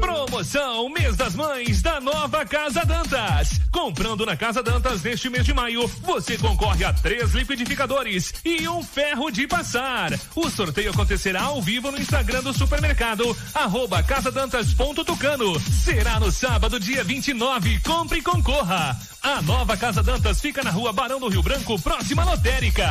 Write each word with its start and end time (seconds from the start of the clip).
Promoção 0.00 0.90
Mês 0.90 1.16
das 1.16 1.34
Mães 1.34 1.80
da 1.80 1.98
Nova 1.98 2.44
Casa 2.44 2.84
Dantas. 2.84 3.58
Comprando 3.72 4.26
na 4.26 4.36
Casa 4.36 4.62
Dantas 4.62 5.02
neste 5.02 5.30
mês 5.30 5.46
de 5.46 5.54
maio, 5.54 5.88
você 6.02 6.36
concorre 6.36 6.84
a 6.84 6.92
três 6.92 7.32
liquidificadores 7.32 8.34
e 8.44 8.68
um 8.68 8.82
ferro 8.82 9.30
de 9.30 9.46
passar. 9.46 10.12
O 10.36 10.50
sorteio 10.50 10.90
acontecerá 10.90 11.44
ao 11.44 11.62
vivo 11.62 11.90
no 11.90 11.98
Instagram 11.98 12.42
do 12.42 12.52
supermercado, 12.52 13.34
arroba 13.54 14.02
casadantas.tucano. 14.02 15.58
Será 15.58 16.20
no 16.20 16.30
sábado, 16.30 16.78
dia 16.78 17.02
29. 17.02 17.80
Compre 17.80 18.18
e 18.18 18.22
concorra. 18.22 18.94
A 19.22 19.40
nova 19.40 19.74
Casa 19.74 20.02
Dantas 20.02 20.38
fica 20.38 20.62
na 20.62 20.70
rua 20.70 20.92
Barão 20.92 21.18
do 21.18 21.28
Rio 21.28 21.42
Branco, 21.42 21.80
próxima 21.80 22.24
lotérica. 22.24 22.90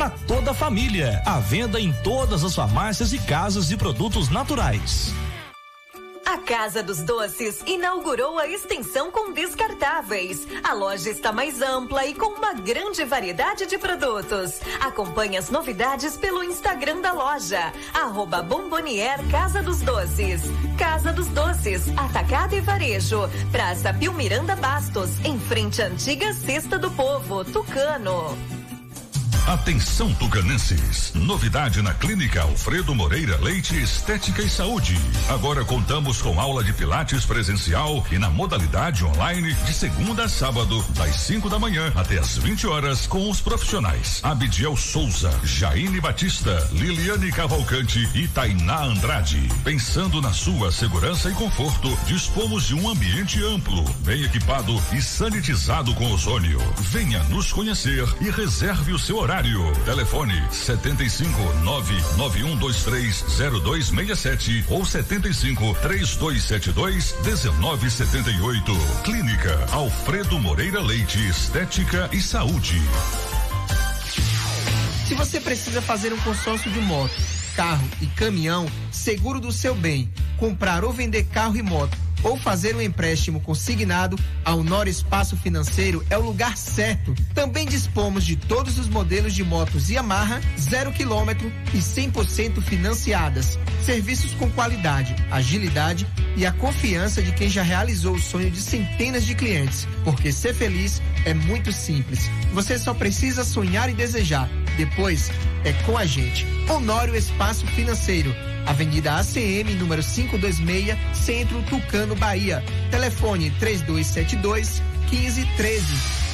para 0.00 0.08
toda 0.26 0.52
a 0.52 0.54
família. 0.54 1.22
À 1.26 1.38
venda 1.40 1.78
em 1.78 1.92
todas 1.92 2.42
as 2.42 2.54
farmácias 2.54 3.12
e 3.12 3.18
casas 3.18 3.68
de 3.68 3.76
produtos 3.76 4.30
naturais. 4.30 5.12
A 6.24 6.38
Casa 6.38 6.82
dos 6.82 7.02
Doces 7.02 7.60
inaugurou 7.66 8.38
a 8.38 8.48
extensão 8.48 9.10
com 9.10 9.32
descartáveis. 9.32 10.46
A 10.62 10.72
loja 10.72 11.10
está 11.10 11.32
mais 11.32 11.60
ampla 11.60 12.06
e 12.06 12.14
com 12.14 12.28
uma 12.28 12.54
grande 12.54 13.04
variedade 13.04 13.66
de 13.66 13.76
produtos. 13.76 14.60
Acompanhe 14.80 15.36
as 15.36 15.50
novidades 15.50 16.16
pelo 16.16 16.42
Instagram 16.42 17.02
da 17.02 17.12
loja, 17.12 17.70
arroba 17.92 18.40
Bombonier 18.40 19.18
Casa 19.30 19.62
dos 19.62 19.82
Doces. 19.82 20.40
Casa 20.78 21.12
dos 21.12 21.26
Doces, 21.28 21.88
Atacado 21.94 22.54
e 22.54 22.60
Varejo, 22.62 23.28
Praça 23.52 23.92
Pio 23.92 24.14
Miranda 24.14 24.56
Bastos, 24.56 25.10
em 25.26 25.38
frente 25.38 25.82
à 25.82 25.88
antiga 25.88 26.32
Cesta 26.32 26.78
do 26.78 26.90
Povo, 26.92 27.44
Tucano. 27.44 28.59
Atenção 29.46 30.14
tucanenses. 30.14 31.12
Novidade 31.14 31.82
na 31.82 31.92
Clínica 31.92 32.42
Alfredo 32.42 32.94
Moreira 32.94 33.36
Leite 33.38 33.74
Estética 33.76 34.42
e 34.42 34.48
Saúde. 34.48 34.96
Agora 35.28 35.64
contamos 35.64 36.22
com 36.22 36.40
aula 36.40 36.62
de 36.62 36.72
pilates 36.72 37.24
presencial 37.24 38.04
e 38.12 38.18
na 38.18 38.30
modalidade 38.30 39.04
online 39.04 39.52
de 39.52 39.74
segunda 39.74 40.24
a 40.24 40.28
sábado, 40.28 40.84
das 40.90 41.16
5 41.16 41.48
da 41.48 41.58
manhã 41.58 41.92
até 41.96 42.18
as 42.18 42.38
20 42.38 42.66
horas 42.68 43.06
com 43.06 43.28
os 43.28 43.40
profissionais 43.40 44.20
Abidiel 44.22 44.76
Souza, 44.76 45.32
Jaine 45.42 46.00
Batista, 46.00 46.68
Liliane 46.72 47.32
Cavalcante 47.32 48.08
e 48.14 48.28
Tainá 48.28 48.84
Andrade. 48.84 49.48
Pensando 49.64 50.20
na 50.22 50.32
sua 50.32 50.70
segurança 50.70 51.28
e 51.28 51.34
conforto, 51.34 51.88
dispomos 52.06 52.68
de 52.68 52.74
um 52.74 52.88
ambiente 52.88 53.42
amplo, 53.42 53.82
bem 54.04 54.22
equipado 54.22 54.80
e 54.92 55.02
sanitizado 55.02 55.92
com 55.94 56.12
ozônio. 56.12 56.60
Venha 56.78 57.22
nos 57.24 57.52
conhecer 57.52 58.06
e 58.20 58.30
reserve 58.30 58.92
o 58.92 58.98
seu 58.98 59.18
horário. 59.18 59.39
Telefone 59.86 60.34
75 60.50 61.40
99123 61.64 63.24
0267 63.62 64.66
ou 64.68 64.84
75 64.84 65.74
3272 65.80 67.14
1978. 67.24 68.72
Clínica 69.02 69.66
Alfredo 69.72 70.38
Moreira 70.38 70.82
Leite 70.82 71.26
Estética 71.26 72.10
e 72.12 72.20
Saúde. 72.20 72.76
Se 75.08 75.14
você 75.14 75.40
precisa 75.40 75.80
fazer 75.80 76.12
um 76.12 76.18
consórcio 76.18 76.70
de 76.70 76.80
moto, 76.80 77.14
carro 77.56 77.88
e 78.02 78.06
caminhão, 78.08 78.66
seguro 78.92 79.40
do 79.40 79.50
seu 79.50 79.74
bem, 79.74 80.12
comprar 80.36 80.84
ou 80.84 80.92
vender 80.92 81.24
carro 81.24 81.56
e 81.56 81.62
moto 81.62 81.96
ou 82.22 82.36
fazer 82.36 82.74
um 82.76 82.80
empréstimo 82.80 83.40
consignado, 83.40 84.18
a 84.44 84.54
Honor 84.54 84.88
Espaço 84.88 85.36
Financeiro 85.36 86.04
é 86.10 86.16
o 86.16 86.22
lugar 86.22 86.56
certo. 86.56 87.14
Também 87.34 87.66
dispomos 87.66 88.24
de 88.24 88.36
todos 88.36 88.78
os 88.78 88.88
modelos 88.88 89.34
de 89.34 89.44
motos 89.44 89.90
Yamaha, 89.90 90.40
zero 90.58 90.92
quilômetro 90.92 91.50
e 91.74 91.78
100% 91.78 92.60
financiadas. 92.62 93.58
Serviços 93.84 94.32
com 94.34 94.50
qualidade, 94.50 95.14
agilidade 95.30 96.06
e 96.36 96.44
a 96.46 96.52
confiança 96.52 97.22
de 97.22 97.32
quem 97.32 97.48
já 97.48 97.62
realizou 97.62 98.14
o 98.14 98.20
sonho 98.20 98.50
de 98.50 98.60
centenas 98.60 99.24
de 99.24 99.34
clientes. 99.34 99.86
Porque 100.04 100.32
ser 100.32 100.54
feliz 100.54 101.00
é 101.24 101.34
muito 101.34 101.72
simples. 101.72 102.30
Você 102.52 102.78
só 102.78 102.94
precisa 102.94 103.44
sonhar 103.44 103.88
e 103.90 103.94
desejar. 103.94 104.48
Depois 104.76 105.30
é 105.64 105.72
com 105.84 105.96
a 105.96 106.06
gente. 106.06 106.46
Honório 106.68 107.16
Espaço 107.16 107.66
Financeiro. 107.68 108.34
Avenida 108.66 109.18
ACM, 109.18 109.74
número 109.78 110.02
526, 110.02 110.96
Centro 111.12 111.62
Tucano, 111.62 112.14
Bahia. 112.14 112.62
Telefone 112.90 113.50
3272 113.58 114.82
1513. 115.10 116.29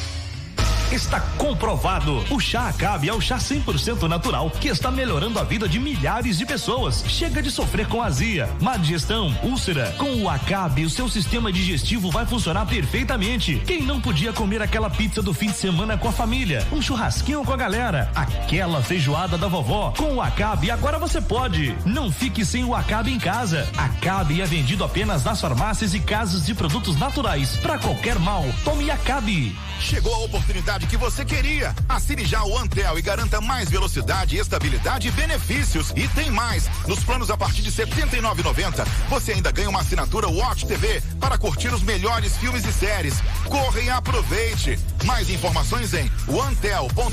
Está 0.92 1.18
comprovado. 1.36 2.24
O 2.30 2.38
chá 2.38 2.68
Acabe 2.68 3.08
é 3.08 3.12
o 3.12 3.20
chá 3.20 3.38
100% 3.38 4.02
natural 4.02 4.48
que 4.50 4.68
está 4.68 4.88
melhorando 4.88 5.40
a 5.40 5.42
vida 5.42 5.68
de 5.68 5.80
milhares 5.80 6.38
de 6.38 6.46
pessoas. 6.46 7.04
Chega 7.08 7.42
de 7.42 7.50
sofrer 7.50 7.88
com 7.88 8.00
azia, 8.00 8.48
má 8.60 8.76
digestão, 8.76 9.36
úlcera. 9.42 9.92
Com 9.98 10.22
o 10.22 10.28
Acabe, 10.28 10.84
o 10.84 10.90
seu 10.90 11.08
sistema 11.08 11.52
digestivo 11.52 12.08
vai 12.08 12.24
funcionar 12.24 12.66
perfeitamente. 12.66 13.60
Quem 13.66 13.82
não 13.82 14.00
podia 14.00 14.32
comer 14.32 14.62
aquela 14.62 14.88
pizza 14.88 15.20
do 15.20 15.34
fim 15.34 15.48
de 15.48 15.56
semana 15.56 15.98
com 15.98 16.08
a 16.08 16.12
família, 16.12 16.64
um 16.70 16.80
churrasquinho 16.80 17.44
com 17.44 17.52
a 17.52 17.56
galera, 17.56 18.08
aquela 18.14 18.80
feijoada 18.80 19.36
da 19.36 19.48
vovó, 19.48 19.92
com 19.96 20.14
o 20.14 20.22
Acabe 20.22 20.70
agora 20.70 21.00
você 21.00 21.20
pode. 21.20 21.76
Não 21.84 22.12
fique 22.12 22.44
sem 22.44 22.62
o 22.62 22.76
Acabe 22.76 23.12
em 23.12 23.18
casa. 23.18 23.68
Acabe 23.76 24.40
é 24.40 24.46
vendido 24.46 24.84
apenas 24.84 25.24
nas 25.24 25.40
farmácias 25.40 25.94
e 25.94 26.00
casas 26.00 26.46
de 26.46 26.54
produtos 26.54 26.96
naturais. 26.96 27.56
Para 27.56 27.76
qualquer 27.76 28.20
mal, 28.20 28.44
tome 28.62 28.88
Acabe. 28.88 29.54
Chegou 29.80 30.14
a 30.14 30.18
oportunidade 30.18 30.75
que 30.84 30.96
você 30.96 31.24
queria. 31.24 31.72
Assine 31.88 32.24
já 32.24 32.42
o 32.42 32.58
Antel 32.58 32.98
e 32.98 33.02
garanta 33.02 33.40
mais 33.40 33.70
velocidade, 33.70 34.36
estabilidade 34.36 35.06
e 35.06 35.12
benefícios. 35.12 35.92
E 35.94 36.08
tem 36.08 36.28
mais. 36.32 36.68
Nos 36.88 37.04
planos 37.04 37.30
a 37.30 37.36
partir 37.36 37.62
de 37.62 37.70
R$ 37.70 37.86
79,90, 37.86 38.84
você 39.08 39.32
ainda 39.32 39.52
ganha 39.52 39.70
uma 39.70 39.80
assinatura 39.80 40.28
Watch 40.28 40.66
TV 40.66 41.00
para 41.20 41.38
curtir 41.38 41.68
os 41.68 41.82
melhores 41.82 42.36
filmes 42.36 42.64
e 42.64 42.72
séries. 42.72 43.14
Corre 43.44 43.84
e 43.84 43.90
aproveite. 43.90 44.76
Mais 45.04 45.30
informações 45.30 45.94
em 45.94 46.10
antel.com.br. 46.28 47.06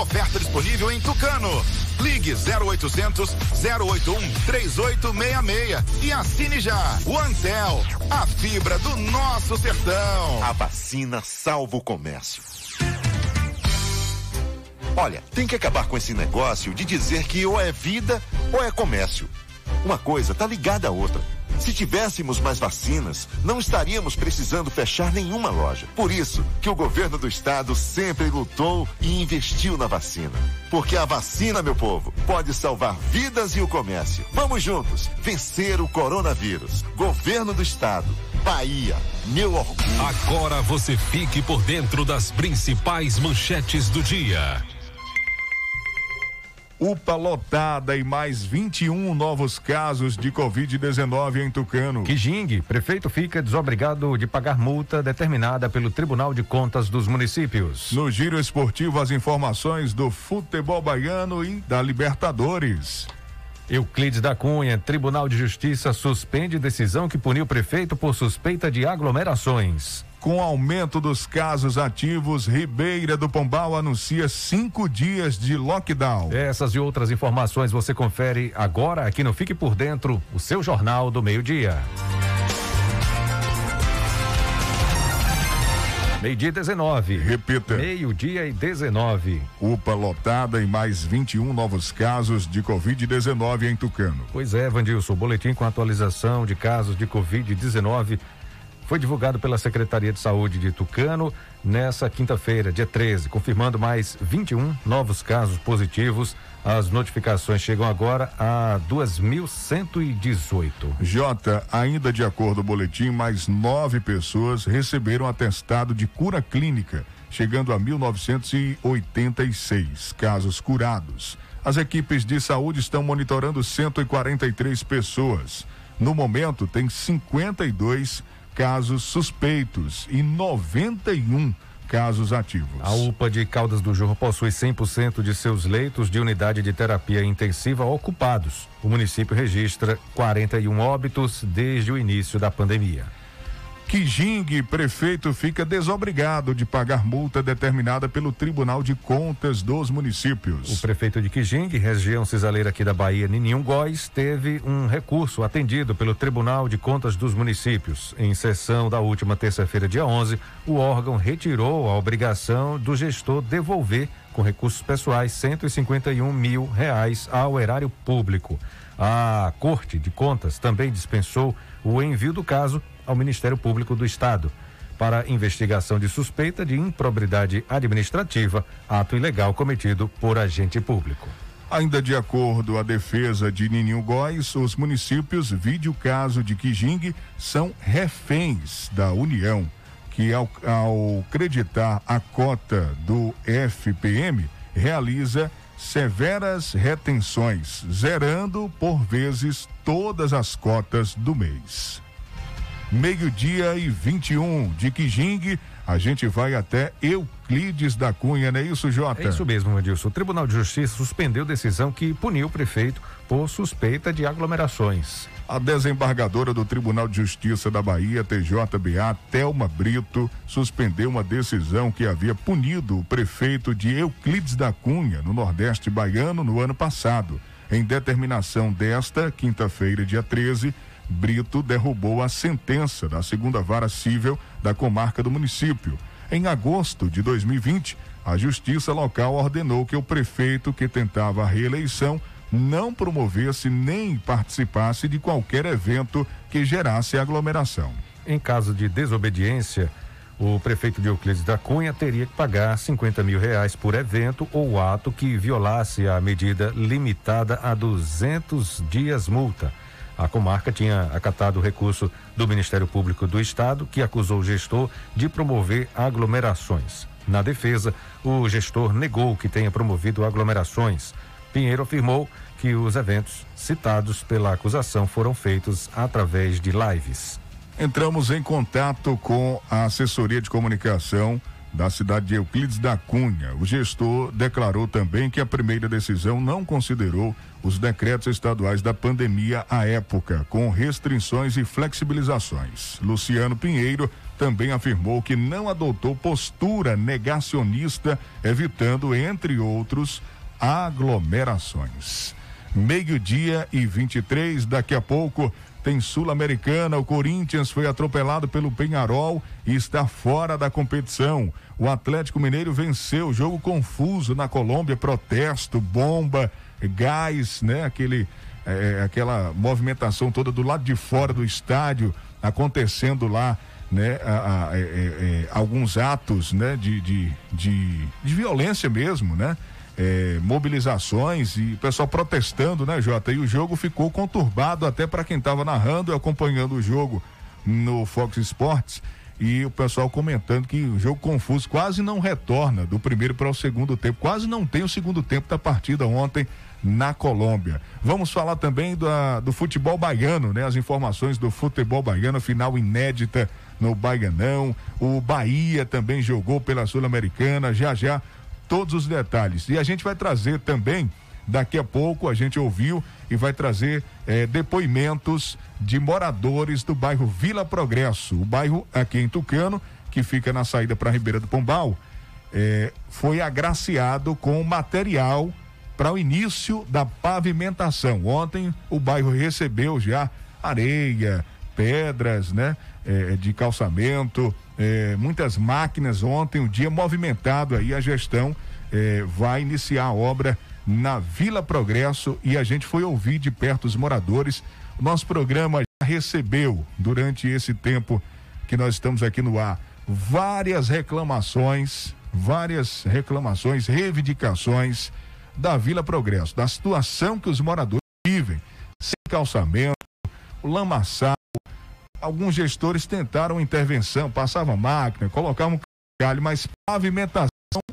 Oferta 0.00 0.38
disponível 0.38 0.92
em 0.92 1.00
Tucano. 1.00 1.87
Ligue 2.00 2.34
0800 2.34 3.30
081 3.80 4.18
3866 4.46 6.02
e 6.02 6.12
assine 6.12 6.60
já. 6.60 6.98
O 7.04 7.18
Antel, 7.18 7.84
a 8.10 8.26
fibra 8.26 8.78
do 8.78 8.96
nosso 8.96 9.56
sertão. 9.56 10.42
A 10.42 10.52
vacina 10.52 11.20
salva 11.24 11.76
o 11.76 11.80
comércio. 11.80 12.42
Olha, 14.96 15.22
tem 15.32 15.46
que 15.46 15.54
acabar 15.54 15.86
com 15.86 15.96
esse 15.96 16.12
negócio 16.12 16.74
de 16.74 16.84
dizer 16.84 17.24
que 17.24 17.46
ou 17.46 17.60
é 17.60 17.70
vida 17.70 18.20
ou 18.52 18.64
é 18.64 18.70
comércio. 18.70 19.28
Uma 19.84 19.96
coisa 19.96 20.34
tá 20.34 20.46
ligada 20.46 20.88
à 20.88 20.90
outra. 20.90 21.20
Se 21.58 21.72
tivéssemos 21.72 22.40
mais 22.40 22.58
vacinas, 22.58 23.28
não 23.44 23.58
estaríamos 23.58 24.14
precisando 24.14 24.70
fechar 24.70 25.12
nenhuma 25.12 25.50
loja. 25.50 25.86
Por 25.94 26.10
isso 26.10 26.44
que 26.60 26.70
o 26.70 26.74
governo 26.74 27.18
do 27.18 27.26
estado 27.26 27.74
sempre 27.74 28.30
lutou 28.30 28.88
e 29.00 29.20
investiu 29.20 29.76
na 29.76 29.86
vacina. 29.86 30.32
Porque 30.70 30.96
a 30.96 31.04
vacina, 31.04 31.62
meu 31.62 31.74
povo, 31.74 32.12
pode 32.26 32.54
salvar 32.54 32.96
vidas 33.10 33.56
e 33.56 33.60
o 33.60 33.68
comércio. 33.68 34.24
Vamos 34.32 34.62
juntos 34.62 35.10
vencer 35.20 35.80
o 35.80 35.88
coronavírus. 35.88 36.84
Governo 36.96 37.52
do 37.52 37.62
estado. 37.62 38.08
Bahia, 38.44 38.96
meu 39.26 39.54
orgulho. 39.54 39.78
Agora 40.06 40.62
você 40.62 40.96
fique 40.96 41.42
por 41.42 41.60
dentro 41.62 42.04
das 42.04 42.30
principais 42.30 43.18
manchetes 43.18 43.88
do 43.88 44.02
dia. 44.02 44.62
UPA 46.80 47.16
lotada 47.16 47.96
e 47.96 48.04
mais 48.04 48.44
21 48.44 49.12
novos 49.12 49.58
casos 49.58 50.16
de 50.16 50.30
Covid-19 50.30 51.44
em 51.44 51.50
Tucano. 51.50 52.04
Quijingue, 52.04 52.62
prefeito 52.62 53.10
fica 53.10 53.42
desobrigado 53.42 54.16
de 54.16 54.28
pagar 54.28 54.56
multa 54.56 55.02
determinada 55.02 55.68
pelo 55.68 55.90
Tribunal 55.90 56.32
de 56.32 56.44
Contas 56.44 56.88
dos 56.88 57.08
Municípios. 57.08 57.90
No 57.90 58.08
giro 58.10 58.38
esportivo, 58.38 59.00
as 59.00 59.10
informações 59.10 59.92
do 59.92 60.08
futebol 60.08 60.80
baiano 60.80 61.44
e 61.44 61.60
da 61.66 61.82
Libertadores. 61.82 63.08
Euclides 63.68 64.20
da 64.20 64.36
Cunha, 64.36 64.78
Tribunal 64.78 65.28
de 65.28 65.36
Justiça 65.36 65.92
suspende 65.92 66.60
decisão 66.60 67.08
que 67.08 67.18
puniu 67.18 67.42
o 67.42 67.46
prefeito 67.46 67.96
por 67.96 68.14
suspeita 68.14 68.70
de 68.70 68.86
aglomerações. 68.86 70.06
Com 70.20 70.42
aumento 70.42 71.00
dos 71.00 71.26
casos 71.26 71.78
ativos, 71.78 72.46
Ribeira 72.46 73.16
do 73.16 73.28
Pombal 73.28 73.76
anuncia 73.76 74.28
cinco 74.28 74.88
dias 74.88 75.38
de 75.38 75.56
lockdown. 75.56 76.30
Essas 76.32 76.74
e 76.74 76.78
outras 76.78 77.10
informações 77.10 77.70
você 77.70 77.94
confere 77.94 78.52
agora 78.56 79.06
aqui 79.06 79.22
no 79.22 79.32
Fique 79.32 79.54
por 79.54 79.76
Dentro, 79.76 80.20
o 80.34 80.40
seu 80.40 80.60
Jornal 80.60 81.08
do 81.10 81.22
Meio-Dia. 81.22 81.78
Meio-dia 86.20 86.50
19. 86.50 87.16
Repita. 87.16 87.76
Meio-dia 87.76 88.44
e 88.48 88.52
19. 88.52 89.40
UPA 89.60 89.94
lotada 89.94 90.60
e 90.60 90.66
mais 90.66 91.04
21 91.04 91.52
novos 91.52 91.92
casos 91.92 92.44
de 92.44 92.60
Covid-19 92.60 93.70
em 93.70 93.76
Tucano. 93.76 94.26
Pois 94.32 94.52
é, 94.52 94.68
Vandilson, 94.68 95.14
boletim 95.14 95.54
com 95.54 95.64
atualização 95.64 96.44
de 96.44 96.56
casos 96.56 96.96
de 96.96 97.06
Covid-19 97.06 98.18
foi 98.88 98.98
divulgado 98.98 99.38
pela 99.38 99.56
Secretaria 99.58 100.12
de 100.14 100.18
Saúde 100.18 100.58
de 100.58 100.72
Tucano 100.72 101.30
nessa 101.62 102.08
quinta-feira, 102.08 102.72
dia 102.72 102.86
13, 102.86 103.28
confirmando 103.28 103.78
mais 103.78 104.16
21 104.18 104.74
novos 104.86 105.22
casos 105.22 105.58
positivos. 105.58 106.34
As 106.64 106.90
notificações 106.90 107.60
chegam 107.60 107.86
agora 107.86 108.32
a 108.38 108.80
2.118. 108.88 110.72
Jota, 111.02 111.62
ainda 111.70 112.10
de 112.10 112.24
acordo 112.24 112.54
com 112.54 112.60
o 112.62 112.64
boletim, 112.64 113.10
mais 113.10 113.46
nove 113.46 114.00
pessoas 114.00 114.64
receberam 114.64 115.26
atestado 115.26 115.94
de 115.94 116.06
cura 116.06 116.40
clínica, 116.40 117.04
chegando 117.28 117.74
a 117.74 117.78
1.986 117.78 120.14
casos 120.16 120.62
curados. 120.62 121.36
As 121.62 121.76
equipes 121.76 122.24
de 122.24 122.40
saúde 122.40 122.80
estão 122.80 123.02
monitorando 123.02 123.62
143 123.62 124.82
pessoas. 124.82 125.66
No 126.00 126.14
momento, 126.14 126.66
tem 126.66 126.88
52 126.88 128.22
casos 128.58 129.04
suspeitos 129.04 130.08
e 130.10 130.20
91 130.20 131.54
casos 131.86 132.32
ativos. 132.32 132.80
A 132.80 132.90
UPA 132.90 133.30
de 133.30 133.46
Caldas 133.46 133.80
do 133.80 133.94
Jorro 133.94 134.16
possui 134.16 134.48
100% 134.48 135.22
de 135.22 135.32
seus 135.32 135.64
leitos 135.64 136.10
de 136.10 136.18
unidade 136.18 136.60
de 136.60 136.72
terapia 136.72 137.22
intensiva 137.22 137.84
ocupados. 137.84 138.68
O 138.82 138.88
município 138.88 139.36
registra 139.36 139.96
41 140.12 140.76
óbitos 140.80 141.44
desde 141.44 141.92
o 141.92 141.96
início 141.96 142.36
da 142.40 142.50
pandemia. 142.50 143.06
Kijing, 143.88 144.62
prefeito 144.64 145.32
fica 145.32 145.64
desobrigado 145.64 146.54
de 146.54 146.66
pagar 146.66 147.06
multa 147.06 147.42
determinada 147.42 148.06
pelo 148.06 148.30
Tribunal 148.30 148.82
de 148.82 148.94
Contas 148.94 149.62
dos 149.62 149.88
Municípios. 149.88 150.76
O 150.76 150.80
prefeito 150.82 151.22
de 151.22 151.30
Kijing, 151.30 151.68
região 151.68 152.22
cisaleira 152.26 152.68
aqui 152.68 152.84
da 152.84 152.92
Bahia, 152.92 153.26
Nininho 153.26 153.62
Góes, 153.62 154.06
teve 154.06 154.60
um 154.62 154.86
recurso 154.86 155.42
atendido 155.42 155.94
pelo 155.94 156.14
Tribunal 156.14 156.68
de 156.68 156.76
Contas 156.76 157.16
dos 157.16 157.32
Municípios. 157.32 158.14
Em 158.18 158.34
sessão 158.34 158.90
da 158.90 159.00
última 159.00 159.34
terça-feira, 159.36 159.88
dia 159.88 160.04
11, 160.04 160.38
o 160.66 160.74
órgão 160.74 161.16
retirou 161.16 161.88
a 161.88 161.96
obrigação 161.96 162.78
do 162.78 162.94
gestor 162.94 163.40
devolver, 163.40 164.06
com 164.34 164.42
recursos 164.42 164.82
pessoais, 164.82 165.32
151 165.32 166.30
mil 166.30 166.66
reais 166.66 167.26
ao 167.32 167.58
erário 167.58 167.88
público. 168.04 168.60
A 168.98 169.50
Corte 169.58 169.98
de 169.98 170.10
Contas 170.10 170.58
também 170.58 170.92
dispensou 170.92 171.56
o 171.82 172.02
envio 172.02 172.34
do 172.34 172.44
caso 172.44 172.82
ao 173.08 173.16
Ministério 173.16 173.56
Público 173.56 173.96
do 173.96 174.04
Estado 174.04 174.52
para 174.98 175.28
investigação 175.28 175.98
de 175.98 176.08
suspeita 176.08 176.66
de 176.66 176.74
improbidade 176.74 177.64
administrativa, 177.68 178.66
ato 178.88 179.16
ilegal 179.16 179.54
cometido 179.54 180.08
por 180.20 180.36
agente 180.36 180.80
público. 180.80 181.28
Ainda 181.70 182.02
de 182.02 182.16
acordo 182.16 182.78
a 182.78 182.82
defesa 182.82 183.52
de 183.52 183.68
Nininho 183.68 184.02
Góes, 184.02 184.54
os 184.56 184.74
municípios, 184.74 185.50
vide 185.50 185.88
o 185.88 185.94
caso 185.94 186.42
de 186.42 186.56
Kijing, 186.56 187.14
são 187.36 187.72
reféns 187.78 188.90
da 188.92 189.12
União, 189.12 189.70
que 190.10 190.32
ao, 190.32 190.50
ao 190.66 191.24
creditar 191.30 192.02
a 192.06 192.18
cota 192.18 192.96
do 193.06 193.34
FPM, 193.44 194.48
realiza 194.74 195.50
severas 195.76 196.72
retenções, 196.72 197.84
zerando 197.92 198.72
por 198.80 199.04
vezes 199.04 199.68
todas 199.84 200.32
as 200.32 200.56
cotas 200.56 201.14
do 201.14 201.34
mês 201.34 202.02
meio-dia 202.90 203.74
e 203.76 203.88
21 203.88 204.72
de 204.76 204.90
Kijing. 204.90 205.58
A 205.86 205.96
gente 205.96 206.26
vai 206.26 206.54
até 206.54 206.92
Euclides 207.00 207.96
da 207.96 208.12
Cunha, 208.12 208.52
não 208.52 208.60
é 208.60 208.62
isso, 208.62 208.90
Jota? 208.90 209.22
É 209.22 209.28
isso 209.28 209.44
mesmo, 209.44 209.78
Edilson. 209.78 210.08
O 210.08 210.10
Tribunal 210.10 210.46
de 210.46 210.54
Justiça 210.54 210.94
suspendeu 210.94 211.44
decisão 211.44 211.90
que 211.90 212.12
puniu 212.12 212.46
o 212.46 212.50
prefeito 212.50 213.00
por 213.26 213.48
suspeita 213.48 214.12
de 214.12 214.26
aglomerações. 214.26 215.28
A 215.48 215.58
desembargadora 215.58 216.52
do 216.52 216.62
Tribunal 216.62 217.08
de 217.08 217.16
Justiça 217.22 217.70
da 217.70 217.80
Bahia, 217.80 218.22
TJBA, 218.22 219.16
Thelma 219.30 219.66
Brito, 219.66 220.30
suspendeu 220.46 221.08
uma 221.08 221.24
decisão 221.24 221.90
que 221.90 222.06
havia 222.06 222.34
punido 222.34 222.98
o 222.98 223.04
prefeito 223.04 223.74
de 223.74 223.94
Euclides 223.94 224.54
da 224.54 224.74
Cunha, 224.74 225.22
no 225.22 225.32
Nordeste 225.32 225.88
Baiano, 225.88 226.44
no 226.44 226.60
ano 226.60 226.74
passado. 226.74 227.40
Em 227.70 227.82
determinação 227.82 228.70
desta, 228.70 229.30
quinta-feira, 229.30 230.04
dia 230.04 230.22
13, 230.22 230.74
Brito 231.08 231.62
derrubou 231.62 232.22
a 232.22 232.28
sentença 232.28 233.08
da 233.08 233.22
segunda 233.22 233.62
vara 233.62 233.88
civil 233.88 234.38
da 234.62 234.74
comarca 234.74 235.22
do 235.22 235.30
município. 235.30 235.98
Em 236.30 236.46
agosto 236.46 237.08
de 237.08 237.22
2020, 237.22 237.96
a 238.24 238.36
justiça 238.36 238.92
local 238.92 239.34
ordenou 239.34 239.86
que 239.86 239.96
o 239.96 240.02
prefeito 240.02 240.72
que 240.72 240.86
tentava 240.86 241.42
a 241.42 241.46
reeleição 241.46 242.20
não 242.52 242.92
promovesse 242.92 243.70
nem 243.70 244.16
participasse 244.18 245.08
de 245.08 245.18
qualquer 245.18 245.64
evento 245.66 246.26
que 246.50 246.64
gerasse 246.64 247.18
aglomeração. 247.18 247.92
Em 248.26 248.38
caso 248.38 248.74
de 248.74 248.88
desobediência, 248.88 249.90
o 250.38 250.60
prefeito 250.60 251.00
de 251.00 251.08
Euclides 251.08 251.42
da 251.42 251.58
Cunha 251.58 251.92
teria 251.92 252.26
que 252.26 252.32
pagar 252.34 252.76
50 252.78 253.22
mil 253.22 253.40
reais 253.40 253.74
por 253.74 253.94
evento 253.94 254.46
ou 254.52 254.80
ato 254.80 255.10
que 255.10 255.36
violasse 255.36 256.06
a 256.06 256.20
medida 256.20 256.72
limitada 256.76 257.58
a 257.62 257.74
200 257.74 258.84
dias 258.88 259.28
multa. 259.28 259.72
A 260.18 260.26
comarca 260.26 260.72
tinha 260.72 261.02
acatado 261.14 261.60
o 261.60 261.62
recurso 261.62 262.10
do 262.36 262.48
Ministério 262.48 262.88
Público 262.88 263.24
do 263.24 263.40
Estado, 263.40 263.88
que 263.90 264.02
acusou 264.02 264.40
o 264.40 264.44
gestor 264.44 264.90
de 265.14 265.28
promover 265.28 265.88
aglomerações. 265.94 267.06
Na 267.26 267.40
defesa, 267.40 267.94
o 268.24 268.48
gestor 268.48 268.92
negou 268.92 269.36
que 269.36 269.48
tenha 269.48 269.70
promovido 269.70 270.24
aglomerações. 270.24 271.14
Pinheiro 271.52 271.84
afirmou 271.84 272.28
que 272.58 272.74
os 272.74 272.96
eventos 272.96 273.46
citados 273.54 274.24
pela 274.24 274.52
acusação 274.52 275.06
foram 275.06 275.32
feitos 275.32 275.88
através 275.94 276.60
de 276.60 276.72
lives. 276.72 277.38
Entramos 277.78 278.30
em 278.32 278.42
contato 278.42 279.16
com 279.22 279.62
a 279.70 279.84
assessoria 279.84 280.42
de 280.42 280.50
comunicação 280.50 281.40
da 281.72 281.90
cidade 281.90 282.26
de 282.26 282.34
Euclides 282.34 282.78
da 282.78 282.96
Cunha. 282.96 283.54
O 283.60 283.64
gestor 283.64 284.32
declarou 284.32 284.88
também 284.88 285.30
que 285.30 285.40
a 285.40 285.46
primeira 285.46 285.88
decisão 285.88 286.40
não 286.40 286.64
considerou 286.64 287.34
os 287.62 287.78
decretos 287.78 288.28
estaduais 288.28 288.80
da 288.80 288.94
pandemia 288.94 289.66
à 289.68 289.86
época, 289.86 290.46
com 290.48 290.70
restrições 290.70 291.56
e 291.56 291.64
flexibilizações. 291.64 292.98
Luciano 293.02 293.56
Pinheiro 293.56 294.10
também 294.38 294.70
afirmou 294.70 295.20
que 295.20 295.34
não 295.36 295.68
adotou 295.68 296.14
postura 296.14 296.96
negacionista, 296.96 298.18
evitando, 298.42 299.14
entre 299.14 299.58
outros, 299.58 300.22
aglomerações. 300.60 302.34
Meio-dia 302.74 303.66
e 303.72 303.86
23, 303.86 304.66
daqui 304.66 304.94
a 304.94 305.00
pouco 305.00 305.52
tem 305.88 306.02
Sul-Americana. 306.02 306.98
O 306.98 307.04
Corinthians 307.04 307.70
foi 307.70 307.86
atropelado 307.86 308.46
pelo 308.46 308.70
Penharol 308.70 309.42
e 309.66 309.74
está 309.74 310.06
fora 310.06 310.58
da 310.58 310.68
competição. 310.68 311.50
O 311.78 311.88
Atlético 311.88 312.38
Mineiro 312.38 312.74
venceu, 312.74 313.32
jogo 313.32 313.58
confuso 313.58 314.34
na 314.34 314.46
Colômbia, 314.46 314.98
protesto, 314.98 315.80
bomba, 315.80 316.52
gás, 316.82 317.62
né? 317.62 317.86
Aquele, 317.86 318.28
é, 318.66 319.00
aquela 319.02 319.50
movimentação 319.56 320.30
toda 320.30 320.52
do 320.52 320.60
lado 320.60 320.84
de 320.84 320.94
fora 320.94 321.32
do 321.32 321.42
estádio 321.42 322.14
acontecendo 322.42 323.26
lá. 323.26 323.56
Né, 323.90 324.20
a, 324.22 324.68
a, 324.68 324.78
é, 324.78 324.80
é, 324.82 325.48
alguns 325.50 325.96
atos 325.96 326.52
né, 326.52 326.76
de, 326.76 327.00
de, 327.00 327.32
de, 327.50 328.06
de 328.22 328.34
violência 328.34 328.90
mesmo, 328.90 329.34
né? 329.34 329.56
É, 329.98 330.38
mobilizações 330.42 331.56
e 331.56 331.74
o 331.74 331.76
pessoal 331.78 332.06
protestando, 332.06 332.86
né, 332.86 333.02
Jota? 333.02 333.32
E 333.32 333.38
o 333.38 333.46
jogo 333.46 333.74
ficou 333.74 334.08
conturbado 334.10 334.86
até 334.86 335.06
para 335.06 335.24
quem 335.24 335.38
estava 335.38 335.64
narrando 335.64 336.12
e 336.12 336.14
acompanhando 336.14 336.76
o 336.76 336.82
jogo 336.82 337.20
no 337.66 338.06
Fox 338.06 338.36
Sports. 338.36 339.02
E 339.40 339.64
o 339.64 339.70
pessoal 339.70 340.08
comentando 340.08 340.66
que 340.66 340.82
o 340.82 340.98
jogo 340.98 341.20
confuso 341.20 341.68
quase 341.68 342.02
não 342.02 342.18
retorna 342.18 342.86
do 342.86 342.98
primeiro 342.98 343.34
para 343.34 343.48
o 343.48 343.54
segundo 343.54 343.96
tempo. 343.96 344.18
Quase 344.20 344.46
não 344.46 344.66
tem 344.66 344.82
o 344.82 344.88
segundo 344.88 345.22
tempo 345.22 345.48
da 345.48 345.58
partida 345.58 346.06
ontem 346.06 346.46
na 346.82 347.12
Colômbia. 347.14 347.80
Vamos 348.02 348.30
falar 348.30 348.56
também 348.56 348.96
da, 348.96 349.40
do 349.40 349.52
futebol 349.52 349.96
baiano, 349.96 350.52
né? 350.52 350.64
As 350.64 350.76
informações 350.76 351.38
do 351.38 351.50
futebol 351.50 352.02
baiano, 352.02 352.40
final 352.40 352.76
inédita 352.76 353.48
no 353.80 353.94
Baianão. 353.94 354.74
O 355.00 355.20
Bahia 355.20 355.84
também 355.84 356.20
jogou 356.20 356.60
pela 356.60 356.86
Sul-Americana. 356.86 357.72
Já 357.72 357.94
já 357.94 358.20
todos 358.68 358.94
os 358.94 359.06
detalhes. 359.06 359.68
E 359.68 359.78
a 359.78 359.82
gente 359.82 360.04
vai 360.04 360.14
trazer 360.14 360.60
também, 360.60 361.10
daqui 361.46 361.78
a 361.78 361.84
pouco, 361.84 362.28
a 362.28 362.34
gente 362.34 362.58
ouviu 362.58 363.02
e 363.30 363.36
vai 363.36 363.52
trazer 363.52 364.04
eh, 364.26 364.46
depoimentos 364.46 365.58
de 365.80 365.98
moradores 365.98 366.82
do 366.82 366.94
bairro 366.94 367.26
Vila 367.26 367.64
Progresso, 367.64 368.40
o 368.40 368.44
bairro 368.44 368.86
aqui 368.92 369.18
em 369.18 369.28
Tucano, 369.28 369.80
que 370.10 370.22
fica 370.22 370.52
na 370.52 370.64
saída 370.64 370.94
para 370.94 371.10
Ribeira 371.10 371.40
do 371.40 371.46
Pombal, 371.46 371.96
eh, 372.52 372.92
foi 373.08 373.40
agraciado 373.40 374.34
com 374.36 374.62
material 374.62 375.52
para 375.96 376.12
o 376.12 376.18
início 376.18 376.86
da 376.88 377.04
pavimentação. 377.04 378.24
Ontem 378.24 378.72
o 378.88 379.00
bairro 379.00 379.30
recebeu 379.30 379.98
já 379.98 380.30
areia, 380.62 381.44
pedras, 381.74 382.52
né? 382.52 382.76
Eh, 383.06 383.36
de 383.36 383.52
calçamento, 383.52 384.54
é, 384.78 385.16
muitas 385.16 385.58
máquinas 385.58 386.22
ontem, 386.22 386.60
um 386.60 386.68
dia 386.68 386.88
movimentado 386.88 387.74
aí, 387.74 387.92
a 387.92 388.00
gestão 388.00 388.54
é, 388.92 389.22
vai 389.22 389.60
iniciar 389.60 390.04
a 390.04 390.12
obra 390.12 390.56
na 390.86 391.18
Vila 391.18 391.62
Progresso 391.62 392.38
e 392.42 392.56
a 392.56 392.62
gente 392.62 392.86
foi 392.86 393.02
ouvir 393.02 393.38
de 393.38 393.50
perto 393.50 393.86
os 393.86 393.96
moradores. 393.96 394.62
Nosso 395.00 395.26
programa 395.26 395.80
já 395.80 396.06
recebeu, 396.06 396.86
durante 396.96 397.48
esse 397.48 397.74
tempo 397.74 398.22
que 398.68 398.76
nós 398.76 398.94
estamos 398.94 399.22
aqui 399.22 399.42
no 399.42 399.58
ar, 399.58 399.80
várias 400.06 400.88
reclamações, 400.88 402.14
várias 402.32 403.02
reclamações, 403.02 403.86
reivindicações 403.86 405.12
da 405.56 405.76
Vila 405.76 406.04
Progresso, 406.04 406.56
da 406.56 406.68
situação 406.68 407.38
que 407.38 407.50
os 407.50 407.60
moradores 407.60 408.00
vivem, 408.24 408.62
sem 409.02 409.14
calçamento, 409.28 409.94
lamaçal, 410.62 411.34
alguns 412.20 412.54
gestores 412.54 413.06
tentaram 413.06 413.60
intervenção, 413.60 414.30
passavam 414.30 414.76
máquina, 414.76 415.28
colocavam 415.28 415.80
calho, 416.20 416.42
mas 416.42 416.66
pavimentação, 416.86 417.48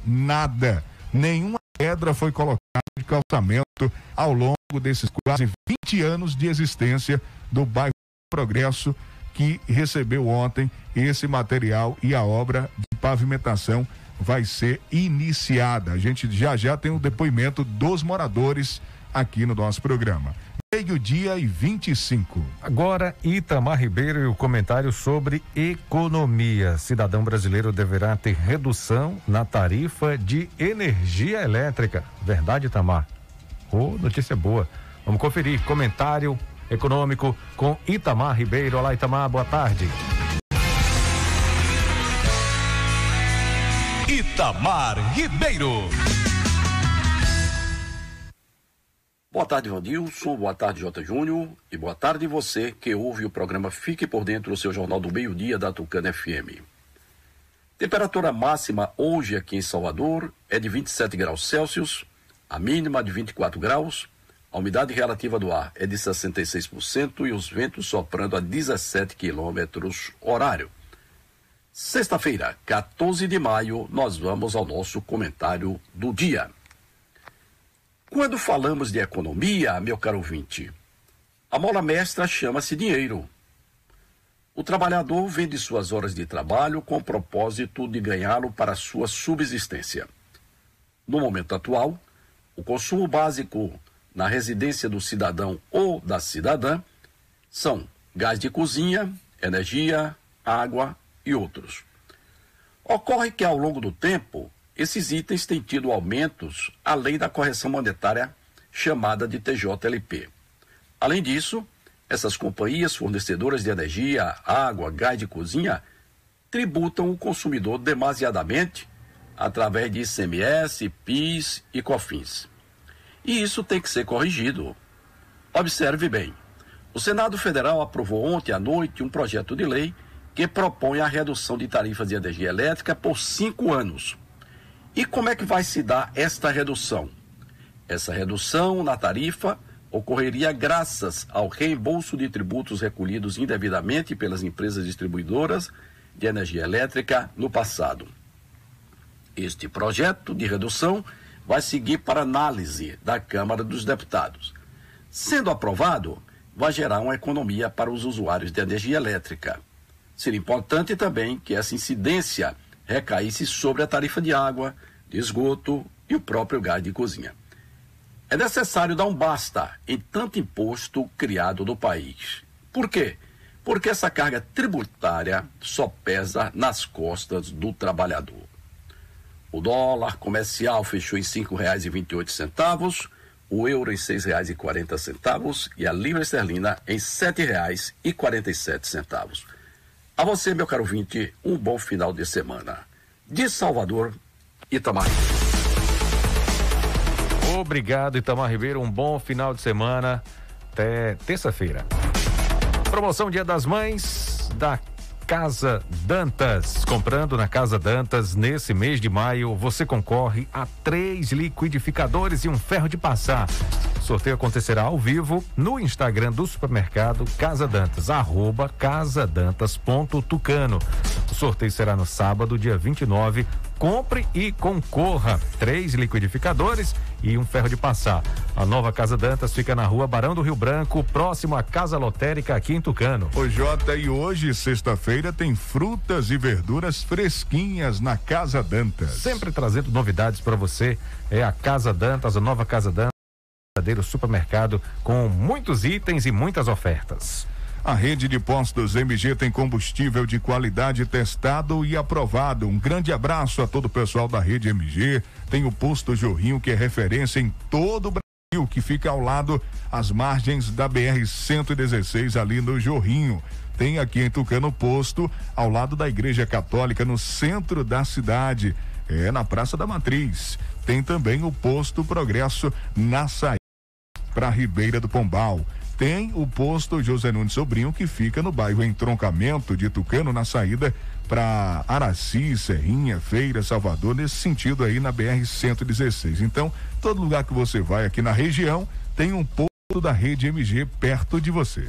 nada. 0.05 0.84
Nenhuma 1.13 1.60
pedra 1.77 2.13
foi 2.13 2.32
colocada 2.32 2.60
de 2.98 3.05
calçamento 3.05 3.91
ao 4.15 4.34
longo 4.34 4.55
desses 4.82 5.10
quase 5.24 5.50
20 5.86 6.01
anos 6.01 6.36
de 6.36 6.48
existência 6.48 7.22
do 7.51 7.65
bairro 7.65 7.91
Progresso, 8.29 8.96
que 9.34 9.62
recebeu 9.67 10.27
ontem 10.27 10.70
esse 10.96 11.27
material 11.27 11.98
e 12.01 12.15
a 12.15 12.24
obra 12.24 12.70
de 12.77 12.98
pavimentação 13.00 13.88
vai 14.20 14.44
ser 14.46 14.82
iniciada. 14.91 15.91
A 15.91 15.98
gente 15.98 16.29
já 16.32 16.55
já 16.55 16.75
tem 16.75 16.91
o 16.91 17.00
depoimento 17.00 17.63
dos 17.63 18.01
moradores 18.01 18.82
aqui 19.13 19.46
no 19.46 19.53
nosso 19.53 19.82
programa. 19.82 20.36
Meio-dia 20.75 21.38
e 21.38 21.46
25. 21.46 22.46
Agora, 22.62 23.15
Itamar 23.24 23.79
Ribeiro 23.79 24.20
e 24.20 24.25
o 24.25 24.36
comentário 24.36 24.91
sobre 24.91 25.41
economia. 25.55 26.77
Cidadão 26.77 27.24
brasileiro 27.24 27.72
deverá 27.72 28.17
ter 28.17 28.36
redução 28.36 29.17
na 29.25 29.46
tarifa 29.46 30.17
de 30.17 30.50
energia 30.60 31.41
elétrica. 31.44 32.03
Verdade, 32.22 32.67
Itamar? 32.67 33.08
Oh, 33.72 33.98
notícia 33.98 34.36
boa. 34.36 34.67
Vamos 35.05 35.22
conferir. 35.22 35.63
Comentário 35.63 36.38
econômico 36.70 37.34
com 37.55 37.77
Itamar 37.88 38.36
Ribeiro. 38.36 38.77
Olá, 38.77 38.94
Itamar, 38.94 39.29
boa 39.29 39.46
tarde. 39.46 39.88
Itamar 44.10 45.13
Ribeiro. 45.13 45.89
Boa 49.35 49.45
tarde, 49.45 49.67
Vandilson. 49.67 50.37
Boa 50.37 50.53
tarde, 50.53 50.79
J. 50.79 51.03
Júnior. 51.03 51.49
E 51.69 51.75
boa 51.75 51.93
tarde 51.93 52.25
você 52.25 52.71
que 52.71 52.95
ouve 52.95 53.25
o 53.25 53.29
programa 53.29 53.69
Fique 53.69 54.07
por 54.07 54.23
Dentro 54.23 54.49
do 54.49 54.55
seu 54.55 54.71
Jornal 54.71 54.97
do 54.97 55.11
Meio-Dia 55.11 55.57
da 55.57 55.73
Tucana 55.73 56.13
FM. 56.13 56.63
Temperatura 57.77 58.31
máxima 58.31 58.93
hoje 58.95 59.35
aqui 59.35 59.57
em 59.57 59.61
Salvador 59.61 60.33
é 60.49 60.57
de 60.57 60.69
27 60.69 61.17
graus 61.17 61.45
Celsius, 61.45 62.05
a 62.49 62.57
mínima 62.57 63.03
de 63.03 63.11
24 63.11 63.59
graus, 63.59 64.07
a 64.49 64.57
umidade 64.57 64.93
relativa 64.93 65.37
do 65.37 65.51
ar 65.51 65.73
é 65.75 65.85
de 65.85 65.97
66% 65.97 67.27
e 67.27 67.33
os 67.33 67.49
ventos 67.49 67.87
soprando 67.87 68.37
a 68.37 68.39
17 68.39 69.17
quilômetros 69.17 70.13
horário. 70.21 70.71
Sexta-feira, 71.73 72.57
14 72.65 73.27
de 73.27 73.37
maio, 73.37 73.85
nós 73.91 74.15
vamos 74.15 74.55
ao 74.55 74.65
nosso 74.65 75.01
comentário 75.01 75.77
do 75.93 76.13
dia. 76.13 76.49
Quando 78.09 78.38
falamos 78.38 78.91
de 78.91 79.00
economia, 79.00 79.79
meu 79.79 79.97
caro 79.97 80.17
ouvinte, 80.17 80.71
a 81.50 81.57
mola 81.57 81.81
mestra 81.81 82.27
chama-se 82.27 82.75
dinheiro. 82.75 83.27
O 84.53 84.63
trabalhador 84.63 85.27
vende 85.27 85.57
suas 85.57 85.91
horas 85.91 86.13
de 86.13 86.25
trabalho 86.25 86.81
com 86.81 86.97
o 86.97 87.03
propósito 87.03 87.88
de 87.88 88.00
ganhá-lo 88.00 88.51
para 88.51 88.75
sua 88.75 89.07
subsistência. 89.07 90.07
No 91.07 91.19
momento 91.19 91.55
atual, 91.55 92.00
o 92.55 92.63
consumo 92.63 93.07
básico 93.07 93.77
na 94.13 94.27
residência 94.27 94.88
do 94.88 95.01
cidadão 95.01 95.59
ou 95.69 96.00
da 96.00 96.19
cidadã 96.19 96.81
são 97.50 97.88
gás 98.15 98.39
de 98.39 98.50
cozinha, 98.50 99.12
energia, 99.41 100.15
água 100.45 100.95
e 101.25 101.33
outros. 101.35 101.83
Ocorre 102.83 103.31
que 103.31 103.43
ao 103.43 103.57
longo 103.57 103.81
do 103.81 103.91
tempo, 103.91 104.50
esses 104.75 105.12
itens 105.12 105.46
têm 105.46 105.62
tido 105.62 105.91
aumentos 105.91 106.72
além 106.84 107.17
da 107.17 107.29
correção 107.29 107.72
monetária 107.72 108.36
chamada 108.72 109.27
de 109.27 109.39
TJLP. 109.39 110.27
Além 111.00 111.24
disso, 111.24 111.65
essas 112.10 112.36
companhias 112.36 112.96
fornecedoras 112.96 113.63
de 113.63 113.70
energia, 113.70 114.36
água, 114.46 114.91
gás 114.91 115.17
de 115.17 115.25
cozinha 115.25 115.82
tributam 116.51 117.10
o 117.10 117.17
consumidor 117.17 117.77
demasiadamente 117.77 118.88
através 119.38 119.91
de 119.91 120.01
ICMS, 120.01 120.89
PIS 121.03 121.63
e 121.74 121.82
COFINS. 121.82 122.48
E 123.24 123.41
isso 123.41 123.63
tem 123.63 123.82
que 123.82 123.89
ser 123.89 124.05
corrigido. 124.05 124.75
Observe 125.53 126.08
bem. 126.10 126.34
O 126.94 127.00
Senado 127.00 127.38
Federal 127.38 127.82
aprovou 127.82 128.24
ontem 128.25 128.51
à 128.51 128.60
noite 128.60 129.03
um 129.03 129.10
projeto 129.10 129.55
de 129.55 129.65
lei 129.65 129.94
que 130.34 130.48
propõe 130.48 131.00
a 131.00 131.08
redução 131.08 131.58
de 131.58 131.67
tarifas 131.67 132.10
de 132.10 132.15
energia 132.15 132.50
elétrica 132.50 132.94
por 132.94 133.17
cinco 133.17 133.74
anos. 133.74 134.17
E 134.95 135.03
como 135.03 135.27
é 135.27 135.35
que 135.35 135.43
vai 135.43 135.61
se 135.61 135.83
dar 135.83 136.09
esta 136.15 136.49
redução? 136.49 137.09
Essa 137.85 138.13
redução 138.13 138.81
na 138.81 138.95
tarifa 138.95 139.59
ocorreria 139.91 140.53
graças 140.53 141.27
ao 141.29 141.49
reembolso 141.49 142.15
de 142.15 142.29
tributos 142.29 142.79
recolhidos 142.79 143.37
indevidamente 143.37 144.15
pelas 144.15 144.41
empresas 144.41 144.85
distribuidoras 144.85 145.69
de 146.15 146.27
energia 146.27 146.63
elétrica 146.63 147.29
no 147.35 147.49
passado. 147.49 148.07
Este 149.35 149.67
projeto 149.67 150.33
de 150.33 150.47
redução 150.47 151.03
vai 151.45 151.61
seguir 151.61 151.97
para 151.97 152.21
análise 152.21 152.97
da 153.03 153.19
Câmara 153.19 153.65
dos 153.65 153.83
Deputados. 153.83 154.53
Sendo 155.11 155.49
aprovado, 155.49 156.23
vai 156.55 156.71
gerar 156.71 157.01
uma 157.01 157.15
economia 157.15 157.69
para 157.69 157.91
os 157.91 158.05
usuários 158.05 158.49
de 158.49 158.61
energia 158.61 158.95
elétrica. 158.95 159.59
Seria 160.15 160.39
importante 160.39 160.95
também 160.95 161.37
que 161.37 161.53
essa 161.53 161.75
incidência 161.75 162.55
recaísse 162.85 163.45
sobre 163.45 163.83
a 163.83 163.87
tarifa 163.87 164.21
de 164.21 164.33
água, 164.33 164.75
de 165.09 165.17
esgoto 165.17 165.85
e 166.09 166.15
o 166.15 166.21
próprio 166.21 166.61
gás 166.61 166.83
de 166.83 166.91
cozinha. 166.91 167.33
É 168.29 168.37
necessário 168.37 168.95
dar 168.95 169.05
um 169.05 169.13
basta 169.13 169.73
em 169.87 169.99
tanto 169.99 170.39
imposto 170.39 171.07
criado 171.17 171.65
no 171.65 171.75
país. 171.75 172.43
Por 172.71 172.87
quê? 172.89 173.17
Porque 173.63 173.89
essa 173.89 174.09
carga 174.09 174.45
tributária 174.53 175.45
só 175.61 175.87
pesa 176.03 176.51
nas 176.53 176.85
costas 176.85 177.51
do 177.51 177.73
trabalhador. 177.73 178.43
O 179.51 179.61
dólar 179.61 180.17
comercial 180.17 180.83
fechou 180.83 181.17
em 181.17 181.21
R$ 181.21 181.27
5,28, 181.27 183.09
o 183.49 183.69
euro 183.69 183.91
em 183.91 183.95
R$ 183.95 184.01
6,40 184.01 185.69
e 185.77 185.87
a 185.87 185.93
libra 185.93 186.23
esterlina 186.23 186.77
em 186.87 186.95
R$ 186.95 186.99
7,47. 186.99 189.54
A 190.17 190.24
você, 190.24 190.53
meu 190.53 190.65
caro 190.65 190.86
vinte, 190.86 191.34
um 191.43 191.57
bom 191.57 191.77
final 191.77 192.13
de 192.13 192.25
semana. 192.25 192.79
De 193.27 193.50
Salvador, 193.50 194.13
Itamar. 194.72 195.07
Obrigado, 197.60 198.18
Itamar 198.18 198.50
Ribeiro. 198.50 198.81
Um 198.81 198.89
bom 198.89 199.20
final 199.20 199.53
de 199.53 199.61
semana. 199.61 200.24
Até 200.72 201.16
terça-feira. 201.25 201.85
Promoção 202.89 203.29
Dia 203.29 203.44
das 203.44 203.66
Mães 203.66 204.50
da 204.55 204.79
Casa 205.27 205.83
Dantas. 206.05 206.85
Comprando 206.85 207.35
na 207.35 207.50
Casa 207.50 207.77
Dantas 207.77 208.35
nesse 208.35 208.74
mês 208.74 209.01
de 209.01 209.09
maio, 209.09 209.53
você 209.53 209.85
concorre 209.85 210.48
a 210.53 210.66
três 210.81 211.33
liquidificadores 211.33 212.46
e 212.46 212.50
um 212.50 212.57
ferro 212.57 212.87
de 212.87 212.96
passar. 212.96 213.48
O 214.05 214.07
sorteio 214.07 214.35
acontecerá 214.35 214.83
ao 214.83 215.00
vivo 215.00 215.44
no 215.57 215.79
Instagram 215.79 216.31
do 216.31 216.46
supermercado 216.46 217.25
Casa 217.39 217.68
Dantas, 217.68 218.11
arroba 218.11 218.70
casadantas.tucano. 218.70 220.77
O 221.31 221.33
sorteio 221.33 221.72
será 221.72 221.96
no 221.96 222.05
sábado, 222.05 222.55
dia 222.55 222.77
29. 222.77 223.48
Compre 223.79 224.27
e 224.31 224.51
concorra. 224.51 225.41
Três 225.57 225.96
liquidificadores 225.96 226.94
e 227.24 227.35
um 227.35 227.44
ferro 227.44 227.68
de 227.68 227.75
passar. 227.75 228.22
A 228.55 228.63
nova 228.63 228.94
Casa 228.94 229.18
Dantas 229.18 229.51
fica 229.51 229.74
na 229.74 229.87
rua 229.87 230.05
Barão 230.05 230.35
do 230.35 230.44
Rio 230.44 230.55
Branco, 230.55 231.03
próximo 231.03 231.55
à 231.55 231.63
Casa 231.63 231.98
Lotérica 231.98 232.55
aqui 232.55 232.75
em 232.75 232.81
Tucano. 232.81 233.31
Ô 233.33 233.50
Jota, 233.50 233.96
e 233.96 234.07
hoje, 234.07 234.53
sexta-feira, 234.53 235.33
tem 235.33 235.55
frutas 235.55 236.29
e 236.29 236.37
verduras 236.37 237.01
fresquinhas 237.01 238.00
na 238.00 238.18
Casa 238.18 238.61
Dantas. 238.61 239.13
Sempre 239.13 239.51
trazendo 239.51 239.89
novidades 239.89 240.39
para 240.39 240.55
você. 240.55 240.96
É 241.31 241.44
a 241.44 241.51
Casa 241.51 241.91
Dantas, 241.91 242.37
a 242.37 242.39
nova 242.39 242.63
Casa 242.63 242.91
Dantas, 242.91 243.14
verdadeiro 243.77 244.01
supermercado 244.01 244.81
com 245.03 245.27
muitos 245.27 245.83
itens 245.83 246.25
e 246.25 246.31
muitas 246.31 246.70
ofertas. 246.70 247.46
A 247.83 247.94
rede 247.94 248.25
de 248.25 248.40
postos 248.40 248.96
MG 248.96 249.35
tem 249.35 249.51
combustível 249.51 250.25
de 250.25 250.40
qualidade 250.40 251.05
testado 251.05 251.83
e 251.83 251.98
aprovado. 251.98 252.70
Um 252.70 252.79
grande 252.79 253.11
abraço 253.11 253.61
a 253.61 253.68
todo 253.68 253.85
o 253.85 253.90
pessoal 253.90 254.29
da 254.29 254.40
rede 254.40 254.70
MG. 254.70 255.22
Tem 255.50 255.66
o 255.66 255.74
posto 255.74 256.16
Jorrinho, 256.16 256.61
que 256.61 256.72
é 256.72 256.74
referência 256.74 257.42
em 257.42 257.53
todo 257.70 258.07
o 258.07 258.11
Brasil, 258.11 258.66
que 258.66 258.79
fica 258.79 259.09
ao 259.09 259.20
lado, 259.20 259.61
às 259.92 260.09
margens 260.09 260.72
da 260.72 260.88
BR-116, 260.88 262.40
ali 262.40 262.61
no 262.61 262.79
Jorrinho. 262.79 263.44
Tem 263.77 264.00
aqui 264.00 264.22
em 264.22 264.29
Tucano 264.29 264.72
Posto, 264.72 265.29
ao 265.53 265.70
lado 265.70 265.98
da 265.98 266.07
Igreja 266.07 266.46
Católica, 266.46 267.03
no 267.03 267.18
centro 267.18 267.83
da 267.83 268.05
cidade. 268.05 268.74
É 269.09 269.33
na 269.33 269.44
Praça 269.44 269.75
da 269.75 269.85
Matriz. 269.85 270.57
Tem 270.85 271.03
também 271.03 271.44
o 271.44 271.51
posto 271.51 272.05
Progresso 272.05 272.72
na 272.96 273.27
saída 273.27 273.64
para 274.35 274.50
Ribeira 274.50 275.00
do 275.00 275.07
Pombal 275.07 275.65
tem 275.98 276.29
o 276.35 276.45
posto 276.45 277.01
José 277.01 277.31
Nunes 277.31 277.53
Sobrinho, 277.53 277.93
que 277.93 278.05
fica 278.05 278.43
no 278.43 278.51
bairro 278.51 278.83
Entroncamento 278.83 279.77
de 279.77 279.89
Tucano, 279.89 280.33
na 280.33 280.43
saída 280.43 280.93
para 281.25 281.85
Araci, 281.87 282.57
Serrinha, 282.57 283.21
Feira, 283.21 283.63
Salvador, 283.63 284.13
nesse 284.13 284.35
sentido 284.35 284.83
aí 284.83 285.00
na 285.00 285.13
BR-116. 285.13 286.41
Então, 286.41 286.69
todo 287.01 287.21
lugar 287.21 287.45
que 287.45 287.53
você 287.53 287.79
vai 287.79 288.05
aqui 288.05 288.21
na 288.21 288.33
região 288.33 288.85
tem 289.15 289.31
um 289.31 289.45
posto 289.45 290.01
da 290.01 290.11
rede 290.11 290.48
MG 290.48 290.85
perto 291.00 291.39
de 291.39 291.50
você. 291.50 291.87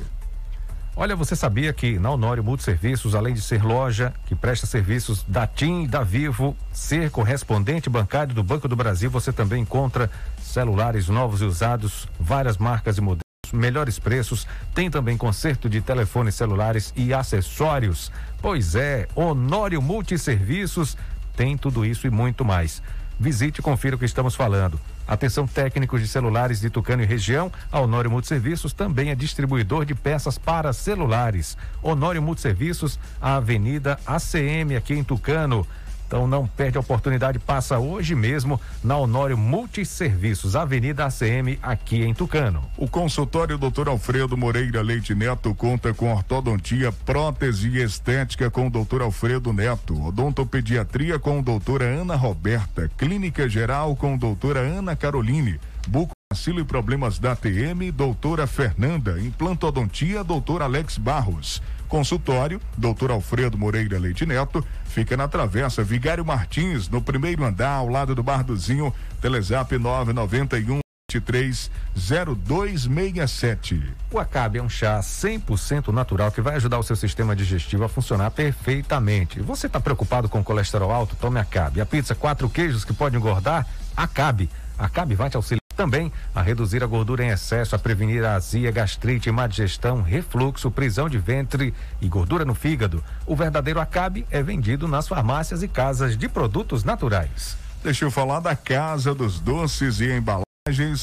Olha, 0.99 1.15
você 1.15 1.37
sabia 1.37 1.75
que 1.75 1.99
na 1.99 2.11
Honório 2.11 2.43
Multiserviços, 2.43 3.15
além 3.15 3.35
de 3.35 3.43
ser 3.43 3.63
loja 3.63 4.15
que 4.25 4.35
presta 4.35 4.67
serviços 4.67 5.23
da 5.29 5.47
TIM 5.47 5.85
e 5.85 5.87
da 5.87 6.03
Vivo, 6.03 6.57
ser 6.73 7.11
correspondente 7.11 7.91
bancário 7.91 8.35
do 8.35 8.43
Banco 8.43 8.67
do 8.67 8.75
Brasil, 8.75 9.11
você 9.11 9.31
também 9.31 9.61
encontra 9.61 10.11
celulares 10.41 11.11
novos 11.11 11.43
e 11.43 11.45
usados, 11.45 12.09
várias 12.19 12.57
marcas 12.57 12.97
e 12.97 13.03
modelos 13.03 13.21
melhores 13.53 13.99
preços, 13.99 14.47
tem 14.75 14.91
também 14.91 15.19
conserto 15.19 15.69
de 15.69 15.83
telefones 15.83 16.35
celulares 16.35 16.95
e 16.97 17.13
acessórios. 17.13 18.11
Pois 18.41 18.75
é, 18.75 19.07
Honório 19.15 19.83
Multiserviços 19.83 20.97
tem 21.37 21.59
tudo 21.59 21.85
isso 21.85 22.07
e 22.07 22.11
muito 22.11 22.43
mais. 22.43 22.83
Visite 23.19 23.61
e 23.61 23.63
confira 23.63 23.97
o 23.97 23.99
que 23.99 24.05
estamos 24.05 24.35
falando. 24.35 24.79
Atenção 25.09 25.47
técnicos 25.47 26.01
de 26.01 26.09
celulares 26.09 26.61
de 26.61 26.69
Tucano 26.69 27.03
e 27.03 27.07
região, 27.07 27.51
a 27.71 27.81
Honório 27.81 28.11
Multiserviços 28.11 28.73
também 28.73 29.11
é 29.11 29.15
distribuidor 29.15 29.85
de 29.85 29.95
peças 29.95 30.37
para 30.37 30.73
celulares. 30.73 31.57
Honório 31.83 32.21
Multiserviços, 32.21 32.99
a 33.21 33.37
Avenida 33.37 33.99
ACM 34.07 34.77
aqui 34.77 34.95
em 34.95 35.05
Tucano. 35.05 35.67
Então 36.07 36.27
não 36.27 36.47
perde 36.47 36.77
a 36.79 36.81
oportunidade, 36.81 37.39
passa 37.39 37.79
hoje 37.79 38.15
mesmo 38.15 38.61
na 38.83 38.97
Honório 38.97 39.37
Multiserviços, 39.37 40.55
Avenida 40.55 41.05
ACM, 41.05 41.59
aqui 41.63 42.03
em 42.03 42.15
Tucano. 42.15 42.63
O 42.77 42.89
consultório 42.89 43.59
Dr. 43.59 43.89
Alfredo 43.89 44.37
Moreira 44.37 44.83
Leite 44.83 45.15
Neto 45.15 45.55
conta 45.55 45.93
com 45.93 46.13
ortodontia, 46.13 46.93
prótese 46.93 47.69
e 47.69 47.83
estética 47.83 48.51
com 48.51 48.69
o 48.69 48.71
Dr. 48.71 49.03
Alfredo 49.03 49.53
Neto, 49.53 50.01
odontopediatria 50.07 51.19
com 51.19 51.43
doutora 51.43 51.85
Ana 51.85 52.15
Roberta, 52.15 52.91
clínica 52.97 53.49
geral 53.49 53.97
com 53.97 54.17
doutora 54.17 54.61
Ana 54.61 54.95
Caroline, 54.95 55.59
buco 55.89 56.17
Vacilo 56.33 56.59
e 56.59 56.65
problemas 56.65 57.21
da 57.21 57.37
TM, 57.37 57.93
doutora 57.93 58.49
Fernanda. 58.49 59.19
Implantodontia, 59.21 60.25
doutor 60.25 60.61
Alex 60.61 60.99
Barros. 60.99 61.63
Consultório, 61.89 62.61
doutor 62.77 63.13
Alfredo 63.13 63.57
Moreira 63.57 63.97
Leite 63.97 64.27
Neto, 64.27 64.65
fica 64.97 65.15
na 65.15 65.29
Travessa 65.29 65.85
Vigário 65.85 66.25
Martins, 66.25 66.89
no 66.89 67.03
primeiro 67.03 67.45
andar, 67.45 67.75
ao 67.75 67.87
lado 67.87 68.15
do 68.15 68.23
Barduzinho, 68.23 68.91
Telezap 69.21 69.77
991 69.77 70.81
230267. 71.07 73.95
O 74.11 74.19
Acabe 74.19 74.57
é 74.57 74.63
um 74.63 74.71
chá 74.71 74.99
100% 75.01 75.93
natural 75.93 76.33
que 76.33 76.41
vai 76.41 76.57
ajudar 76.57 76.79
o 76.79 76.83
seu 76.83 76.97
sistema 76.97 77.37
digestivo 77.37 77.85
a 77.85 77.91
funcionar 77.91 78.31
perfeitamente. 78.31 79.39
Você 79.41 79.67
está 79.67 79.79
preocupado 79.79 80.31
com 80.31 80.43
colesterol 80.43 80.91
alto? 80.91 81.15
Tome 81.17 81.39
Acabe. 81.39 81.83
A 81.83 81.87
pizza 81.87 82.15
quatro 82.15 82.49
queijos 82.49 82.83
que 82.83 82.95
pode 82.95 83.19
engordar? 83.19 83.67
Acabe. 83.95 84.49
Acabe 84.79 85.15
vai 85.15 85.29
te 85.29 85.37
auxiliar 85.37 85.66
também 85.77 86.11
a 86.35 86.43
reduzir 86.43 86.83
a 86.83 86.87
gordura 86.87 87.25
em 87.25 87.29
excesso, 87.29 87.77
a 87.77 87.79
prevenir 87.79 88.25
a 88.25 88.35
azia, 88.35 88.73
gastrite, 88.73 89.31
má 89.31 89.47
digestão, 89.47 90.03
refluxo, 90.03 90.71
prisão 90.71 91.09
de 91.09 91.19
ventre 91.19 91.73
e 92.01 92.09
gordura 92.09 92.45
no 92.45 92.55
fígado. 92.55 93.05
O 93.27 93.37
verdadeiro 93.37 93.79
Acabe 93.79 94.27
é 94.31 94.43
vendido 94.43 94.89
nas 94.89 95.07
farmácias 95.07 95.63
e 95.63 95.69
casas 95.69 96.17
de 96.17 96.29
produtos 96.29 96.83
naturais. 96.83 97.57
Deixa 97.85 98.05
eu 98.05 98.11
falar 98.11 98.41
da 98.41 98.57
Casa 98.57 99.15
dos 99.15 99.39
Doces 99.39 100.01
e 100.01 100.11
Embalagens 100.11 100.47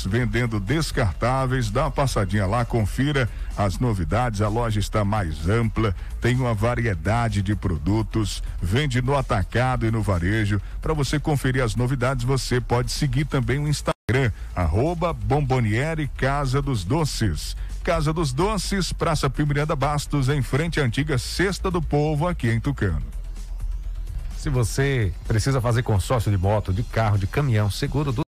vendendo 0.05 0.59
descartáveis. 0.59 1.69
Dá 1.69 1.83
uma 1.83 1.91
passadinha 1.91 2.45
lá, 2.45 2.65
confira 2.65 3.29
as 3.55 3.79
novidades. 3.79 4.41
A 4.41 4.49
loja 4.49 4.79
está 4.79 5.05
mais 5.05 5.47
ampla, 5.47 5.95
tem 6.19 6.35
uma 6.35 6.53
variedade 6.53 7.41
de 7.41 7.55
produtos, 7.55 8.43
vende 8.61 9.01
no 9.01 9.15
atacado 9.15 9.85
e 9.85 9.91
no 9.91 10.01
varejo. 10.01 10.61
Para 10.81 10.93
você 10.93 11.17
conferir 11.17 11.63
as 11.63 11.75
novidades, 11.75 12.25
você 12.25 12.59
pode 12.59 12.91
seguir 12.91 13.23
também 13.23 13.59
o 13.59 13.67
Instagram, 13.67 13.92
arroba 14.53 15.13
Bomboniere 15.13 16.09
Casa 16.09 16.61
dos 16.61 16.83
Doces. 16.83 17.55
Casa 17.83 18.11
dos 18.11 18.33
Doces, 18.33 18.91
Praça 18.91 19.29
Primiranda 19.29 19.75
Bastos, 19.77 20.27
em 20.27 20.41
frente 20.41 20.79
à 20.81 20.83
antiga 20.83 21.17
Cesta 21.17 21.71
do 21.71 21.81
Povo, 21.81 22.27
aqui 22.27 22.49
em 22.49 22.59
Tucano. 22.59 23.01
Se 24.37 24.49
você 24.49 25.13
precisa 25.25 25.61
fazer 25.61 25.83
consórcio 25.83 26.29
de 26.29 26.37
moto, 26.37 26.73
de 26.73 26.83
carro, 26.83 27.17
de 27.17 27.25
caminhão, 27.25 27.71
seguro 27.71 28.11
do 28.11 28.23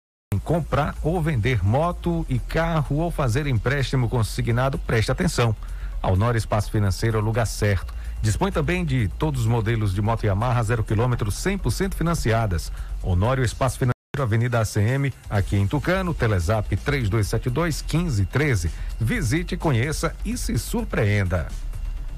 comprar 0.44 0.94
ou 1.02 1.22
vender 1.22 1.64
moto 1.64 2.26
e 2.28 2.38
carro 2.38 2.98
ou 2.98 3.10
fazer 3.10 3.48
empréstimo 3.48 4.10
consignado, 4.10 4.78
preste 4.78 5.10
atenção. 5.12 5.56
A 6.04 6.10
Honor 6.10 6.36
Espaço 6.36 6.70
Financeiro 6.70 7.18
é 7.18 7.22
o 7.22 7.24
lugar 7.24 7.48
certo. 7.48 7.94
Dispõe 8.22 8.52
também 8.52 8.84
de 8.84 9.08
todos 9.18 9.42
os 9.42 9.48
modelos 9.48 9.94
de 9.94 10.02
moto 10.02 10.26
Yamaha 10.26 10.62
zero 10.64 10.84
quilômetro 10.84 11.32
100% 11.32 11.94
financiadas. 11.94 12.72
Honório 13.02 13.44
Espaço 13.44 13.80
Financeiro, 13.80 14.01
Avenida 14.20 14.60
ACM, 14.60 15.14
aqui 15.30 15.56
em 15.56 15.66
Tucano, 15.66 16.14
Telezap 16.14 16.76
3272 16.76 17.82
1513. 17.82 18.70
Visite, 19.00 19.56
conheça 19.56 20.14
e 20.26 20.38
se 20.38 20.60
surpreenda. 20.60 21.48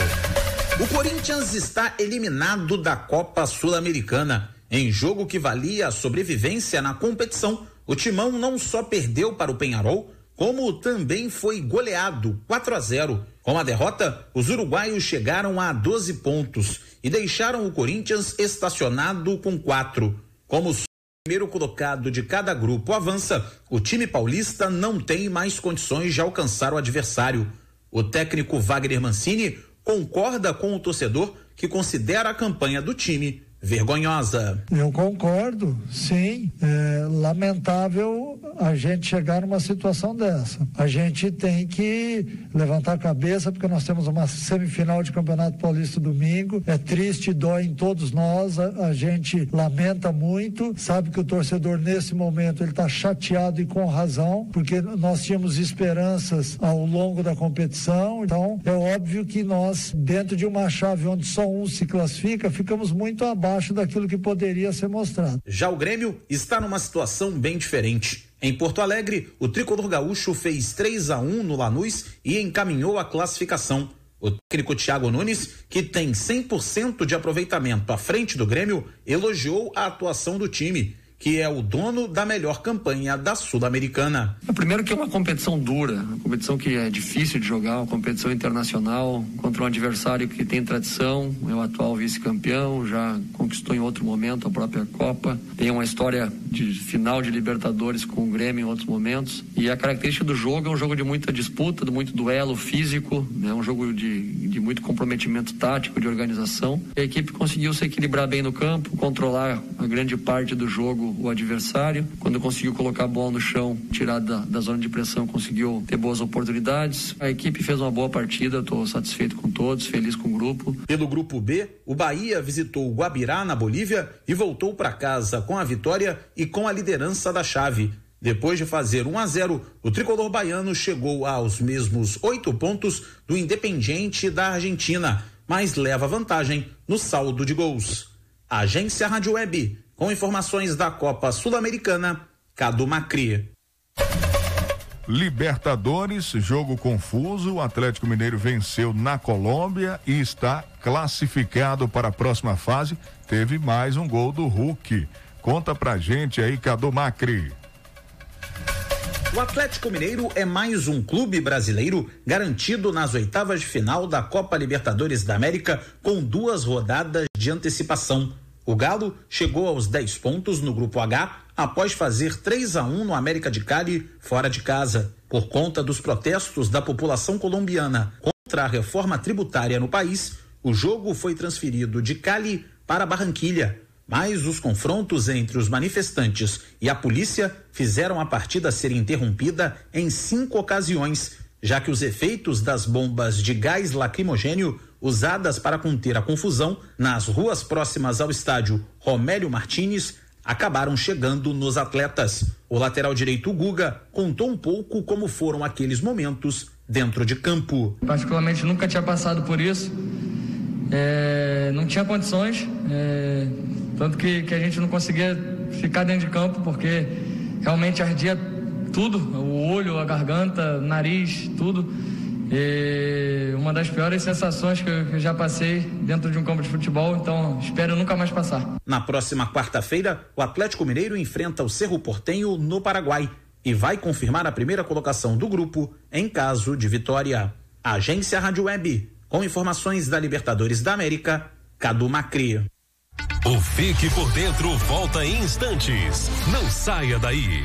O 0.80 0.86
Corinthians 0.88 1.52
está 1.52 1.92
eliminado 1.98 2.78
da 2.78 2.96
Copa 2.96 3.44
Sul-Americana. 3.44 4.48
Em 4.70 4.90
jogo 4.90 5.26
que 5.26 5.38
valia 5.38 5.88
a 5.88 5.90
sobrevivência 5.90 6.80
na 6.80 6.94
competição, 6.94 7.66
o 7.86 7.94
Timão 7.94 8.32
não 8.32 8.58
só 8.58 8.82
perdeu 8.82 9.34
para 9.34 9.50
o 9.50 9.56
Penharol, 9.56 10.10
como 10.36 10.70
também 10.74 11.30
foi 11.30 11.60
goleado 11.60 12.40
4 12.46 12.74
a 12.74 12.80
0. 12.80 13.26
Com 13.42 13.58
a 13.58 13.62
derrota, 13.62 14.28
os 14.34 14.50
uruguaios 14.50 15.02
chegaram 15.02 15.58
a 15.58 15.72
12 15.72 16.14
pontos 16.14 16.80
e 17.02 17.08
deixaram 17.08 17.66
o 17.66 17.72
Corinthians 17.72 18.34
estacionado 18.38 19.38
com 19.38 19.58
quatro. 19.58 20.20
Como 20.46 20.70
o 20.70 20.76
primeiro 21.24 21.48
colocado 21.48 22.10
de 22.10 22.22
cada 22.22 22.52
grupo 22.52 22.92
avança, 22.92 23.50
o 23.70 23.80
time 23.80 24.06
paulista 24.06 24.68
não 24.68 25.00
tem 25.00 25.28
mais 25.28 25.58
condições 25.58 26.12
de 26.12 26.20
alcançar 26.20 26.74
o 26.74 26.76
adversário. 26.76 27.50
O 27.90 28.02
técnico 28.02 28.60
Wagner 28.60 29.00
Mancini 29.00 29.58
concorda 29.82 30.52
com 30.52 30.74
o 30.76 30.80
torcedor 30.80 31.34
que 31.56 31.66
considera 31.66 32.28
a 32.28 32.34
campanha 32.34 32.82
do 32.82 32.92
time 32.92 33.45
vergonhosa. 33.66 34.62
Eu 34.70 34.92
concordo, 34.92 35.76
sim. 35.90 36.50
É 36.62 37.06
lamentável 37.10 38.40
a 38.58 38.74
gente 38.74 39.06
chegar 39.06 39.42
numa 39.42 39.58
situação 39.58 40.14
dessa. 40.14 40.66
A 40.78 40.86
gente 40.86 41.30
tem 41.30 41.66
que 41.66 42.46
levantar 42.54 42.92
a 42.92 42.98
cabeça 42.98 43.50
porque 43.50 43.66
nós 43.66 43.84
temos 43.84 44.06
uma 44.06 44.26
semifinal 44.26 45.02
de 45.02 45.12
Campeonato 45.12 45.58
Paulista 45.58 46.00
domingo. 46.00 46.62
É 46.66 46.78
triste, 46.78 47.32
dói 47.32 47.64
em 47.64 47.74
todos 47.74 48.12
nós. 48.12 48.58
A, 48.58 48.86
a 48.86 48.94
gente 48.94 49.48
lamenta 49.52 50.12
muito. 50.12 50.72
Sabe 50.76 51.10
que 51.10 51.20
o 51.20 51.24
torcedor 51.24 51.78
nesse 51.78 52.14
momento 52.14 52.62
ele 52.62 52.70
está 52.70 52.88
chateado 52.88 53.60
e 53.60 53.66
com 53.66 53.84
razão 53.86 54.48
porque 54.52 54.80
nós 54.80 55.24
tínhamos 55.24 55.58
esperanças 55.58 56.56
ao 56.60 56.86
longo 56.86 57.22
da 57.22 57.34
competição. 57.34 58.24
Então 58.24 58.60
é 58.64 58.70
óbvio 58.70 59.24
que 59.26 59.42
nós 59.42 59.92
dentro 59.94 60.36
de 60.36 60.46
uma 60.46 60.70
chave 60.70 61.06
onde 61.08 61.26
só 61.26 61.48
um 61.50 61.66
se 61.66 61.84
classifica 61.84 62.50
ficamos 62.50 62.92
muito 62.92 63.24
abaixo 63.24 63.55
abaixo 63.56 63.72
daquilo 63.72 64.06
que 64.06 64.18
poderia 64.18 64.72
ser 64.72 64.88
mostrado. 64.88 65.40
Já 65.46 65.68
o 65.70 65.76
Grêmio 65.76 66.20
está 66.28 66.60
numa 66.60 66.78
situação 66.78 67.30
bem 67.30 67.56
diferente. 67.56 68.26
Em 68.40 68.52
Porto 68.52 68.80
Alegre, 68.80 69.32
o 69.38 69.48
tricolor 69.48 69.88
gaúcho 69.88 70.34
fez 70.34 70.74
3 70.74 71.10
a 71.10 71.18
1 71.18 71.42
no 71.42 71.56
Lanús 71.56 72.04
e 72.24 72.38
encaminhou 72.38 72.98
a 72.98 73.04
classificação. 73.04 73.88
O 74.20 74.30
técnico 74.30 74.74
Thiago 74.74 75.10
Nunes, 75.10 75.64
que 75.68 75.82
tem 75.82 76.12
100% 76.12 77.04
de 77.06 77.14
aproveitamento 77.14 77.92
à 77.92 77.98
frente 77.98 78.36
do 78.36 78.46
Grêmio, 78.46 78.86
elogiou 79.06 79.72
a 79.74 79.86
atuação 79.86 80.38
do 80.38 80.48
time 80.48 80.96
que 81.18 81.40
é 81.40 81.48
o 81.48 81.62
dono 81.62 82.06
da 82.06 82.24
melhor 82.26 82.62
campanha 82.62 83.16
da 83.16 83.34
Sul-Americana. 83.34 84.36
Primeiro 84.54 84.84
que 84.84 84.92
é 84.92 84.96
uma 84.96 85.08
competição 85.08 85.58
dura, 85.58 85.94
uma 85.94 86.18
competição 86.18 86.58
que 86.58 86.74
é 86.74 86.90
difícil 86.90 87.40
de 87.40 87.46
jogar, 87.46 87.78
uma 87.78 87.86
competição 87.86 88.30
internacional 88.30 89.24
contra 89.38 89.62
um 89.62 89.66
adversário 89.66 90.28
que 90.28 90.44
tem 90.44 90.62
tradição, 90.62 91.34
é 91.48 91.54
o 91.54 91.60
atual 91.60 91.96
vice-campeão, 91.96 92.86
já 92.86 93.18
conquistou 93.32 93.74
em 93.74 93.80
outro 93.80 94.04
momento 94.04 94.46
a 94.46 94.50
própria 94.50 94.86
Copa, 94.92 95.38
tem 95.56 95.70
uma 95.70 95.84
história 95.84 96.32
de 96.46 96.72
final 96.72 97.20
de 97.20 97.30
Libertadores 97.30 98.04
com 98.04 98.22
o 98.22 98.30
Grêmio 98.30 98.62
em 98.62 98.68
outros 98.68 98.86
momentos 98.86 99.44
e 99.56 99.70
a 99.70 99.76
característica 99.76 100.24
do 100.24 100.34
jogo 100.34 100.68
é 100.68 100.70
um 100.70 100.76
jogo 100.76 100.94
de 100.94 101.02
muita 101.02 101.32
disputa, 101.32 101.84
de 101.84 101.90
muito 101.90 102.12
duelo 102.12 102.56
físico, 102.56 103.26
é 103.42 103.46
né? 103.46 103.54
um 103.54 103.62
jogo 103.62 103.92
de, 103.92 104.48
de 104.48 104.60
muito 104.60 104.82
comprometimento 104.82 105.54
tático, 105.54 106.00
de 106.00 106.06
organização. 106.06 106.80
A 106.96 107.00
equipe 107.00 107.32
conseguiu 107.32 107.74
se 107.74 107.84
equilibrar 107.84 108.26
bem 108.26 108.42
no 108.42 108.52
campo, 108.52 108.96
controlar 108.96 109.62
a 109.78 109.86
grande 109.86 110.16
parte 110.16 110.54
do 110.54 110.68
jogo 110.68 111.05
o 111.18 111.28
adversário. 111.28 112.06
Quando 112.18 112.40
conseguiu 112.40 112.74
colocar 112.74 113.04
a 113.04 113.08
bola 113.08 113.32
no 113.32 113.40
chão, 113.40 113.76
tirar 113.90 114.18
da, 114.18 114.38
da 114.38 114.60
zona 114.60 114.78
de 114.78 114.88
pressão, 114.88 115.26
conseguiu 115.26 115.84
ter 115.86 115.96
boas 115.96 116.20
oportunidades. 116.20 117.14
A 117.20 117.28
equipe 117.30 117.62
fez 117.62 117.80
uma 117.80 117.90
boa 117.90 118.08
partida, 118.08 118.58
estou 118.58 118.86
satisfeito 118.86 119.36
com 119.36 119.50
todos, 119.50 119.86
feliz 119.86 120.16
com 120.16 120.28
o 120.28 120.32
grupo. 120.32 120.76
Pelo 120.86 121.06
grupo 121.06 121.40
B, 121.40 121.68
o 121.84 121.94
Bahia 121.94 122.40
visitou 122.40 122.90
o 122.90 122.94
Guabirá, 122.94 123.44
na 123.44 123.54
Bolívia, 123.54 124.10
e 124.26 124.34
voltou 124.34 124.74
para 124.74 124.92
casa 124.92 125.40
com 125.42 125.58
a 125.58 125.64
vitória 125.64 126.18
e 126.36 126.46
com 126.46 126.66
a 126.66 126.72
liderança 126.72 127.32
da 127.32 127.42
chave. 127.44 127.92
Depois 128.20 128.58
de 128.58 128.64
fazer 128.64 129.06
1 129.06 129.18
a 129.18 129.26
0, 129.26 129.60
o 129.82 129.90
tricolor 129.90 130.30
baiano 130.30 130.74
chegou 130.74 131.26
aos 131.26 131.60
mesmos 131.60 132.18
oito 132.22 132.52
pontos 132.54 133.02
do 133.26 133.36
Independiente 133.36 134.30
da 134.30 134.48
Argentina. 134.52 135.24
mas 135.48 135.76
leva 135.76 136.08
vantagem 136.08 136.66
no 136.88 136.98
saldo 136.98 137.46
de 137.46 137.54
gols. 137.54 138.08
Agência 138.50 139.06
Rádio 139.06 139.32
Web, 139.32 139.78
com 139.96 140.12
informações 140.12 140.76
da 140.76 140.90
Copa 140.90 141.32
Sul-Americana, 141.32 142.20
Cadu 142.54 142.86
Macri. 142.86 143.50
Libertadores, 145.08 146.24
jogo 146.24 146.76
confuso. 146.76 147.54
O 147.54 147.60
Atlético 147.60 148.06
Mineiro 148.06 148.36
venceu 148.36 148.92
na 148.92 149.18
Colômbia 149.18 150.00
e 150.06 150.20
está 150.20 150.64
classificado 150.82 151.88
para 151.88 152.08
a 152.08 152.12
próxima 152.12 152.56
fase. 152.56 152.98
Teve 153.26 153.58
mais 153.58 153.96
um 153.96 154.06
gol 154.06 154.32
do 154.32 154.46
Hulk. 154.46 155.08
Conta 155.40 155.74
pra 155.74 155.96
gente 155.96 156.42
aí, 156.42 156.58
Cadu 156.58 156.92
Macri. 156.92 157.52
O 159.32 159.40
Atlético 159.40 159.90
Mineiro 159.90 160.28
é 160.34 160.44
mais 160.44 160.88
um 160.88 161.02
clube 161.02 161.40
brasileiro 161.40 162.10
garantido 162.26 162.92
nas 162.92 163.14
oitavas 163.14 163.60
de 163.60 163.66
final 163.66 164.06
da 164.06 164.22
Copa 164.22 164.56
Libertadores 164.56 165.22
da 165.22 165.36
América 165.36 165.80
com 166.02 166.22
duas 166.22 166.64
rodadas 166.64 167.26
de 167.36 167.50
antecipação. 167.50 168.32
O 168.66 168.74
Galo 168.74 169.16
chegou 169.30 169.68
aos 169.68 169.86
10 169.86 170.18
pontos 170.18 170.60
no 170.60 170.74
grupo 170.74 170.98
H 170.98 171.44
após 171.56 171.92
fazer 171.92 172.34
3 172.34 172.76
a 172.76 172.82
1 172.82 173.04
no 173.04 173.14
América 173.14 173.48
de 173.48 173.64
Cali 173.64 174.10
fora 174.18 174.50
de 174.50 174.60
casa. 174.60 175.14
Por 175.28 175.48
conta 175.48 175.82
dos 175.84 176.00
protestos 176.00 176.68
da 176.68 176.82
população 176.82 177.38
colombiana 177.38 178.12
contra 178.20 178.64
a 178.64 178.68
reforma 178.68 179.16
tributária 179.16 179.78
no 179.78 179.88
país, 179.88 180.38
o 180.62 180.74
jogo 180.74 181.14
foi 181.14 181.34
transferido 181.34 182.02
de 182.02 182.16
Cali 182.16 182.66
para 182.86 183.06
Barranquilha 183.06 183.86
mas 184.08 184.46
os 184.46 184.60
confrontos 184.60 185.28
entre 185.28 185.58
os 185.58 185.68
manifestantes 185.68 186.60
e 186.80 186.88
a 186.88 186.94
polícia 186.94 187.54
fizeram 187.72 188.20
a 188.20 188.26
partida 188.26 188.70
ser 188.70 188.92
interrompida 188.92 189.76
em 189.92 190.08
cinco 190.10 190.58
ocasiões, 190.58 191.38
já 191.60 191.80
que 191.80 191.90
os 191.90 192.02
efeitos 192.02 192.62
das 192.62 192.86
bombas 192.86 193.42
de 193.42 193.52
gás 193.52 193.92
lacrimogênio 193.92 194.80
usadas 195.00 195.58
para 195.58 195.78
conter 195.78 196.16
a 196.16 196.22
confusão 196.22 196.78
nas 196.98 197.26
ruas 197.26 197.62
próximas 197.62 198.20
ao 198.20 198.30
estádio 198.30 198.84
Romélio 198.98 199.50
Martins 199.50 200.14
acabaram 200.44 200.96
chegando 200.96 201.52
nos 201.52 201.76
atletas. 201.76 202.52
O 202.68 202.78
lateral 202.78 203.14
direito 203.14 203.52
Guga 203.52 204.00
contou 204.12 204.48
um 204.48 204.56
pouco 204.56 205.02
como 205.02 205.26
foram 205.26 205.64
aqueles 205.64 206.00
momentos 206.00 206.70
dentro 206.88 207.26
de 207.26 207.34
campo. 207.34 207.96
Particularmente 208.06 208.64
nunca 208.64 208.86
tinha 208.86 209.02
passado 209.02 209.42
por 209.42 209.60
isso. 209.60 209.92
É, 210.92 211.72
não 211.74 211.84
tinha 211.86 212.04
condições. 212.04 212.66
É 212.90 213.48
tanto 213.96 214.18
que, 214.18 214.42
que 214.42 214.54
a 214.54 214.58
gente 214.58 214.78
não 214.78 214.88
conseguia 214.88 215.36
ficar 215.72 216.04
dentro 216.04 216.26
de 216.26 216.32
campo 216.32 216.60
porque 216.60 217.06
realmente 217.62 218.02
ardia 218.02 218.38
tudo, 218.92 219.18
o 219.18 219.68
olho, 219.72 219.98
a 219.98 220.04
garganta, 220.04 220.78
o 220.78 220.80
nariz, 220.80 221.50
tudo. 221.56 221.92
E 222.50 223.52
uma 223.56 223.72
das 223.72 223.90
piores 223.90 224.22
sensações 224.22 224.80
que 224.80 224.88
eu, 224.88 225.06
que 225.06 225.14
eu 225.14 225.20
já 225.20 225.34
passei 225.34 225.80
dentro 225.80 226.30
de 226.30 226.38
um 226.38 226.44
campo 226.44 226.62
de 226.62 226.68
futebol, 226.68 227.16
então 227.16 227.58
espero 227.60 227.96
nunca 227.96 228.16
mais 228.16 228.30
passar. 228.30 228.76
Na 228.86 229.00
próxima 229.00 229.52
quarta-feira, 229.52 230.26
o 230.36 230.42
Atlético 230.42 230.84
Mineiro 230.84 231.16
enfrenta 231.16 231.62
o 231.62 231.68
Cerro 231.68 231.98
Portenho 231.98 232.56
no 232.56 232.80
Paraguai 232.80 233.28
e 233.64 233.74
vai 233.74 233.96
confirmar 233.96 234.46
a 234.46 234.52
primeira 234.52 234.84
colocação 234.84 235.36
do 235.36 235.48
grupo 235.48 235.92
em 236.12 236.28
caso 236.28 236.76
de 236.76 236.86
vitória. 236.86 237.52
Agência 237.82 238.38
Rádio 238.38 238.64
Web, 238.64 239.10
com 239.28 239.42
informações 239.42 240.08
da 240.08 240.18
Libertadores 240.18 240.82
da 240.82 240.94
América, 240.94 241.50
Cadu 241.78 242.08
Macri. 242.08 242.64
O 243.44 243.60
Fique 243.60 244.08
por 244.10 244.30
Dentro 244.32 244.76
volta 244.78 245.24
em 245.24 245.42
instantes. 245.42 246.30
Não 246.52 246.68
saia 246.70 247.18
daí. 247.18 247.64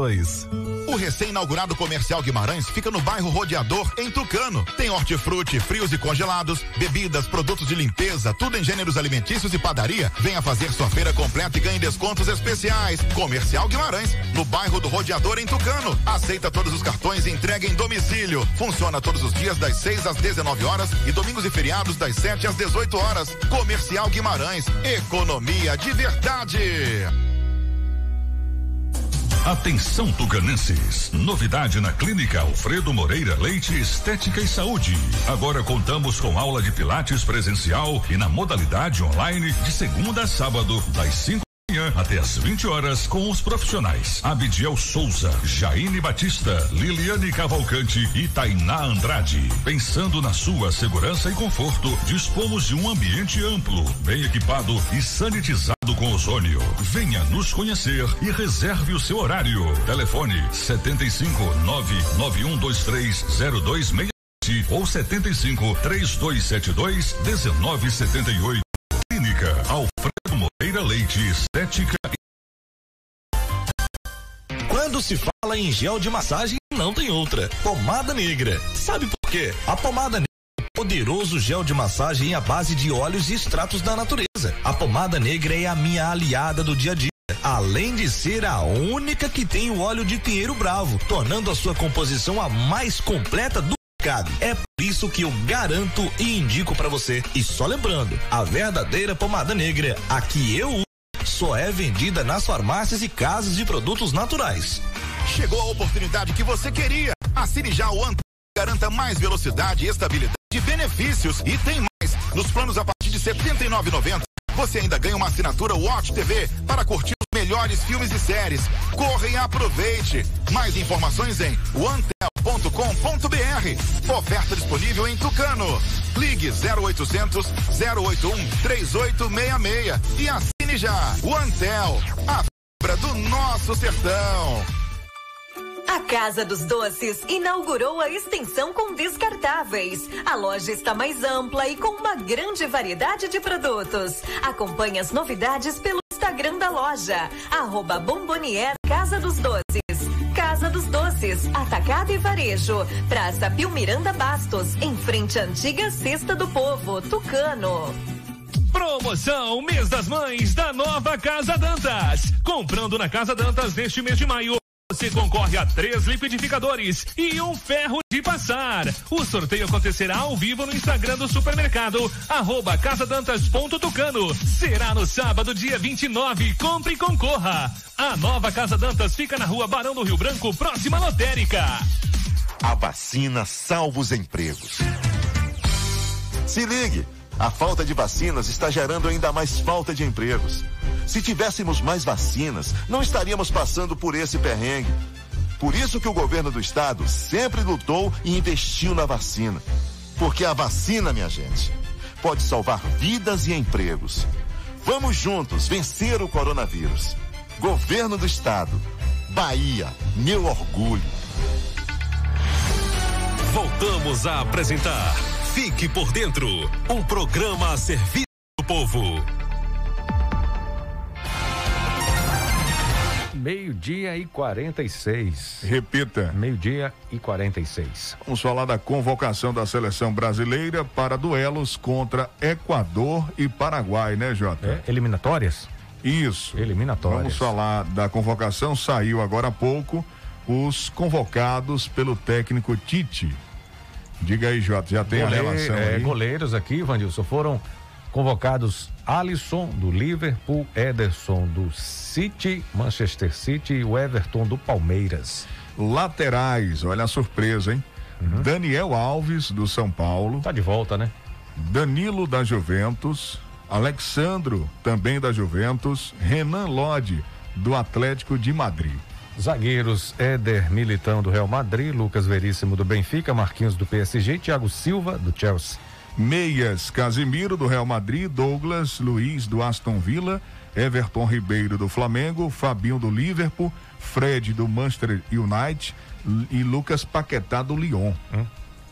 O 0.87 0.95
recém-inaugurado 0.95 1.75
Comercial 1.75 2.21
Guimarães 2.21 2.67
fica 2.67 2.89
no 2.89 2.99
bairro 3.01 3.29
Rodeador, 3.29 3.89
em 3.97 4.09
Tucano. 4.09 4.65
Tem 4.75 4.89
hortifruti, 4.89 5.59
frios 5.59 5.93
e 5.93 5.97
congelados, 5.97 6.65
bebidas, 6.77 7.27
produtos 7.27 7.67
de 7.67 7.75
limpeza, 7.75 8.33
tudo 8.33 8.57
em 8.57 8.63
gêneros 8.63 8.97
alimentícios 8.97 9.53
e 9.53 9.59
padaria. 9.59 10.11
Venha 10.19 10.41
fazer 10.41 10.71
sua 10.73 10.89
feira 10.89 11.13
completa 11.13 11.57
e 11.57 11.61
ganhe 11.61 11.79
descontos 11.79 12.27
especiais. 12.27 12.99
Comercial 13.13 13.67
Guimarães, 13.67 14.17
no 14.33 14.43
bairro 14.43 14.79
do 14.79 14.89
Rodeador, 14.89 15.39
em 15.39 15.45
Tucano. 15.45 15.97
Aceita 16.05 16.51
todos 16.51 16.73
os 16.73 16.81
cartões 16.81 17.25
e 17.25 17.31
entrega 17.31 17.67
em 17.67 17.75
domicílio. 17.75 18.45
Funciona 18.57 18.99
todos 18.99 19.23
os 19.23 19.33
dias 19.33 19.57
das 19.57 19.77
6 19.77 20.07
às 20.07 20.17
19 20.17 20.65
horas 20.65 20.89
e 21.05 21.11
domingos 21.11 21.45
e 21.45 21.49
feriados 21.49 21.95
das 21.95 22.15
7 22.15 22.47
às 22.47 22.55
18 22.55 22.97
horas. 22.97 23.29
Comercial 23.49 24.09
Guimarães, 24.09 24.65
economia 24.83 25.77
de 25.77 25.93
verdade. 25.93 26.59
Atenção 29.45 30.11
tucanenses, 30.11 31.11
novidade 31.13 31.81
na 31.81 31.91
Clínica 31.91 32.41
Alfredo 32.41 32.93
Moreira 32.93 33.35
Leite 33.41 33.73
Estética 33.73 34.39
e 34.39 34.47
Saúde. 34.47 34.93
Agora 35.27 35.63
contamos 35.63 36.19
com 36.19 36.37
aula 36.37 36.61
de 36.61 36.71
pilates 36.71 37.23
presencial 37.23 38.05
e 38.07 38.17
na 38.17 38.29
modalidade 38.29 39.03
online 39.03 39.51
de 39.51 39.71
segunda 39.71 40.21
a 40.21 40.27
sábado, 40.27 40.79
das 40.93 41.15
5 41.15 41.41
manhã 41.41 41.50
até 41.95 42.17
às 42.19 42.37
20 42.37 42.67
horas 42.67 43.07
com 43.07 43.29
os 43.29 43.41
profissionais 43.41 44.19
Abidiel 44.23 44.75
Souza, 44.75 45.31
Jaine 45.43 46.01
Batista, 46.01 46.69
Liliane 46.71 47.31
Cavalcante 47.31 48.09
e 48.13 48.27
Tainá 48.27 48.83
Andrade. 48.83 49.49
Pensando 49.63 50.21
na 50.21 50.33
sua 50.33 50.71
segurança 50.71 51.29
e 51.29 51.33
conforto, 51.33 51.89
dispomos 52.05 52.67
de 52.67 52.75
um 52.75 52.89
ambiente 52.89 53.43
amplo, 53.43 53.83
bem 54.01 54.23
equipado 54.23 54.73
e 54.91 55.01
sanitizado 55.01 55.95
com 55.97 56.13
ozônio. 56.13 56.59
Venha 56.79 57.23
nos 57.25 57.53
conhecer 57.53 58.05
e 58.21 58.31
reserve 58.31 58.93
o 58.93 58.99
seu 58.99 59.17
horário. 59.17 59.65
Telefone 59.85 60.41
75 60.51 61.43
99123 61.65 63.25
0267 63.63 64.11
ou 64.69 64.85
75 64.85 65.77
3272 65.81 67.15
1978. 67.23 68.61
Clínica 69.09 69.51
Alfredo 69.69 70.20
Moreira 70.71 70.87
Leite 70.87 71.19
Estética. 71.27 71.97
Quando 74.69 75.01
se 75.01 75.17
fala 75.17 75.57
em 75.57 75.69
gel 75.69 75.99
de 75.99 76.09
massagem, 76.09 76.57
não 76.73 76.93
tem 76.93 77.09
outra. 77.09 77.49
Pomada 77.61 78.13
negra. 78.13 78.57
Sabe 78.73 79.05
por 79.05 79.29
quê? 79.29 79.53
A 79.67 79.75
pomada 79.75 80.19
negra 80.19 80.25
é 80.61 80.63
poderoso 80.73 81.39
gel 81.39 81.61
de 81.61 81.73
massagem 81.73 82.33
à 82.35 82.39
base 82.39 82.73
de 82.73 82.89
óleos 82.89 83.29
e 83.29 83.33
extratos 83.33 83.81
da 83.81 83.97
natureza. 83.97 84.55
A 84.63 84.71
pomada 84.71 85.19
negra 85.19 85.53
é 85.53 85.65
a 85.65 85.75
minha 85.75 86.09
aliada 86.09 86.63
do 86.63 86.73
dia 86.73 86.93
a 86.93 86.95
dia. 86.95 87.09
Além 87.43 87.93
de 87.93 88.09
ser 88.09 88.45
a 88.45 88.61
única 88.61 89.27
que 89.27 89.45
tem 89.45 89.69
o 89.71 89.81
óleo 89.81 90.05
de 90.05 90.19
pinheiro 90.19 90.55
bravo, 90.55 90.97
tornando 91.05 91.51
a 91.51 91.55
sua 91.55 91.75
composição 91.75 92.41
a 92.41 92.47
mais 92.47 93.01
completa 93.01 93.61
do. 93.61 93.80
É 94.39 94.55
por 94.55 94.65
isso 94.81 95.09
que 95.09 95.21
eu 95.23 95.31
garanto 95.45 96.11
e 96.19 96.37
indico 96.37 96.75
para 96.75 96.89
você. 96.89 97.23
E 97.35 97.43
só 97.43 97.65
lembrando, 97.65 98.19
a 98.29 98.43
verdadeira 98.43 99.15
pomada 99.15 99.53
negra, 99.53 99.97
a 100.09 100.21
que 100.21 100.57
eu 100.57 100.69
uso, 100.69 100.83
só 101.23 101.55
é 101.55 101.71
vendida 101.71 102.23
nas 102.23 102.45
farmácias 102.45 103.01
e 103.01 103.09
casas 103.09 103.55
de 103.55 103.65
produtos 103.65 104.11
naturais. 104.11 104.81
Chegou 105.35 105.61
a 105.61 105.65
oportunidade 105.65 106.33
que 106.33 106.43
você 106.43 106.71
queria. 106.71 107.11
Assine 107.35 107.71
já 107.71 107.89
o 107.91 108.03
Antel. 108.03 108.21
Garanta 108.57 108.89
mais 108.89 109.17
velocidade, 109.17 109.85
estabilidade 109.85 110.35
benefícios. 110.59 111.41
E 111.41 111.57
tem 111.59 111.79
mais. 111.79 112.33
Nos 112.35 112.51
planos 112.51 112.77
a 112.77 112.85
partir 112.85 113.09
de 113.09 113.17
R$ 113.17 113.33
79,90. 113.33 114.21
Você 114.55 114.79
ainda 114.79 114.97
ganha 114.97 115.15
uma 115.15 115.27
assinatura 115.27 115.75
Watch 115.75 116.13
TV 116.13 116.49
para 116.67 116.83
curtir 116.83 117.13
os 117.21 117.39
melhores 117.39 117.83
filmes 117.83 118.11
e 118.11 118.19
séries. 118.19 118.61
Corra 118.91 119.27
e 119.27 119.37
aproveite. 119.37 120.25
Mais 120.51 120.75
informações 120.75 121.39
em 121.39 121.57
antel.com.br. 122.51 124.17
Oferta 124.17 124.55
disponível 124.55 125.07
em 125.07 125.15
Tucano. 125.17 125.81
Ligue 126.17 126.51
0800 126.51 127.45
081 127.45 128.49
3866 128.63 130.19
e 130.19 130.29
assine 130.29 130.77
já. 130.77 131.15
O 131.23 131.35
Antel, 131.35 132.01
a 132.27 132.43
fibra 132.43 132.97
do 132.97 133.13
nosso 133.29 133.75
sertão. 133.75 134.65
A 135.87 135.99
Casa 136.01 136.45
dos 136.45 136.63
Doces 136.63 137.21
inaugurou 137.27 137.99
a 137.99 138.09
extensão 138.09 138.73
com 138.73 138.95
descartáveis. 138.95 140.09
A 140.25 140.35
loja 140.35 140.71
está 140.71 140.93
mais 140.93 141.23
ampla 141.23 141.67
e 141.67 141.75
com 141.75 141.89
uma 141.89 142.15
grande 142.15 142.65
variedade 142.65 143.27
de 143.27 143.39
produtos. 143.39 144.21
Acompanhe 144.41 144.99
as 144.99 145.11
novidades 145.11 145.79
pelo 145.79 145.99
Instagram 146.13 146.57
da 146.57 146.69
loja, 146.69 147.29
arroba 147.49 147.99
Bombonier 147.99 148.73
Casa 148.87 149.19
dos 149.19 149.37
Doces. 149.37 149.80
Dos 150.71 150.85
Doces, 150.85 151.49
Atacado 151.53 152.13
e 152.13 152.17
Varejo, 152.17 152.87
Praça 153.09 153.51
Pio 153.51 153.69
Miranda 153.69 154.13
Bastos, 154.13 154.75
em 154.81 154.95
frente 154.95 155.37
à 155.37 155.43
antiga 155.43 155.91
Cesta 155.91 156.33
do 156.33 156.47
Povo, 156.47 157.01
Tucano. 157.01 157.93
Promoção 158.71 159.61
Mês 159.61 159.89
das 159.89 160.07
Mães 160.07 160.55
da 160.55 160.71
Nova 160.71 161.17
Casa 161.17 161.57
Dantas. 161.57 162.31
Comprando 162.43 162.97
na 162.97 163.09
Casa 163.09 163.35
Dantas 163.35 163.75
neste 163.75 164.01
mês 164.01 164.17
de 164.17 164.25
maio. 164.25 164.61
Você 164.91 165.09
concorre 165.09 165.57
a 165.57 165.65
três 165.65 166.03
liquidificadores 166.03 167.07
e 167.15 167.39
um 167.39 167.55
ferro 167.55 167.99
de 168.11 168.21
passar. 168.21 168.83
O 169.09 169.23
sorteio 169.23 169.63
acontecerá 169.63 170.17
ao 170.17 170.35
vivo 170.35 170.65
no 170.65 170.75
Instagram 170.75 171.17
do 171.17 171.29
supermercado, 171.29 172.11
arroba 172.27 172.77
casadantas.tucano. 172.77 174.35
Será 174.35 174.93
no 174.93 175.07
sábado, 175.07 175.55
dia 175.55 175.79
29. 175.79 176.55
Compre 176.55 176.95
e 176.95 176.97
concorra. 176.97 177.73
A 177.97 178.17
nova 178.17 178.51
Casa 178.51 178.77
Dantas 178.77 179.15
fica 179.15 179.37
na 179.37 179.45
rua 179.45 179.65
Barão 179.65 179.95
do 179.95 180.03
Rio 180.03 180.17
Branco, 180.17 180.53
próxima 180.53 180.99
lotérica. 180.99 181.63
A 182.61 182.75
vacina 182.75 183.45
salva 183.45 183.97
os 183.97 184.11
empregos. 184.11 184.79
Se 186.45 186.65
ligue, 186.65 187.07
a 187.41 187.49
falta 187.49 187.83
de 187.83 187.91
vacinas 187.91 188.47
está 188.49 188.69
gerando 188.69 189.07
ainda 189.07 189.31
mais 189.31 189.59
falta 189.59 189.95
de 189.95 190.03
empregos. 190.03 190.63
Se 191.07 191.23
tivéssemos 191.23 191.81
mais 191.81 192.05
vacinas, 192.05 192.75
não 192.87 193.01
estaríamos 193.01 193.49
passando 193.49 193.95
por 193.95 194.13
esse 194.13 194.37
perrengue. 194.37 194.93
Por 195.59 195.73
isso 195.73 195.99
que 195.99 196.07
o 196.07 196.13
governo 196.13 196.51
do 196.51 196.59
estado 196.59 197.07
sempre 197.09 197.61
lutou 197.61 198.13
e 198.23 198.37
investiu 198.37 198.93
na 198.93 199.07
vacina. 199.07 199.59
Porque 200.19 200.45
a 200.45 200.53
vacina, 200.53 201.11
minha 201.11 201.27
gente, 201.27 201.73
pode 202.21 202.43
salvar 202.43 202.79
vidas 202.99 203.47
e 203.47 203.53
empregos. 203.53 204.27
Vamos 204.85 205.15
juntos 205.15 205.67
vencer 205.67 206.21
o 206.21 206.27
coronavírus. 206.27 207.15
Governo 207.59 208.19
do 208.19 208.25
estado. 208.27 208.79
Bahia, 209.29 209.91
meu 210.15 210.45
orgulho. 210.45 211.01
Voltamos 213.51 214.27
a 214.27 214.41
apresentar 214.41 215.30
Fique 215.53 215.89
por 215.89 216.13
Dentro 216.13 216.47
um 216.89 217.03
programa 217.03 217.73
a 217.73 217.77
serviço 217.77 218.23
do 218.57 218.65
povo. 218.65 219.01
Meio-dia 223.33 224.15
e 224.15 224.25
46. 224.25 225.63
Repita. 225.63 226.31
Meio-dia 226.33 226.93
e 227.11 227.19
46. 227.19 228.15
Vamos 228.25 228.39
falar 228.39 228.63
da 228.63 228.77
convocação 228.77 229.53
da 229.53 229.65
seleção 229.65 230.13
brasileira 230.13 230.85
para 230.85 231.17
duelos 231.17 231.75
contra 231.75 232.29
Equador 232.39 233.29
e 233.37 233.49
Paraguai, 233.49 234.15
né, 234.15 234.33
Jota? 234.33 234.81
É, 234.87 234.89
eliminatórias? 234.89 235.67
Isso. 236.01 236.57
Eliminatórias. 236.57 237.23
Vamos 237.23 237.37
falar 237.37 237.83
da 237.85 238.07
convocação. 238.07 238.73
Saiu 238.73 239.21
agora 239.21 239.49
há 239.49 239.51
pouco 239.51 240.05
os 240.47 240.87
convocados 240.87 241.89
pelo 241.89 242.15
técnico 242.15 242.77
Tite. 242.77 243.35
Diga 244.21 244.49
aí, 244.49 244.61
Jota, 244.61 244.89
já 244.89 245.03
tem 245.03 245.21
Gole- 245.21 245.33
a 245.33 245.41
relação 245.41 245.75
é, 245.75 245.95
aí? 245.95 246.01
Goleiros 246.01 246.53
aqui, 246.53 246.81
Vandilson, 246.83 247.23
foram 247.23 247.59
convocados 248.11 248.89
Alisson 249.05 249.67
do 249.67 249.89
Liverpool, 249.89 250.67
Ederson 250.75 251.47
do 251.47 251.71
City, 251.71 252.63
Manchester 252.73 253.33
City 253.33 253.75
e 253.75 253.83
o 253.83 253.97
Everton 253.97 254.45
do 254.45 254.57
Palmeiras. 254.57 255.47
Laterais, 255.77 256.83
olha 256.83 257.03
a 257.05 257.07
surpresa, 257.07 257.73
hein? 257.73 257.83
Daniel 258.43 258.93
Alves, 258.93 259.49
do 259.49 259.65
São 259.65 259.89
Paulo. 259.89 260.41
Tá 260.41 260.51
de 260.51 260.61
volta, 260.61 260.95
né? 260.97 261.09
Danilo, 261.55 262.27
da 262.27 262.43
Juventus. 262.43 263.39
Alexandro, 263.67 264.69
também 264.83 265.19
da 265.19 265.31
Juventus. 265.31 266.13
Renan 266.19 266.65
Lodi, 266.65 267.23
do 267.55 267.75
Atlético 267.75 268.37
de 268.37 268.53
Madrid. 268.53 268.93
Zagueiros 269.41 270.13
Éder 270.19 270.71
Militão 270.71 271.23
do 271.23 271.31
Real 271.31 271.47
Madrid, 271.47 271.95
Lucas 271.95 272.27
Veríssimo 272.27 272.75
do 272.75 272.85
Benfica, 272.85 273.33
Marquinhos 273.33 273.73
do 273.73 273.87
PSG, 273.87 274.37
Thiago 274.37 274.69
Silva 274.69 275.17
do 275.17 275.33
Chelsea. 275.35 275.79
Meias, 276.15 276.91
Casimiro 276.91 277.57
do 277.57 277.65
Real 277.65 277.83
Madrid, 277.83 278.31
Douglas 278.31 278.99
Luiz 278.99 279.47
do 279.47 279.63
Aston 279.63 279.97
Villa, 279.97 280.39
Everton 280.75 281.25
Ribeiro 281.25 281.75
do 281.75 281.89
Flamengo, 281.89 282.51
Fabinho 282.51 282.99
do 282.99 283.09
Liverpool, 283.09 283.73
Fred 283.97 284.53
do 284.53 284.67
Manchester 284.67 285.23
United 285.31 285.95
e 286.51 286.61
Lucas 286.61 287.03
Paquetá 287.03 287.63
do 287.63 287.75
Lyon. 287.75 288.13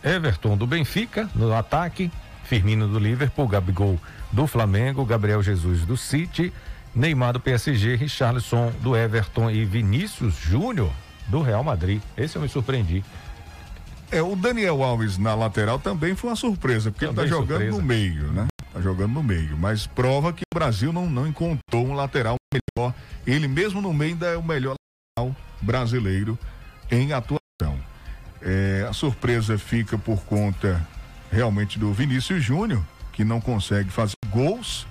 Everton 0.04 0.58
do 0.58 0.66
Benfica 0.66 1.30
no 1.36 1.54
ataque, 1.54 2.12
Firmino 2.44 2.88
do 2.88 2.98
Liverpool, 2.98 3.48
Gabigol 3.48 4.00
do 4.32 4.48
Flamengo, 4.48 5.06
Gabriel 5.06 5.44
Jesus 5.44 5.86
do 5.86 5.96
City, 5.96 6.52
Neymar 7.00 7.32
do 7.32 7.40
PSG, 7.40 7.96
Richarlison 7.96 8.74
do 8.82 8.94
Everton 8.94 9.50
e 9.50 9.64
Vinícius 9.64 10.36
Júnior 10.36 10.92
do 11.28 11.42
Real 11.42 11.64
Madrid. 11.64 12.02
Esse 12.18 12.36
eu 12.36 12.42
me 12.42 12.50
surpreendi. 12.50 13.06
É, 14.12 14.22
o 14.22 14.36
Daniel 14.36 14.84
Alves 14.84 15.18
na 15.18 15.34
lateral 15.34 15.80
também 15.80 16.14
foi 16.14 16.30
uma 16.30 16.36
surpresa, 16.36 16.92
porque 16.92 17.06
Também 17.06 17.24
ele 17.24 17.32
tá 17.32 17.38
jogando 17.38 17.60
surpresa. 17.60 17.78
no 17.78 17.84
meio, 17.88 18.34
né? 18.34 18.48
Tá 18.74 18.82
jogando 18.82 19.14
no 19.14 19.24
meio, 19.24 19.58
mas 19.58 19.88
prova 19.88 20.34
que 20.34 20.42
o 20.54 20.58
Brasil 20.58 20.92
não, 20.92 21.10
não 21.10 21.26
encontrou 21.26 21.88
um 21.88 21.94
lateral 21.94 22.36
melhor. 22.54 22.94
Ele 23.26 23.48
mesmo 23.48 23.80
no 23.82 23.94
meio 23.94 24.12
ainda 24.12 24.28
é 24.28 24.36
o 24.36 24.44
melhor 24.44 24.76
lateral 25.18 25.34
brasileiro 25.62 26.38
em 26.92 27.14
atuação. 27.14 27.80
É, 28.42 28.86
a 28.90 28.92
surpresa 28.92 29.58
fica 29.58 29.98
por 29.98 30.20
conta 30.26 30.86
realmente 31.32 31.80
do 31.80 31.94
Vinícius 31.94 32.44
Júnior, 32.44 32.84
que 33.14 33.24
não 33.24 33.40
consegue 33.40 33.90
fazer 33.90 34.16
gols, 34.30 34.86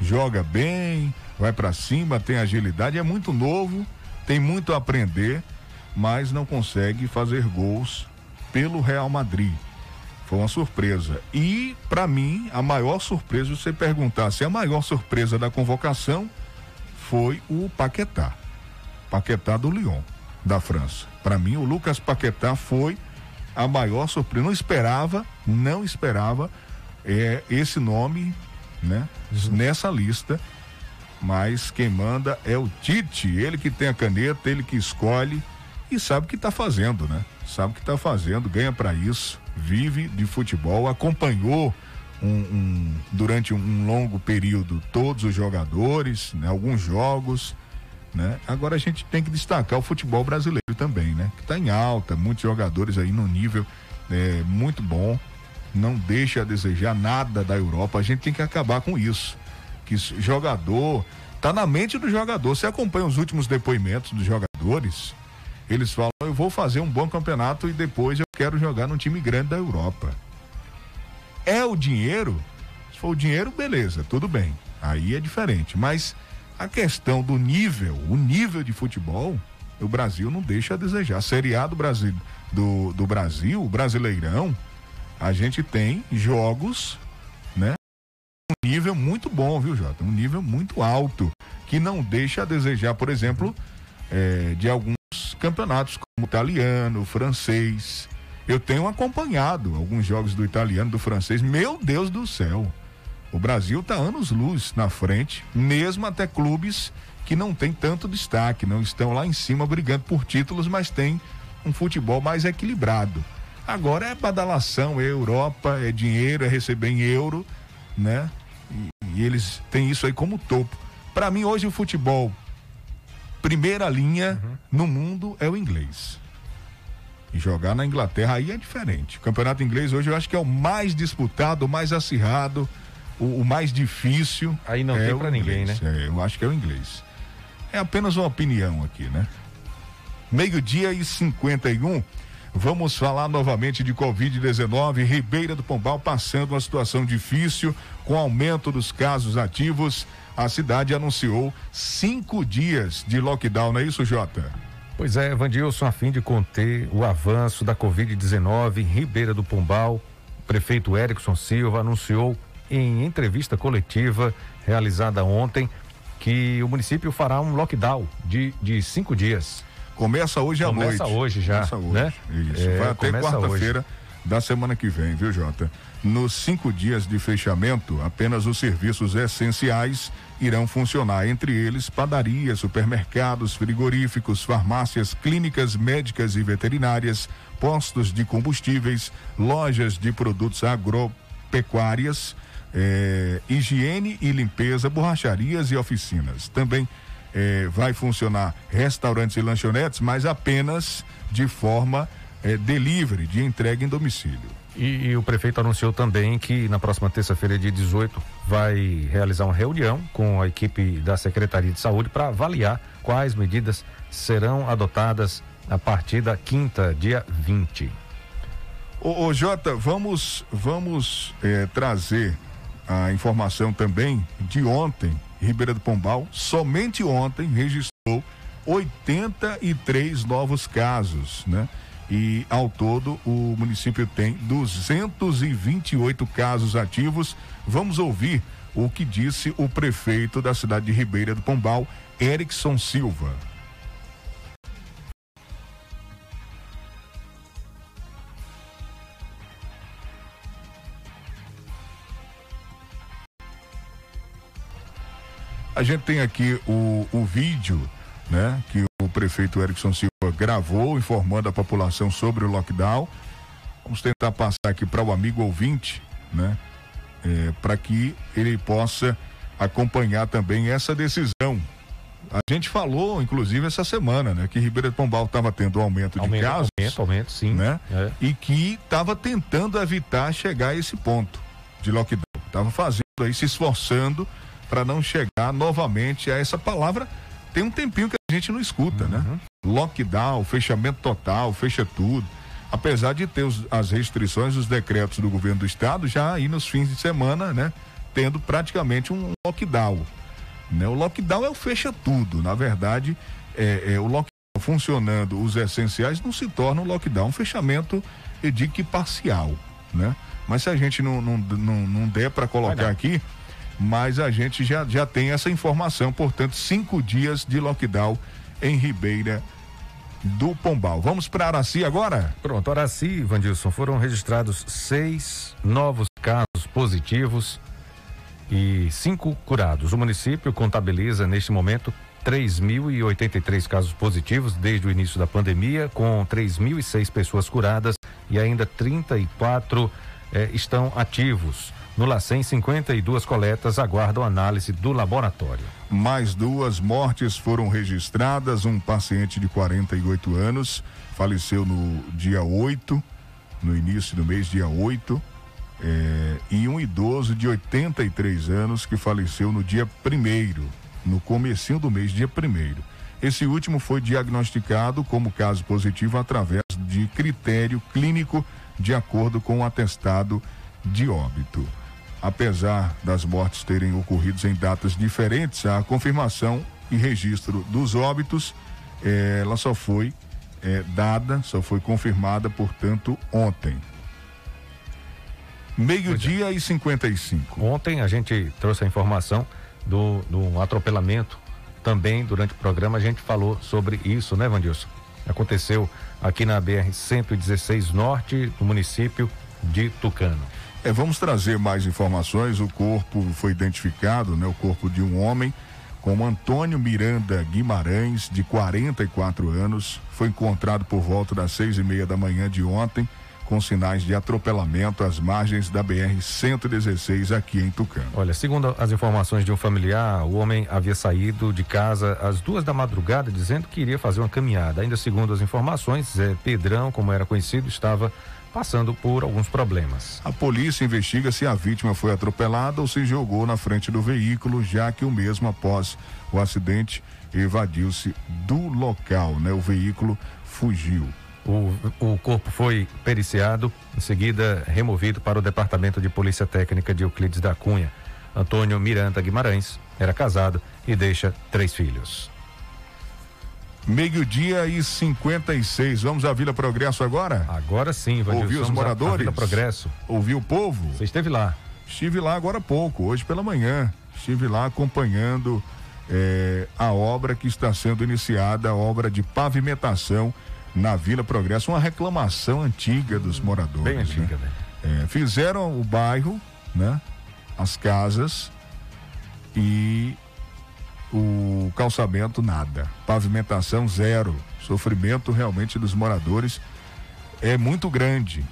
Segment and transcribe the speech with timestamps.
[0.00, 3.86] joga bem, vai pra cima, tem agilidade, é muito novo,
[4.26, 5.42] tem muito a aprender,
[5.94, 8.06] mas não consegue fazer gols
[8.52, 9.52] pelo Real Madrid.
[10.26, 11.20] Foi uma surpresa.
[11.32, 16.28] E, pra mim, a maior surpresa, se você perguntar se a maior surpresa da convocação
[17.10, 18.32] foi o Paquetá.
[19.10, 20.00] Paquetá do Lyon,
[20.44, 21.06] da França.
[21.22, 22.96] Pra mim, o Lucas Paquetá foi
[23.54, 24.44] a maior surpresa.
[24.44, 26.50] Não esperava, não esperava
[27.04, 28.34] é, esse nome,
[28.84, 29.08] né?
[29.50, 30.40] Nessa lista.
[31.20, 35.42] Mas quem manda é o Tite, ele que tem a caneta, ele que escolhe
[35.90, 37.24] e sabe o que está fazendo, né?
[37.46, 41.72] Sabe o que está fazendo, ganha para isso, vive de futebol, acompanhou
[42.22, 46.48] um, um- durante um longo período todos os jogadores, né?
[46.48, 47.54] alguns jogos,
[48.14, 48.38] né?
[48.46, 51.30] Agora a gente tem que destacar o futebol brasileiro também, né?
[51.36, 53.64] Que está em alta, muitos jogadores aí no nível
[54.10, 55.18] é, muito bom,
[55.74, 57.98] não deixa a desejar nada da Europa.
[57.98, 59.36] A gente tem que acabar com isso.
[59.84, 61.04] Que jogador
[61.40, 62.54] tá na mente do jogador.
[62.54, 65.14] Você acompanha os últimos depoimentos dos jogadores,
[65.68, 69.20] eles falam: eu vou fazer um bom campeonato e depois eu quero jogar num time
[69.20, 70.10] grande da Europa.
[71.44, 72.40] É o dinheiro?
[72.92, 74.54] Se for o dinheiro, beleza, tudo bem.
[74.80, 75.76] Aí é diferente.
[75.76, 76.16] Mas
[76.58, 79.38] a questão do nível, o nível de futebol,
[79.80, 81.18] o Brasil não deixa a desejar.
[81.18, 82.14] A Série A do Brasil,
[82.52, 84.56] do, do Brasil, o Brasileirão,
[85.24, 86.98] a gente tem jogos,
[87.56, 87.72] né?
[88.62, 90.04] Um nível muito bom, viu, Jota?
[90.04, 91.30] Um nível muito alto,
[91.66, 93.54] que não deixa a desejar, por exemplo,
[94.10, 94.94] eh, de alguns
[95.40, 98.06] campeonatos como italiano, francês.
[98.46, 101.40] Eu tenho acompanhado alguns jogos do italiano, do francês.
[101.40, 102.70] Meu Deus do céu!
[103.32, 106.92] O Brasil está anos luz na frente, mesmo até clubes
[107.24, 111.18] que não têm tanto destaque, não estão lá em cima brigando por títulos, mas têm
[111.64, 113.24] um futebol mais equilibrado.
[113.66, 117.46] Agora é badalação, é Europa, é dinheiro, é receber em euro,
[117.96, 118.30] né?
[118.70, 120.76] E, e eles têm isso aí como topo.
[121.14, 122.32] Para mim, hoje, o futebol,
[123.40, 124.56] primeira linha uhum.
[124.72, 126.18] no mundo é o inglês.
[127.32, 129.18] E jogar na Inglaterra aí é diferente.
[129.18, 132.68] O campeonato inglês hoje eu acho que é o mais disputado, o mais acirrado,
[133.18, 134.56] o, o mais difícil.
[134.66, 135.76] Aí não é tem para ninguém, né?
[135.82, 137.02] É, eu acho que é o inglês.
[137.72, 139.26] É apenas uma opinião aqui, né?
[140.30, 142.02] Meio-dia e 51.
[142.56, 145.04] Vamos falar novamente de Covid-19.
[145.04, 147.74] Ribeira do Pombal passando uma situação difícil
[148.04, 150.06] com aumento dos casos ativos.
[150.36, 154.52] A cidade anunciou cinco dias de lockdown, não é isso, Jota?
[154.96, 159.96] Pois é, Vandilson, a fim de conter o avanço da Covid-19 em Ribeira do Pombal,
[159.96, 162.36] o prefeito Erickson Silva anunciou
[162.70, 164.32] em entrevista coletiva
[164.64, 165.68] realizada ontem
[166.20, 169.64] que o município fará um lockdown de, de cinco dias.
[169.94, 170.98] Começa hoje à noite.
[170.98, 171.66] Começa hoje já.
[171.66, 171.92] Começa hoje.
[171.92, 172.12] Né?
[172.52, 172.68] Isso.
[172.68, 173.84] É, Vai até quarta-feira
[174.24, 175.70] da semana que vem, viu, Jota?
[176.02, 183.54] Nos cinco dias de fechamento, apenas os serviços essenciais irão funcionar, entre eles padarias, supermercados,
[183.54, 187.28] frigoríficos, farmácias, clínicas médicas e veterinárias,
[187.60, 192.34] postos de combustíveis, lojas de produtos agropecuárias,
[192.74, 196.48] eh, higiene e limpeza, borracharias e oficinas.
[196.48, 196.88] Também
[197.34, 202.08] eh, vai funcionar restaurantes e lanchonetes, mas apenas de forma
[202.42, 204.64] eh, delivery, de entrega em domicílio.
[204.76, 209.54] E, e, o prefeito anunciou também que na próxima terça-feira, dia 18, vai realizar uma
[209.54, 215.78] reunião com a equipe da Secretaria de Saúde para avaliar quais medidas serão adotadas a
[215.78, 217.90] partir da quinta, dia 20.
[219.00, 222.36] Ô, ô Jota, vamos, vamos eh, trazer
[222.86, 228.22] a informação também de ontem, Ribeira do Pombal, somente ontem registrou
[228.66, 231.68] 83 novos casos, né?
[232.10, 237.36] e ao todo o município tem 228 casos ativos.
[237.66, 238.42] Vamos ouvir
[238.74, 241.86] o que disse o prefeito da cidade de Ribeira do Pombal,
[242.20, 243.32] Erickson Silva.
[255.74, 257.80] A gente tem aqui o, o vídeo,
[258.30, 263.08] né, que o prefeito Erickson Silva gravou informando a população sobre o lockdown.
[263.82, 266.00] Vamos tentar passar aqui para o amigo ouvinte,
[266.32, 266.56] né?
[267.24, 269.16] É, para que ele possa
[269.58, 271.60] acompanhar também essa decisão.
[272.30, 274.48] A gente falou, inclusive, essa semana, né?
[274.48, 276.68] Que Ribeira de Pombal estava tendo um aumento, aumento, de casos.
[276.78, 277.52] Aumento, aumento, sim.
[277.52, 277.78] Né?
[277.90, 278.10] É.
[278.20, 281.38] E que estava tentando evitar chegar a esse ponto
[281.82, 282.22] de lockdown.
[282.46, 284.26] Estava fazendo aí, se esforçando
[284.68, 287.08] para não chegar novamente a essa palavra.
[287.52, 289.18] Tem um tempinho que a gente não escuta, né?
[289.18, 289.32] uhum.
[289.34, 289.40] né?
[289.64, 292.26] lockdown, fechamento total, fecha tudo.
[292.70, 296.66] Apesar de ter os, as restrições, os decretos do governo do estado, já aí nos
[296.66, 297.72] fins de semana, né?
[298.12, 300.04] Tendo praticamente um lockdown.
[300.70, 300.86] Né?
[300.88, 302.42] O lockdown é o fecha tudo.
[302.42, 303.16] Na verdade,
[303.56, 304.26] é, é o lockdown
[304.58, 308.02] funcionando, os essenciais, não se torna um lockdown, um fechamento,
[308.42, 309.52] eu digo que parcial,
[309.92, 310.14] né?
[310.46, 313.20] Mas se a gente não, não, não, não der para colocar aqui,
[313.78, 318.18] mas a gente já, já tem essa informação, portanto, cinco dias de lockdown
[318.62, 319.42] em Ribeira
[320.22, 321.00] do Pombal.
[321.00, 322.34] Vamos para Araci agora?
[322.42, 327.60] Pronto, Araci, Vandilson, foram registrados seis novos casos positivos
[328.50, 329.92] e cinco curados.
[329.92, 331.92] O município contabiliza neste momento
[332.24, 337.94] 3.083 casos positivos desde o início da pandemia, com 3.006 pessoas curadas
[338.30, 339.90] e ainda 34
[340.32, 341.72] eh, estão ativos.
[341.96, 345.64] No LACEN, 52 coletas aguardam análise do laboratório.
[345.88, 348.64] Mais duas mortes foram registradas.
[348.64, 350.82] Um paciente de 48 anos
[351.16, 353.00] faleceu no dia 8,
[353.62, 355.22] no início do mês, dia 8.
[355.80, 360.68] É, e um idoso de 83 anos que faleceu no dia 1
[361.06, 362.82] no comecinho do mês, dia 1
[363.22, 368.44] Esse último foi diagnosticado como caso positivo através de critério clínico
[368.80, 370.42] de acordo com o atestado
[370.84, 371.64] de óbito
[372.24, 378.54] apesar das mortes terem ocorrido em datas diferentes, a confirmação e registro dos óbitos,
[379.04, 380.10] eh, ela só foi
[380.62, 383.76] eh, dada, só foi confirmada, portanto, ontem.
[385.76, 386.52] Meio-dia é.
[386.52, 387.62] e 55.
[387.62, 389.46] Ontem a gente trouxe a informação
[389.84, 391.38] do, do atropelamento.
[391.82, 394.88] Também durante o programa a gente falou sobre isso, né, Vandilson?
[395.28, 395.90] Aconteceu
[396.22, 399.30] aqui na BR-116 Norte, no município
[399.62, 400.40] de Tucano.
[400.84, 402.60] É, vamos trazer mais informações.
[402.60, 404.46] O corpo foi identificado, né?
[404.46, 405.52] O corpo de um homem
[406.02, 412.04] como Antônio Miranda Guimarães, de 44 anos, foi encontrado por volta das seis e meia
[412.04, 413.08] da manhã de ontem
[413.46, 418.06] com sinais de atropelamento às margens da BR-116 aqui em Tucano.
[418.14, 422.62] Olha, segundo as informações de um familiar, o homem havia saído de casa às duas
[422.62, 424.82] da madrugada dizendo que iria fazer uma caminhada.
[424.82, 428.12] Ainda segundo as informações, Zé Pedrão, como era conhecido, estava
[428.54, 430.22] passando por alguns problemas.
[430.24, 434.62] A polícia investiga se a vítima foi atropelada ou se jogou na frente do veículo,
[434.62, 435.98] já que o mesmo, após
[436.32, 437.02] o acidente,
[437.34, 438.14] evadiu-se
[438.46, 439.52] do local, né?
[439.52, 441.08] O veículo fugiu.
[441.44, 447.02] O, o corpo foi periciado, em seguida removido para o Departamento de Polícia Técnica de
[447.02, 447.92] Euclides da Cunha.
[448.36, 452.33] Antônio Miranda Guimarães era casado e deixa três filhos.
[453.86, 456.02] Meio-dia e 56.
[456.02, 457.44] Vamos à Vila Progresso agora?
[457.48, 459.18] Agora sim, vai Ouviu os moradores?
[459.18, 459.90] Vila Progresso.
[460.08, 460.92] Ouviu o povo?
[460.92, 461.54] Você esteve lá?
[461.86, 463.92] Estive lá agora há pouco, hoje pela manhã.
[464.16, 465.62] Estive lá acompanhando
[466.08, 470.32] eh, a obra que está sendo iniciada, a obra de pavimentação
[470.74, 473.84] na Vila Progresso, uma reclamação antiga dos moradores.
[473.84, 474.50] Bem antiga, né?
[474.82, 476.40] É, fizeram o bairro,
[476.74, 477.00] né?
[477.56, 478.50] As casas
[479.56, 480.14] e
[481.14, 486.60] o calçamento nada, pavimentação zero, sofrimento realmente dos moradores
[487.40, 488.44] é muito grande,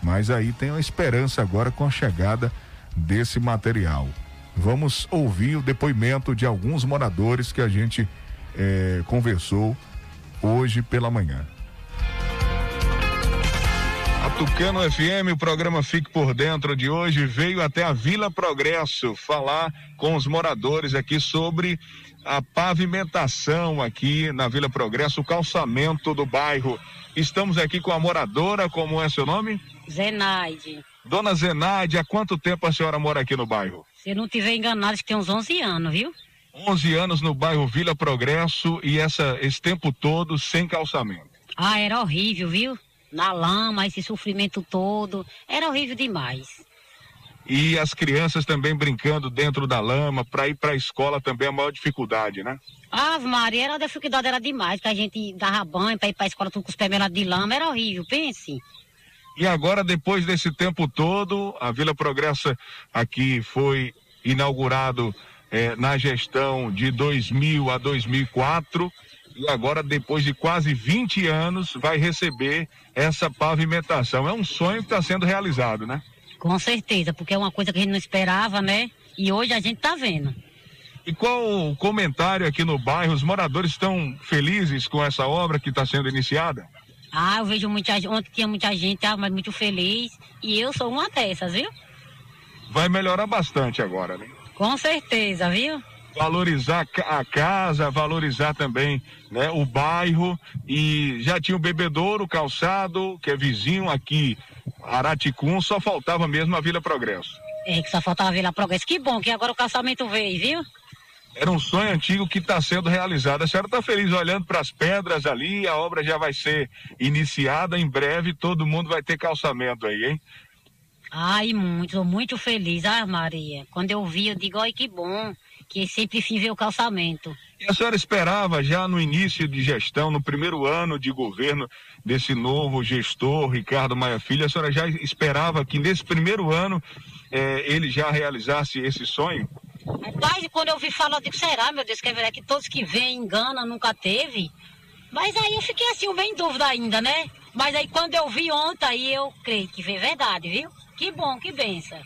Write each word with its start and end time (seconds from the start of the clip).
mas 0.00 0.30
aí 0.30 0.52
tem 0.52 0.70
a 0.70 0.78
esperança 0.78 1.42
agora 1.42 1.72
com 1.72 1.84
a 1.84 1.90
chegada 1.90 2.52
desse 2.96 3.40
material. 3.40 4.08
Vamos 4.56 5.08
ouvir 5.10 5.56
o 5.56 5.62
depoimento 5.62 6.36
de 6.36 6.46
alguns 6.46 6.84
moradores 6.84 7.50
que 7.50 7.60
a 7.60 7.66
gente 7.66 8.08
eh, 8.56 9.02
conversou 9.06 9.76
hoje 10.40 10.82
pela 10.82 11.10
manhã. 11.10 11.44
A 14.24 14.30
Tucano 14.30 14.80
FM, 14.90 15.34
o 15.34 15.36
programa 15.36 15.82
Fique 15.82 16.10
por 16.10 16.32
Dentro 16.32 16.74
de 16.74 16.88
hoje, 16.88 17.26
veio 17.26 17.60
até 17.60 17.84
a 17.84 17.92
Vila 17.92 18.30
Progresso 18.30 19.14
falar 19.14 19.70
com 19.98 20.16
os 20.16 20.26
moradores 20.26 20.94
aqui 20.94 21.20
sobre 21.20 21.78
a 22.24 22.40
pavimentação 22.40 23.82
aqui 23.82 24.32
na 24.32 24.48
Vila 24.48 24.70
Progresso, 24.70 25.20
o 25.20 25.24
calçamento 25.24 26.14
do 26.14 26.24
bairro. 26.24 26.80
Estamos 27.14 27.58
aqui 27.58 27.80
com 27.80 27.92
a 27.92 27.98
moradora, 27.98 28.66
como 28.66 29.02
é 29.02 29.10
seu 29.10 29.26
nome? 29.26 29.60
Zenaide. 29.90 30.82
Dona 31.04 31.34
Zenaide, 31.34 31.98
há 31.98 32.04
quanto 32.04 32.38
tempo 32.38 32.66
a 32.66 32.72
senhora 32.72 32.98
mora 32.98 33.20
aqui 33.20 33.36
no 33.36 33.44
bairro? 33.44 33.84
Se 34.02 34.08
eu 34.08 34.16
não 34.16 34.26
tiver 34.26 34.54
enganado, 34.54 34.94
acho 34.94 35.02
que 35.02 35.08
tem 35.08 35.18
uns 35.18 35.28
11 35.28 35.60
anos, 35.60 35.92
viu? 35.92 36.14
11 36.66 36.94
anos 36.94 37.20
no 37.20 37.34
bairro 37.34 37.66
Vila 37.66 37.94
Progresso 37.94 38.80
e 38.82 38.98
essa, 38.98 39.36
esse 39.42 39.60
tempo 39.60 39.92
todo 39.92 40.38
sem 40.38 40.66
calçamento. 40.66 41.28
Ah, 41.58 41.78
era 41.78 42.00
horrível, 42.00 42.48
viu? 42.48 42.78
Na 43.14 43.32
lama, 43.32 43.86
esse 43.86 44.02
sofrimento 44.02 44.60
todo. 44.68 45.24
Era 45.46 45.68
horrível 45.68 45.94
demais. 45.94 46.64
E 47.46 47.78
as 47.78 47.94
crianças 47.94 48.44
também 48.44 48.74
brincando 48.74 49.30
dentro 49.30 49.66
da 49.66 49.78
lama, 49.78 50.24
para 50.24 50.48
ir 50.48 50.54
para 50.56 50.72
a 50.72 50.76
escola 50.76 51.20
também 51.20 51.46
é 51.46 51.48
a 51.48 51.52
maior 51.52 51.70
dificuldade, 51.70 52.42
né? 52.42 52.58
Ave 52.90 53.26
Maria, 53.26 53.64
era 53.64 53.74
a 53.74 53.78
dificuldade 53.78 54.26
era 54.26 54.40
demais, 54.40 54.80
que 54.80 54.88
a 54.88 54.94
gente 54.94 55.32
dava 55.34 55.64
banho 55.64 55.98
para 55.98 56.08
ir 56.08 56.14
para 56.14 56.24
a 56.24 56.26
escola 56.26 56.50
tudo 56.50 56.64
com 56.64 56.70
os 56.70 56.76
pés 56.76 56.90
melados 56.90 57.16
de 57.16 57.24
lama, 57.24 57.54
era 57.54 57.68
horrível, 57.68 58.04
pense. 58.08 58.58
E 59.36 59.46
agora, 59.46 59.84
depois 59.84 60.24
desse 60.24 60.50
tempo 60.52 60.88
todo, 60.88 61.54
a 61.60 61.70
Vila 61.70 61.94
Progressa 61.94 62.56
aqui 62.92 63.42
foi 63.42 63.92
inaugurado 64.24 65.14
eh, 65.50 65.76
na 65.76 65.98
gestão 65.98 66.72
de 66.72 66.90
2000 66.90 67.70
a 67.70 67.78
2004 67.78 68.90
e 69.36 69.48
agora, 69.48 69.82
depois 69.82 70.22
de 70.22 70.32
quase 70.32 70.72
20 70.72 71.26
anos, 71.26 71.72
vai 71.74 71.96
receber 71.96 72.68
essa 72.94 73.28
pavimentação. 73.28 74.28
É 74.28 74.32
um 74.32 74.44
sonho 74.44 74.78
que 74.78 74.86
está 74.86 75.02
sendo 75.02 75.26
realizado, 75.26 75.86
né? 75.86 76.02
Com 76.38 76.56
certeza, 76.58 77.12
porque 77.12 77.34
é 77.34 77.38
uma 77.38 77.50
coisa 77.50 77.72
que 77.72 77.78
a 77.78 77.82
gente 77.82 77.90
não 77.90 77.98
esperava, 77.98 78.62
né? 78.62 78.90
E 79.18 79.32
hoje 79.32 79.52
a 79.52 79.60
gente 79.60 79.80
tá 79.80 79.96
vendo. 79.96 80.34
E 81.06 81.12
qual 81.12 81.70
o 81.70 81.76
comentário 81.76 82.46
aqui 82.46 82.64
no 82.64 82.78
bairro? 82.78 83.12
Os 83.12 83.22
moradores 83.22 83.72
estão 83.72 84.16
felizes 84.22 84.86
com 84.86 85.04
essa 85.04 85.26
obra 85.26 85.58
que 85.58 85.68
está 85.68 85.84
sendo 85.84 86.08
iniciada? 86.08 86.66
Ah, 87.12 87.38
eu 87.38 87.44
vejo 87.44 87.68
muita 87.68 87.94
gente, 87.94 88.08
ontem 88.08 88.30
tinha 88.32 88.48
muita 88.48 88.74
gente, 88.74 89.04
ah, 89.04 89.16
mas 89.16 89.32
muito 89.32 89.52
feliz. 89.52 90.16
E 90.42 90.60
eu 90.60 90.72
sou 90.72 90.90
uma 90.90 91.08
dessas, 91.10 91.52
viu? 91.52 91.68
Vai 92.70 92.88
melhorar 92.88 93.26
bastante 93.26 93.82
agora, 93.82 94.16
né? 94.16 94.26
Com 94.54 94.76
certeza, 94.76 95.50
viu? 95.50 95.82
Valorizar 96.16 96.86
a 97.06 97.24
casa, 97.24 97.90
valorizar 97.90 98.54
também 98.54 99.02
né, 99.30 99.50
o 99.50 99.64
bairro. 99.64 100.38
E 100.66 101.18
já 101.20 101.40
tinha 101.40 101.56
o 101.56 101.60
Bebedouro, 101.60 102.28
calçado, 102.28 103.18
que 103.22 103.30
é 103.30 103.36
vizinho 103.36 103.90
aqui, 103.90 104.38
Araticum, 104.82 105.60
só 105.60 105.80
faltava 105.80 106.28
mesmo 106.28 106.54
a 106.56 106.60
Vila 106.60 106.80
Progresso. 106.80 107.36
É, 107.66 107.82
que 107.82 107.90
só 107.90 108.00
faltava 108.00 108.30
a 108.30 108.32
Vila 108.32 108.52
Progresso. 108.52 108.86
Que 108.86 108.98
bom 108.98 109.20
que 109.20 109.30
agora 109.30 109.52
o 109.52 109.56
calçamento 109.56 110.08
veio, 110.08 110.40
viu? 110.40 110.62
Era 111.34 111.50
um 111.50 111.58
sonho 111.58 111.90
antigo 111.90 112.28
que 112.28 112.38
está 112.38 112.60
sendo 112.60 112.88
realizado. 112.88 113.42
A 113.42 113.46
senhora 113.46 113.66
está 113.66 113.82
feliz 113.82 114.12
olhando 114.12 114.44
para 114.46 114.60
as 114.60 114.70
pedras 114.70 115.26
ali, 115.26 115.66
a 115.66 115.76
obra 115.76 116.04
já 116.04 116.16
vai 116.16 116.32
ser 116.32 116.70
iniciada 116.98 117.76
em 117.78 117.88
breve, 117.88 118.32
todo 118.32 118.66
mundo 118.66 118.88
vai 118.88 119.02
ter 119.02 119.18
calçamento 119.18 119.86
aí, 119.86 120.04
hein? 120.04 120.20
Ai, 121.10 121.52
muito, 121.52 122.04
muito 122.04 122.36
feliz, 122.36 122.84
ah, 122.84 123.06
Maria. 123.06 123.66
Quando 123.70 123.90
eu 123.90 124.04
vi, 124.04 124.28
eu 124.28 124.34
digo, 124.34 124.58
ai, 124.58 124.72
que 124.72 124.88
bom, 124.88 125.34
que 125.74 125.88
sempre 125.88 126.20
ver 126.20 126.52
o 126.52 126.56
calçamento. 126.56 127.36
E 127.58 127.66
a 127.68 127.74
senhora 127.74 127.96
esperava 127.96 128.62
já 128.62 128.86
no 128.86 129.00
início 129.00 129.48
de 129.48 129.60
gestão, 129.60 130.08
no 130.08 130.22
primeiro 130.22 130.64
ano 130.64 131.00
de 131.00 131.10
governo 131.10 131.68
desse 132.04 132.32
novo 132.32 132.84
gestor, 132.84 133.50
Ricardo 133.50 133.96
Maia 133.96 134.20
Filho, 134.20 134.44
a 134.44 134.48
senhora 134.48 134.70
já 134.70 134.86
esperava 134.86 135.64
que 135.64 135.80
nesse 135.80 136.04
primeiro 136.04 136.52
ano 136.52 136.80
eh, 137.32 137.64
ele 137.66 137.90
já 137.90 138.08
realizasse 138.08 138.78
esse 138.78 139.04
sonho? 139.04 139.48
Rapaz, 139.84 140.46
quando 140.52 140.68
eu 140.68 140.78
vi 140.78 140.92
falar, 140.92 141.16
eu 141.16 141.22
digo, 141.22 141.36
será, 141.36 141.72
meu 141.72 141.84
Deus, 141.84 142.00
que 142.00 142.08
é 142.08 142.12
verdade 142.12 142.40
que 142.40 142.46
todos 142.46 142.68
que 142.68 142.84
vêm 142.84 143.16
enganam, 143.16 143.66
nunca 143.66 143.92
teve? 143.92 144.52
Mas 145.10 145.36
aí 145.36 145.54
eu 145.54 145.62
fiquei 145.62 145.90
assim, 145.90 146.14
bem 146.14 146.30
em 146.30 146.36
dúvida 146.36 146.66
ainda, 146.66 147.02
né? 147.02 147.28
Mas 147.52 147.74
aí 147.74 147.88
quando 147.88 148.14
eu 148.14 148.28
vi 148.28 148.52
ontem, 148.52 148.86
aí 148.86 149.12
eu 149.12 149.32
creio 149.42 149.66
que 149.66 149.82
foi 149.82 149.98
verdade, 149.98 150.48
viu? 150.48 150.70
Que 150.96 151.10
bom, 151.10 151.36
que 151.40 151.50
benção. 151.50 152.00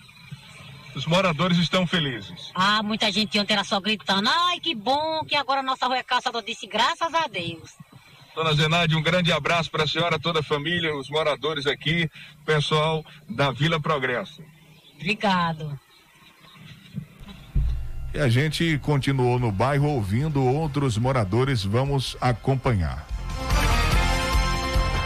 Os 0.98 1.06
moradores 1.06 1.58
estão 1.58 1.86
felizes. 1.86 2.50
Ah, 2.52 2.82
muita 2.82 3.12
gente 3.12 3.38
ontem 3.38 3.52
era 3.52 3.62
só 3.62 3.78
gritando, 3.80 4.28
ai, 4.28 4.58
que 4.58 4.74
bom 4.74 5.24
que 5.24 5.36
agora 5.36 5.60
a 5.60 5.62
nossa 5.62 5.86
rua 5.86 5.98
é 5.98 6.02
calçada. 6.02 6.42
Disse, 6.42 6.66
graças 6.66 7.14
a 7.14 7.28
Deus. 7.28 7.70
Dona 8.34 8.52
Zenaide, 8.52 8.96
um 8.96 9.02
grande 9.02 9.30
abraço 9.30 9.70
para 9.70 9.84
a 9.84 9.86
senhora, 9.86 10.18
toda 10.18 10.40
a 10.40 10.42
família, 10.42 10.92
os 10.96 11.08
moradores 11.08 11.68
aqui, 11.68 12.10
pessoal 12.44 13.04
da 13.30 13.52
Vila 13.52 13.80
Progresso. 13.80 14.42
Obrigado. 14.96 15.78
E 18.12 18.18
a 18.18 18.28
gente 18.28 18.76
continuou 18.78 19.38
no 19.38 19.52
bairro 19.52 19.88
ouvindo 19.88 20.42
outros 20.42 20.98
moradores, 20.98 21.62
vamos 21.62 22.16
acompanhar. 22.20 23.06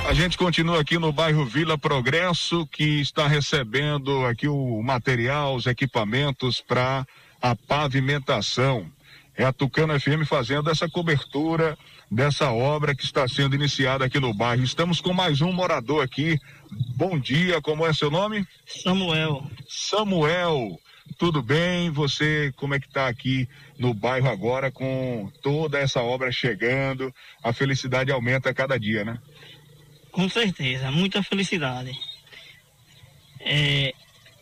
A 0.05 0.15
gente 0.15 0.37
continua 0.37 0.81
aqui 0.81 0.99
no 0.99 1.13
bairro 1.13 1.47
Vila 1.47 1.79
Progresso, 1.79 2.67
que 2.67 3.01
está 3.01 3.27
recebendo 3.27 4.27
aqui 4.27 4.49
o 4.49 4.83
material, 4.83 5.55
os 5.55 5.67
equipamentos 5.67 6.61
para 6.61 7.07
a 7.41 7.55
pavimentação. 7.55 8.91
É 9.37 9.45
a 9.45 9.53
Tucano 9.53 9.99
FM 9.99 10.27
fazendo 10.27 10.69
essa 10.69 10.89
cobertura 10.89 11.79
dessa 12.11 12.51
obra 12.51 12.95
que 12.95 13.05
está 13.05 13.27
sendo 13.27 13.55
iniciada 13.55 14.05
aqui 14.05 14.21
no 14.21 14.35
bairro. 14.35 14.63
Estamos 14.63 15.01
com 15.01 15.15
mais 15.15 15.41
um 15.41 15.51
morador 15.51 16.05
aqui. 16.05 16.39
Bom 16.95 17.19
dia, 17.19 17.63
como 17.63 17.87
é 17.87 17.93
seu 17.95 18.11
nome? 18.11 18.47
Samuel. 18.67 19.47
Samuel, 19.67 20.79
tudo 21.17 21.43
bem? 21.43 21.91
Você, 21.91 22.53
como 22.57 22.75
é 22.75 22.81
que 22.81 22.87
está 22.87 23.09
aqui 23.09 23.49
no 23.79 23.95
bairro 23.95 24.29
agora 24.29 24.71
com 24.71 25.31
toda 25.41 25.79
essa 25.79 26.03
obra 26.03 26.31
chegando? 26.31 27.15
A 27.43 27.53
felicidade 27.53 28.13
aumenta 28.13 28.51
a 28.51 28.55
cada 28.55 28.79
dia, 28.79 29.05
né? 29.05 29.19
Com 30.13 30.29
certeza, 30.29 30.91
muita 30.91 31.23
felicidade. 31.23 31.99
É, 33.41 33.95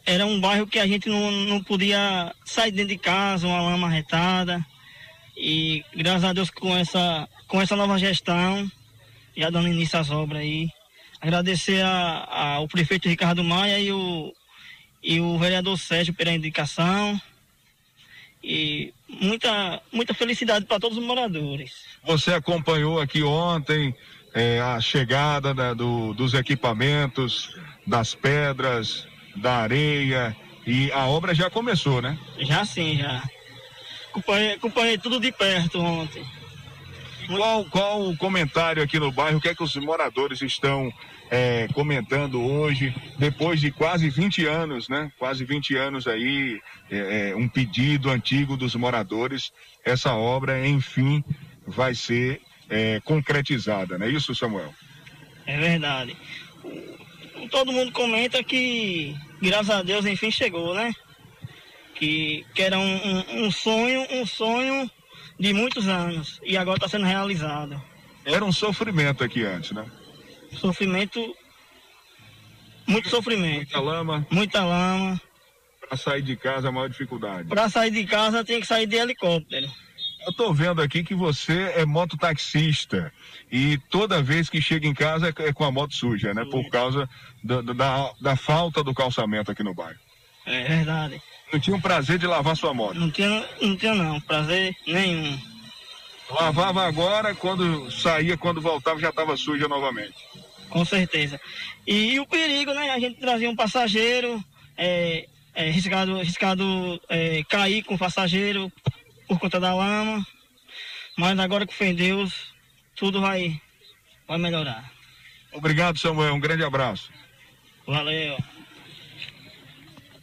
era 0.05 0.27
um 0.27 0.41
bairro 0.41 0.66
que 0.66 0.81
a 0.81 0.87
gente 0.87 1.09
não, 1.09 1.31
não 1.31 1.62
podia 1.62 2.35
sair 2.45 2.73
dentro 2.73 2.89
de 2.89 2.99
casa, 2.99 3.47
uma 3.47 3.62
lama 3.62 3.89
retada. 3.89 4.64
E 5.37 5.85
graças 5.95 6.25
a 6.25 6.33
Deus 6.33 6.51
com 6.51 6.77
essa, 6.77 7.29
com 7.47 7.62
essa 7.62 7.77
nova 7.77 7.97
gestão, 7.99 8.71
já 9.37 9.49
dando 9.49 9.68
início 9.68 9.99
às 9.99 10.11
obras 10.11 10.43
aí. 10.43 10.68
Agradecer 11.21 11.83
a, 11.83 12.57
ao 12.57 12.66
prefeito 12.66 13.09
Ricardo 13.09 13.45
Maia 13.45 13.79
e 13.79 13.93
o, 13.93 14.35
e 15.03 15.21
o 15.21 15.39
vereador 15.39 15.79
Sérgio 15.79 16.12
pela 16.12 16.33
indicação. 16.33 17.21
E 18.43 18.93
muita, 19.09 19.81
muita 19.93 20.14
felicidade 20.14 20.64
para 20.64 20.81
todos 20.81 20.99
os 20.99 21.05
moradores. 21.05 21.85
Você 22.05 22.33
acompanhou 22.33 23.01
aqui 23.01 23.23
ontem 23.23 23.95
é, 24.35 24.61
a 24.61 24.81
chegada 24.81 25.53
da, 25.53 25.74
do, 25.74 26.14
dos 26.14 26.35
equipamentos, 26.35 27.55
das 27.87 28.14
pedras, 28.14 29.07
da 29.37 29.57
areia 29.57 30.37
e 30.66 30.93
a 30.93 31.07
obra 31.07 31.35
já 31.35 31.51
começou, 31.51 32.03
né? 32.03 32.18
Já 32.39 32.64
sim, 32.64 32.99
já. 32.99 33.22
Acompanhei, 34.11 34.53
acompanhei 34.53 34.99
tudo 34.99 35.20
de 35.20 35.33
perto 35.33 35.81
ontem. 35.81 36.24
Qual, 37.26 37.64
qual 37.66 38.09
o 38.09 38.16
comentário 38.16 38.83
aqui 38.83 38.99
no 38.99 39.12
bairro? 39.12 39.39
O 39.39 39.41
que 39.41 39.49
é 39.49 39.55
que 39.55 39.62
os 39.62 39.76
moradores 39.76 40.43
estão 40.43 40.93
é, 41.31 41.68
comentando 41.72 42.43
hoje, 42.43 42.95
depois 43.18 43.61
de 43.61 43.70
quase 43.70 44.11
20 44.11 44.47
anos, 44.47 44.89
né? 44.89 45.12
Quase 45.16 45.45
20 45.45 45.76
anos 45.76 46.09
aí, 46.09 46.61
é, 46.91 47.31
é, 47.31 47.37
um 47.37 47.49
pedido 47.49 48.11
antigo 48.11 48.57
dos 48.57 48.74
moradores. 48.74 49.53
Essa 49.85 50.12
obra, 50.12 50.66
enfim, 50.66 51.24
vai 51.66 51.95
ser 51.95 52.41
é, 52.71 53.01
concretizada, 53.01 53.99
não 53.99 54.07
é 54.07 54.11
isso, 54.11 54.35
Samuel? 54.35 54.73
É 55.45 55.59
verdade. 55.59 56.16
Todo 57.51 57.73
mundo 57.73 57.91
comenta 57.91 58.43
que, 58.45 59.14
graças 59.43 59.71
a 59.71 59.83
Deus, 59.83 60.07
enfim 60.07 60.31
chegou, 60.31 60.75
né? 60.75 60.93
Que, 61.97 62.47
que 62.55 62.62
era 62.62 62.79
um, 62.79 62.97
um, 62.97 63.45
um 63.45 63.51
sonho, 63.51 64.07
um 64.12 64.25
sonho 64.25 64.89
de 65.39 65.53
muitos 65.53 65.89
anos 65.89 66.41
e 66.45 66.57
agora 66.57 66.77
está 66.77 66.89
sendo 66.89 67.07
realizado. 67.07 67.83
Era 68.25 68.45
um 68.45 68.53
sofrimento 68.53 69.25
aqui 69.25 69.43
antes, 69.45 69.73
né? 69.73 69.85
Sofrimento, 70.53 71.35
muito 72.87 73.09
sofrimento. 73.09 73.73
Muita 73.73 73.81
lama. 73.81 74.27
Muita 74.31 74.64
lama. 74.64 75.21
Para 75.81 75.97
sair 75.97 76.23
de 76.23 76.37
casa 76.37 76.68
a 76.68 76.73
maior 76.73 76.89
dificuldade. 76.89 77.49
Para 77.49 77.68
sair 77.68 77.91
de 77.91 78.05
casa 78.05 78.45
tem 78.45 78.61
que 78.61 78.66
sair 78.66 78.87
de 78.87 78.97
helicóptero. 78.97 79.68
Eu 80.27 80.33
tô 80.33 80.53
vendo 80.53 80.83
aqui 80.83 81.03
que 81.03 81.14
você 81.14 81.73
é 81.77 81.87
mototaxista 81.87 83.12
e 83.51 83.79
toda 83.89 84.23
vez 84.23 84.51
que 84.51 84.61
chega 84.61 84.87
em 84.87 84.95
casa 84.95 85.29
é, 85.29 85.49
é 85.49 85.53
com 85.53 85.64
a 85.64 85.73
moto 85.73 85.95
suja, 85.95 86.35
né? 86.35 86.45
Por 86.45 86.68
causa 86.68 87.09
da, 87.43 87.61
da, 87.62 88.12
da 88.21 88.37
falta 88.37 88.85
do 88.85 88.95
calçamento 88.95 89.51
aqui 89.51 89.62
no 89.62 89.75
bairro. 89.75 89.99
É 90.47 90.64
verdade. 90.64 91.23
Não 91.53 91.59
tinha 91.59 91.77
o 91.77 91.81
prazer 91.81 92.18
de 92.18 92.27
lavar 92.27 92.57
sua 92.57 92.75
moto? 92.75 92.99
Não 92.99 93.11
tinha, 93.11 93.45
não 93.61 93.77
tinha 93.77 93.95
não, 93.95 94.21
prazer 94.21 94.75
nenhum. 94.87 95.39
Lavava 96.31 96.87
agora, 96.87 97.35
quando 97.35 97.91
saía, 97.91 98.37
quando 98.37 98.61
voltava 98.61 99.01
já 99.01 99.09
estava 99.09 99.37
suja 99.37 99.66
novamente. 99.66 100.14
Com 100.68 100.85
certeza. 100.85 101.41
E, 101.87 102.21
o 102.21 102.27
perigo, 102.27 102.73
né? 102.73 102.91
A 102.91 103.01
gente 103.01 103.18
trazia 103.18 103.51
um 103.51 103.57
passageiro, 103.57 104.43
é, 104.77 105.27
é, 105.53 105.71
riscado, 105.71 106.16
riscado 106.18 107.01
é, 107.09 107.43
cair 107.49 107.83
com 107.83 107.95
o 107.95 107.99
passageiro 107.99 108.73
por 109.31 109.39
conta 109.39 109.61
da 109.61 109.72
lama. 109.72 110.26
Mas 111.16 111.39
agora 111.39 111.64
que 111.64 111.72
foi 111.72 111.93
Deus, 111.93 112.53
tudo 112.97 113.20
vai, 113.20 113.61
vai 114.26 114.39
melhorar. 114.39 114.91
Obrigado, 115.53 116.01
Samuel. 116.01 116.35
Um 116.35 116.41
grande 116.41 116.64
abraço. 116.64 117.12
Valeu. 117.87 118.37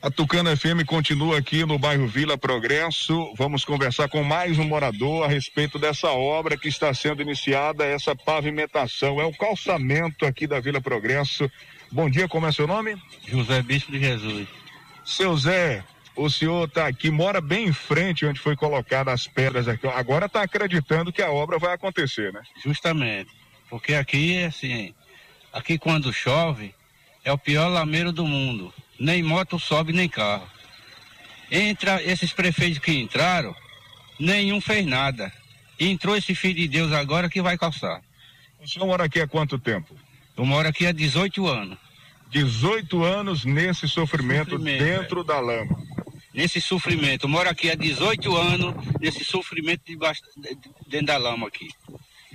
A 0.02 0.12
Tucana 0.12 0.56
FM 0.56 0.86
continua 0.86 1.38
aqui 1.38 1.66
no 1.66 1.80
bairro 1.80 2.06
Vila 2.06 2.38
Progresso. 2.38 3.34
Vamos 3.38 3.64
conversar 3.64 4.10
com 4.10 4.24
mais 4.24 4.60
um 4.60 4.66
morador 4.66 5.24
a 5.24 5.28
respeito 5.28 5.80
dessa 5.80 6.10
obra 6.10 6.58
que 6.58 6.68
está 6.68 6.94
sendo 6.94 7.22
iniciada, 7.22 7.86
essa 7.86 8.14
pavimentação. 8.14 9.22
É 9.22 9.26
o 9.26 9.34
calçamento 9.34 10.26
aqui 10.26 10.46
da 10.46 10.60
Vila 10.60 10.82
Progresso. 10.82 11.50
Bom 11.90 12.10
dia, 12.10 12.28
como 12.28 12.46
é 12.46 12.52
seu 12.52 12.68
nome? 12.68 13.02
José 13.26 13.62
Bispo 13.62 13.90
de 13.90 14.00
Jesus. 14.00 14.48
Seu 15.06 15.36
Zé, 15.38 15.84
o 16.18 16.30
senhor 16.30 16.68
está 16.68 16.88
aqui, 16.88 17.10
mora 17.10 17.40
bem 17.40 17.68
em 17.68 17.74
frente 17.74 18.26
onde 18.26 18.40
foi 18.40 18.56
colocada 18.56 19.14
as 19.14 19.28
pedras 19.28 19.68
aqui. 19.68 19.88
Agora 19.88 20.26
está 20.26 20.42
acreditando 20.42 21.14
que 21.14 21.22
a 21.22 21.32
obra 21.32 21.58
vai 21.58 21.74
acontecer, 21.74 22.34
né? 22.34 22.42
Justamente. 22.64 23.32
Porque 23.70 23.94
aqui, 23.94 24.44
assim, 24.44 24.94
aqui 25.54 25.78
quando 25.78 26.12
chove, 26.12 26.74
é 27.24 27.32
o 27.32 27.38
pior 27.38 27.68
lameiro 27.68 28.12
do 28.12 28.26
mundo 28.26 28.74
nem 29.00 29.22
moto 29.22 29.60
sobe, 29.60 29.94
nem 29.94 30.10
carro. 30.10 30.48
Entra 31.52 32.02
esses 32.04 32.34
prefeitos 32.34 32.80
que 32.80 32.92
entraram, 32.92 33.56
nenhum 34.20 34.60
fez 34.60 34.86
nada. 34.86 35.32
entrou 35.80 36.16
esse 36.18 36.34
filho 36.34 36.56
de 36.56 36.68
Deus 36.68 36.92
agora 36.92 37.30
que 37.30 37.42
vai 37.42 37.58
calçar. 37.58 38.02
O 38.60 38.68
senhor 38.68 38.88
mora 38.88 39.06
aqui 39.06 39.22
há 39.22 39.28
quanto 39.28 39.60
tempo? 39.60 39.96
Eu 40.36 40.46
moro 40.46 40.68
aqui 40.68 40.88
há 40.88 40.92
18 40.92 41.48
anos. 41.48 41.78
18 42.30 43.04
anos 43.04 43.46
nesse 43.46 43.88
sofrimento, 43.88 44.52
sofrimento 44.52 44.84
dentro 44.84 45.22
é. 45.22 45.24
da 45.24 45.40
lama. 45.40 45.78
Nesse 46.38 46.62
sofrimento. 46.62 47.26
Eu 47.26 47.30
moro 47.30 47.50
aqui 47.50 47.72
há 47.72 47.74
18 47.74 48.36
anos 48.36 48.76
nesse 49.02 49.26
sofrimento 49.26 49.82
debaixo, 49.88 50.22
dentro 50.88 51.08
da 51.08 51.18
lama 51.18 51.48
aqui. 51.48 51.68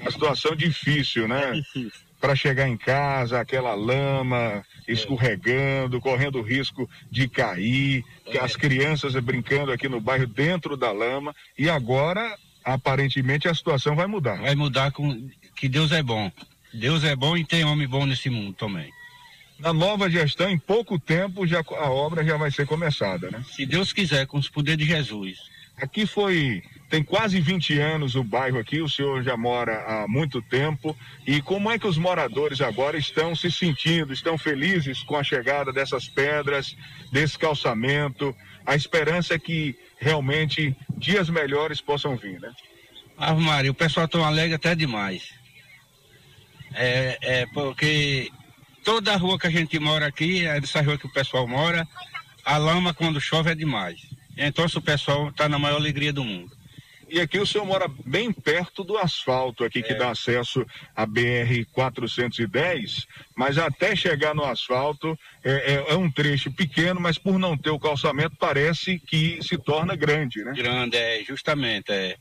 Uma 0.01 0.11
situação 0.11 0.57
difícil, 0.57 1.29
né? 1.29 1.51
É 1.51 1.53
difícil. 1.53 1.93
Para 2.21 2.35
chegar 2.35 2.69
em 2.69 2.77
casa, 2.77 3.39
aquela 3.39 3.75
lama, 3.75 4.65
escorregando, 4.89 6.01
correndo 6.01 6.41
o 6.41 6.43
risco 6.43 6.91
de 7.09 7.29
cair, 7.29 8.05
que 8.29 8.39
as 8.39 8.57
crianças 8.57 9.15
brincando 9.23 9.71
aqui 9.71 9.89
no 9.89 10.01
bairro 10.01 10.27
dentro 10.27 10.77
da 10.77 10.91
lama 10.91 11.33
e 11.57 11.71
agora 11.71 12.37
aparentemente 12.65 13.47
a 13.47 13.55
situação 13.55 13.95
vai 13.95 14.09
mudar. 14.09 14.41
Vai 14.41 14.57
mudar 14.57 14.91
com 14.91 15.31
que 15.55 15.69
Deus 15.69 15.93
é 15.93 16.03
bom. 16.03 16.29
Deus 16.75 17.05
é 17.05 17.15
bom 17.15 17.37
e 17.37 17.45
tem 17.45 17.65
homem 17.65 17.87
bom 17.87 18.05
nesse 18.05 18.29
mundo 18.29 18.53
também. 18.55 18.91
Na 19.63 19.73
nova 19.73 20.11
gestão, 20.11 20.51
em 20.51 20.59
pouco 20.59 20.99
tempo, 20.99 21.47
já 21.47 21.61
a 21.61 21.89
obra 21.89 22.25
já 22.25 22.37
vai 22.37 22.51
ser 22.51 22.67
começada, 22.67 23.31
né? 23.31 23.45
Se 23.49 23.65
Deus 23.65 23.93
quiser, 23.93 24.27
com 24.27 24.37
os 24.37 24.49
poderes 24.49 24.85
de 24.85 24.93
Jesus. 24.93 25.39
Aqui 25.77 26.05
foi 26.05 26.65
tem 26.91 27.03
quase 27.03 27.41
20 27.41 27.79
anos 27.79 28.17
o 28.17 28.25
bairro 28.25 28.59
aqui, 28.59 28.83
o 28.83 28.89
senhor 28.89 29.23
já 29.23 29.37
mora 29.37 29.85
há 29.87 30.09
muito 30.09 30.43
tempo. 30.43 30.97
E 31.25 31.41
como 31.41 31.71
é 31.71 31.79
que 31.79 31.87
os 31.87 31.97
moradores 31.97 32.61
agora 32.61 32.99
estão 32.99 33.37
se 33.37 33.53
sentindo? 33.53 34.13
Estão 34.13 34.37
felizes 34.37 35.03
com 35.05 35.17
a 35.17 35.23
chegada 35.23 35.73
dessas 35.73 36.09
pedras, 36.09 36.77
desse 37.13 37.39
calçamento? 37.39 38.37
A 38.67 38.75
esperança 38.75 39.35
é 39.35 39.39
que 39.39 39.77
realmente 39.97 40.77
dias 40.99 41.31
melhores 41.31 41.81
possam 41.81 42.17
vir, 42.17 42.41
né? 42.41 42.53
Ave 43.17 43.41
Maria, 43.41 43.71
o 43.71 43.75
pessoal 43.75 44.09
tão 44.09 44.25
alegre 44.25 44.57
até 44.57 44.75
demais. 44.75 45.33
É, 46.75 47.19
é 47.23 47.47
porque 47.47 48.29
toda 48.85 49.13
a 49.13 49.17
rua 49.17 49.39
que 49.39 49.47
a 49.47 49.51
gente 49.51 49.79
mora 49.79 50.07
aqui, 50.07 50.45
é 50.47 50.61
dessa 50.61 50.81
rua 50.81 50.99
que 50.99 51.07
o 51.07 51.13
pessoal 51.13 51.47
mora, 51.47 51.87
a 52.45 52.57
lama 52.57 52.93
quando 52.93 53.21
chove 53.21 53.51
é 53.51 53.55
demais. 53.55 54.01
Então 54.37 54.65
o 54.65 54.83
pessoal 54.83 55.29
está 55.29 55.49
na 55.49 55.59
maior 55.59 55.77
alegria 55.77 56.13
do 56.13 56.25
mundo. 56.25 56.57
E 57.13 57.21
aqui 57.21 57.39
o 57.39 57.47
senhor 57.47 57.67
mora 57.67 57.87
bem 58.07 58.33
perto 58.33 58.83
do 58.83 58.97
asfalto 58.97 59.65
aqui 59.65 59.83
que 59.83 59.93
é. 59.93 59.97
dá 59.97 60.13
acesso 60.13 60.65
à 60.97 61.05
BR 61.05 61.63
410, 61.71 63.07
mas 63.37 63.59
até 63.59 63.95
chegar 63.95 64.35
no 64.35 64.47
asfalto 64.47 65.19
é, 65.45 65.75
é, 65.75 65.93
é, 65.93 65.95
um 65.95 66.11
trecho 66.11 66.51
pequeno, 66.51 66.99
mas 66.99 67.19
por 67.19 67.39
não 67.39 67.55
ter 67.55 67.69
o 67.69 67.79
calçamento 67.79 68.35
parece 68.37 68.99
que 68.99 69.39
se 69.43 69.59
torna 69.59 69.95
grande, 69.95 70.43
né? 70.43 70.55
Grande, 70.57 70.97
é, 70.97 71.23
justamente, 71.23 71.93
é. 71.93 72.17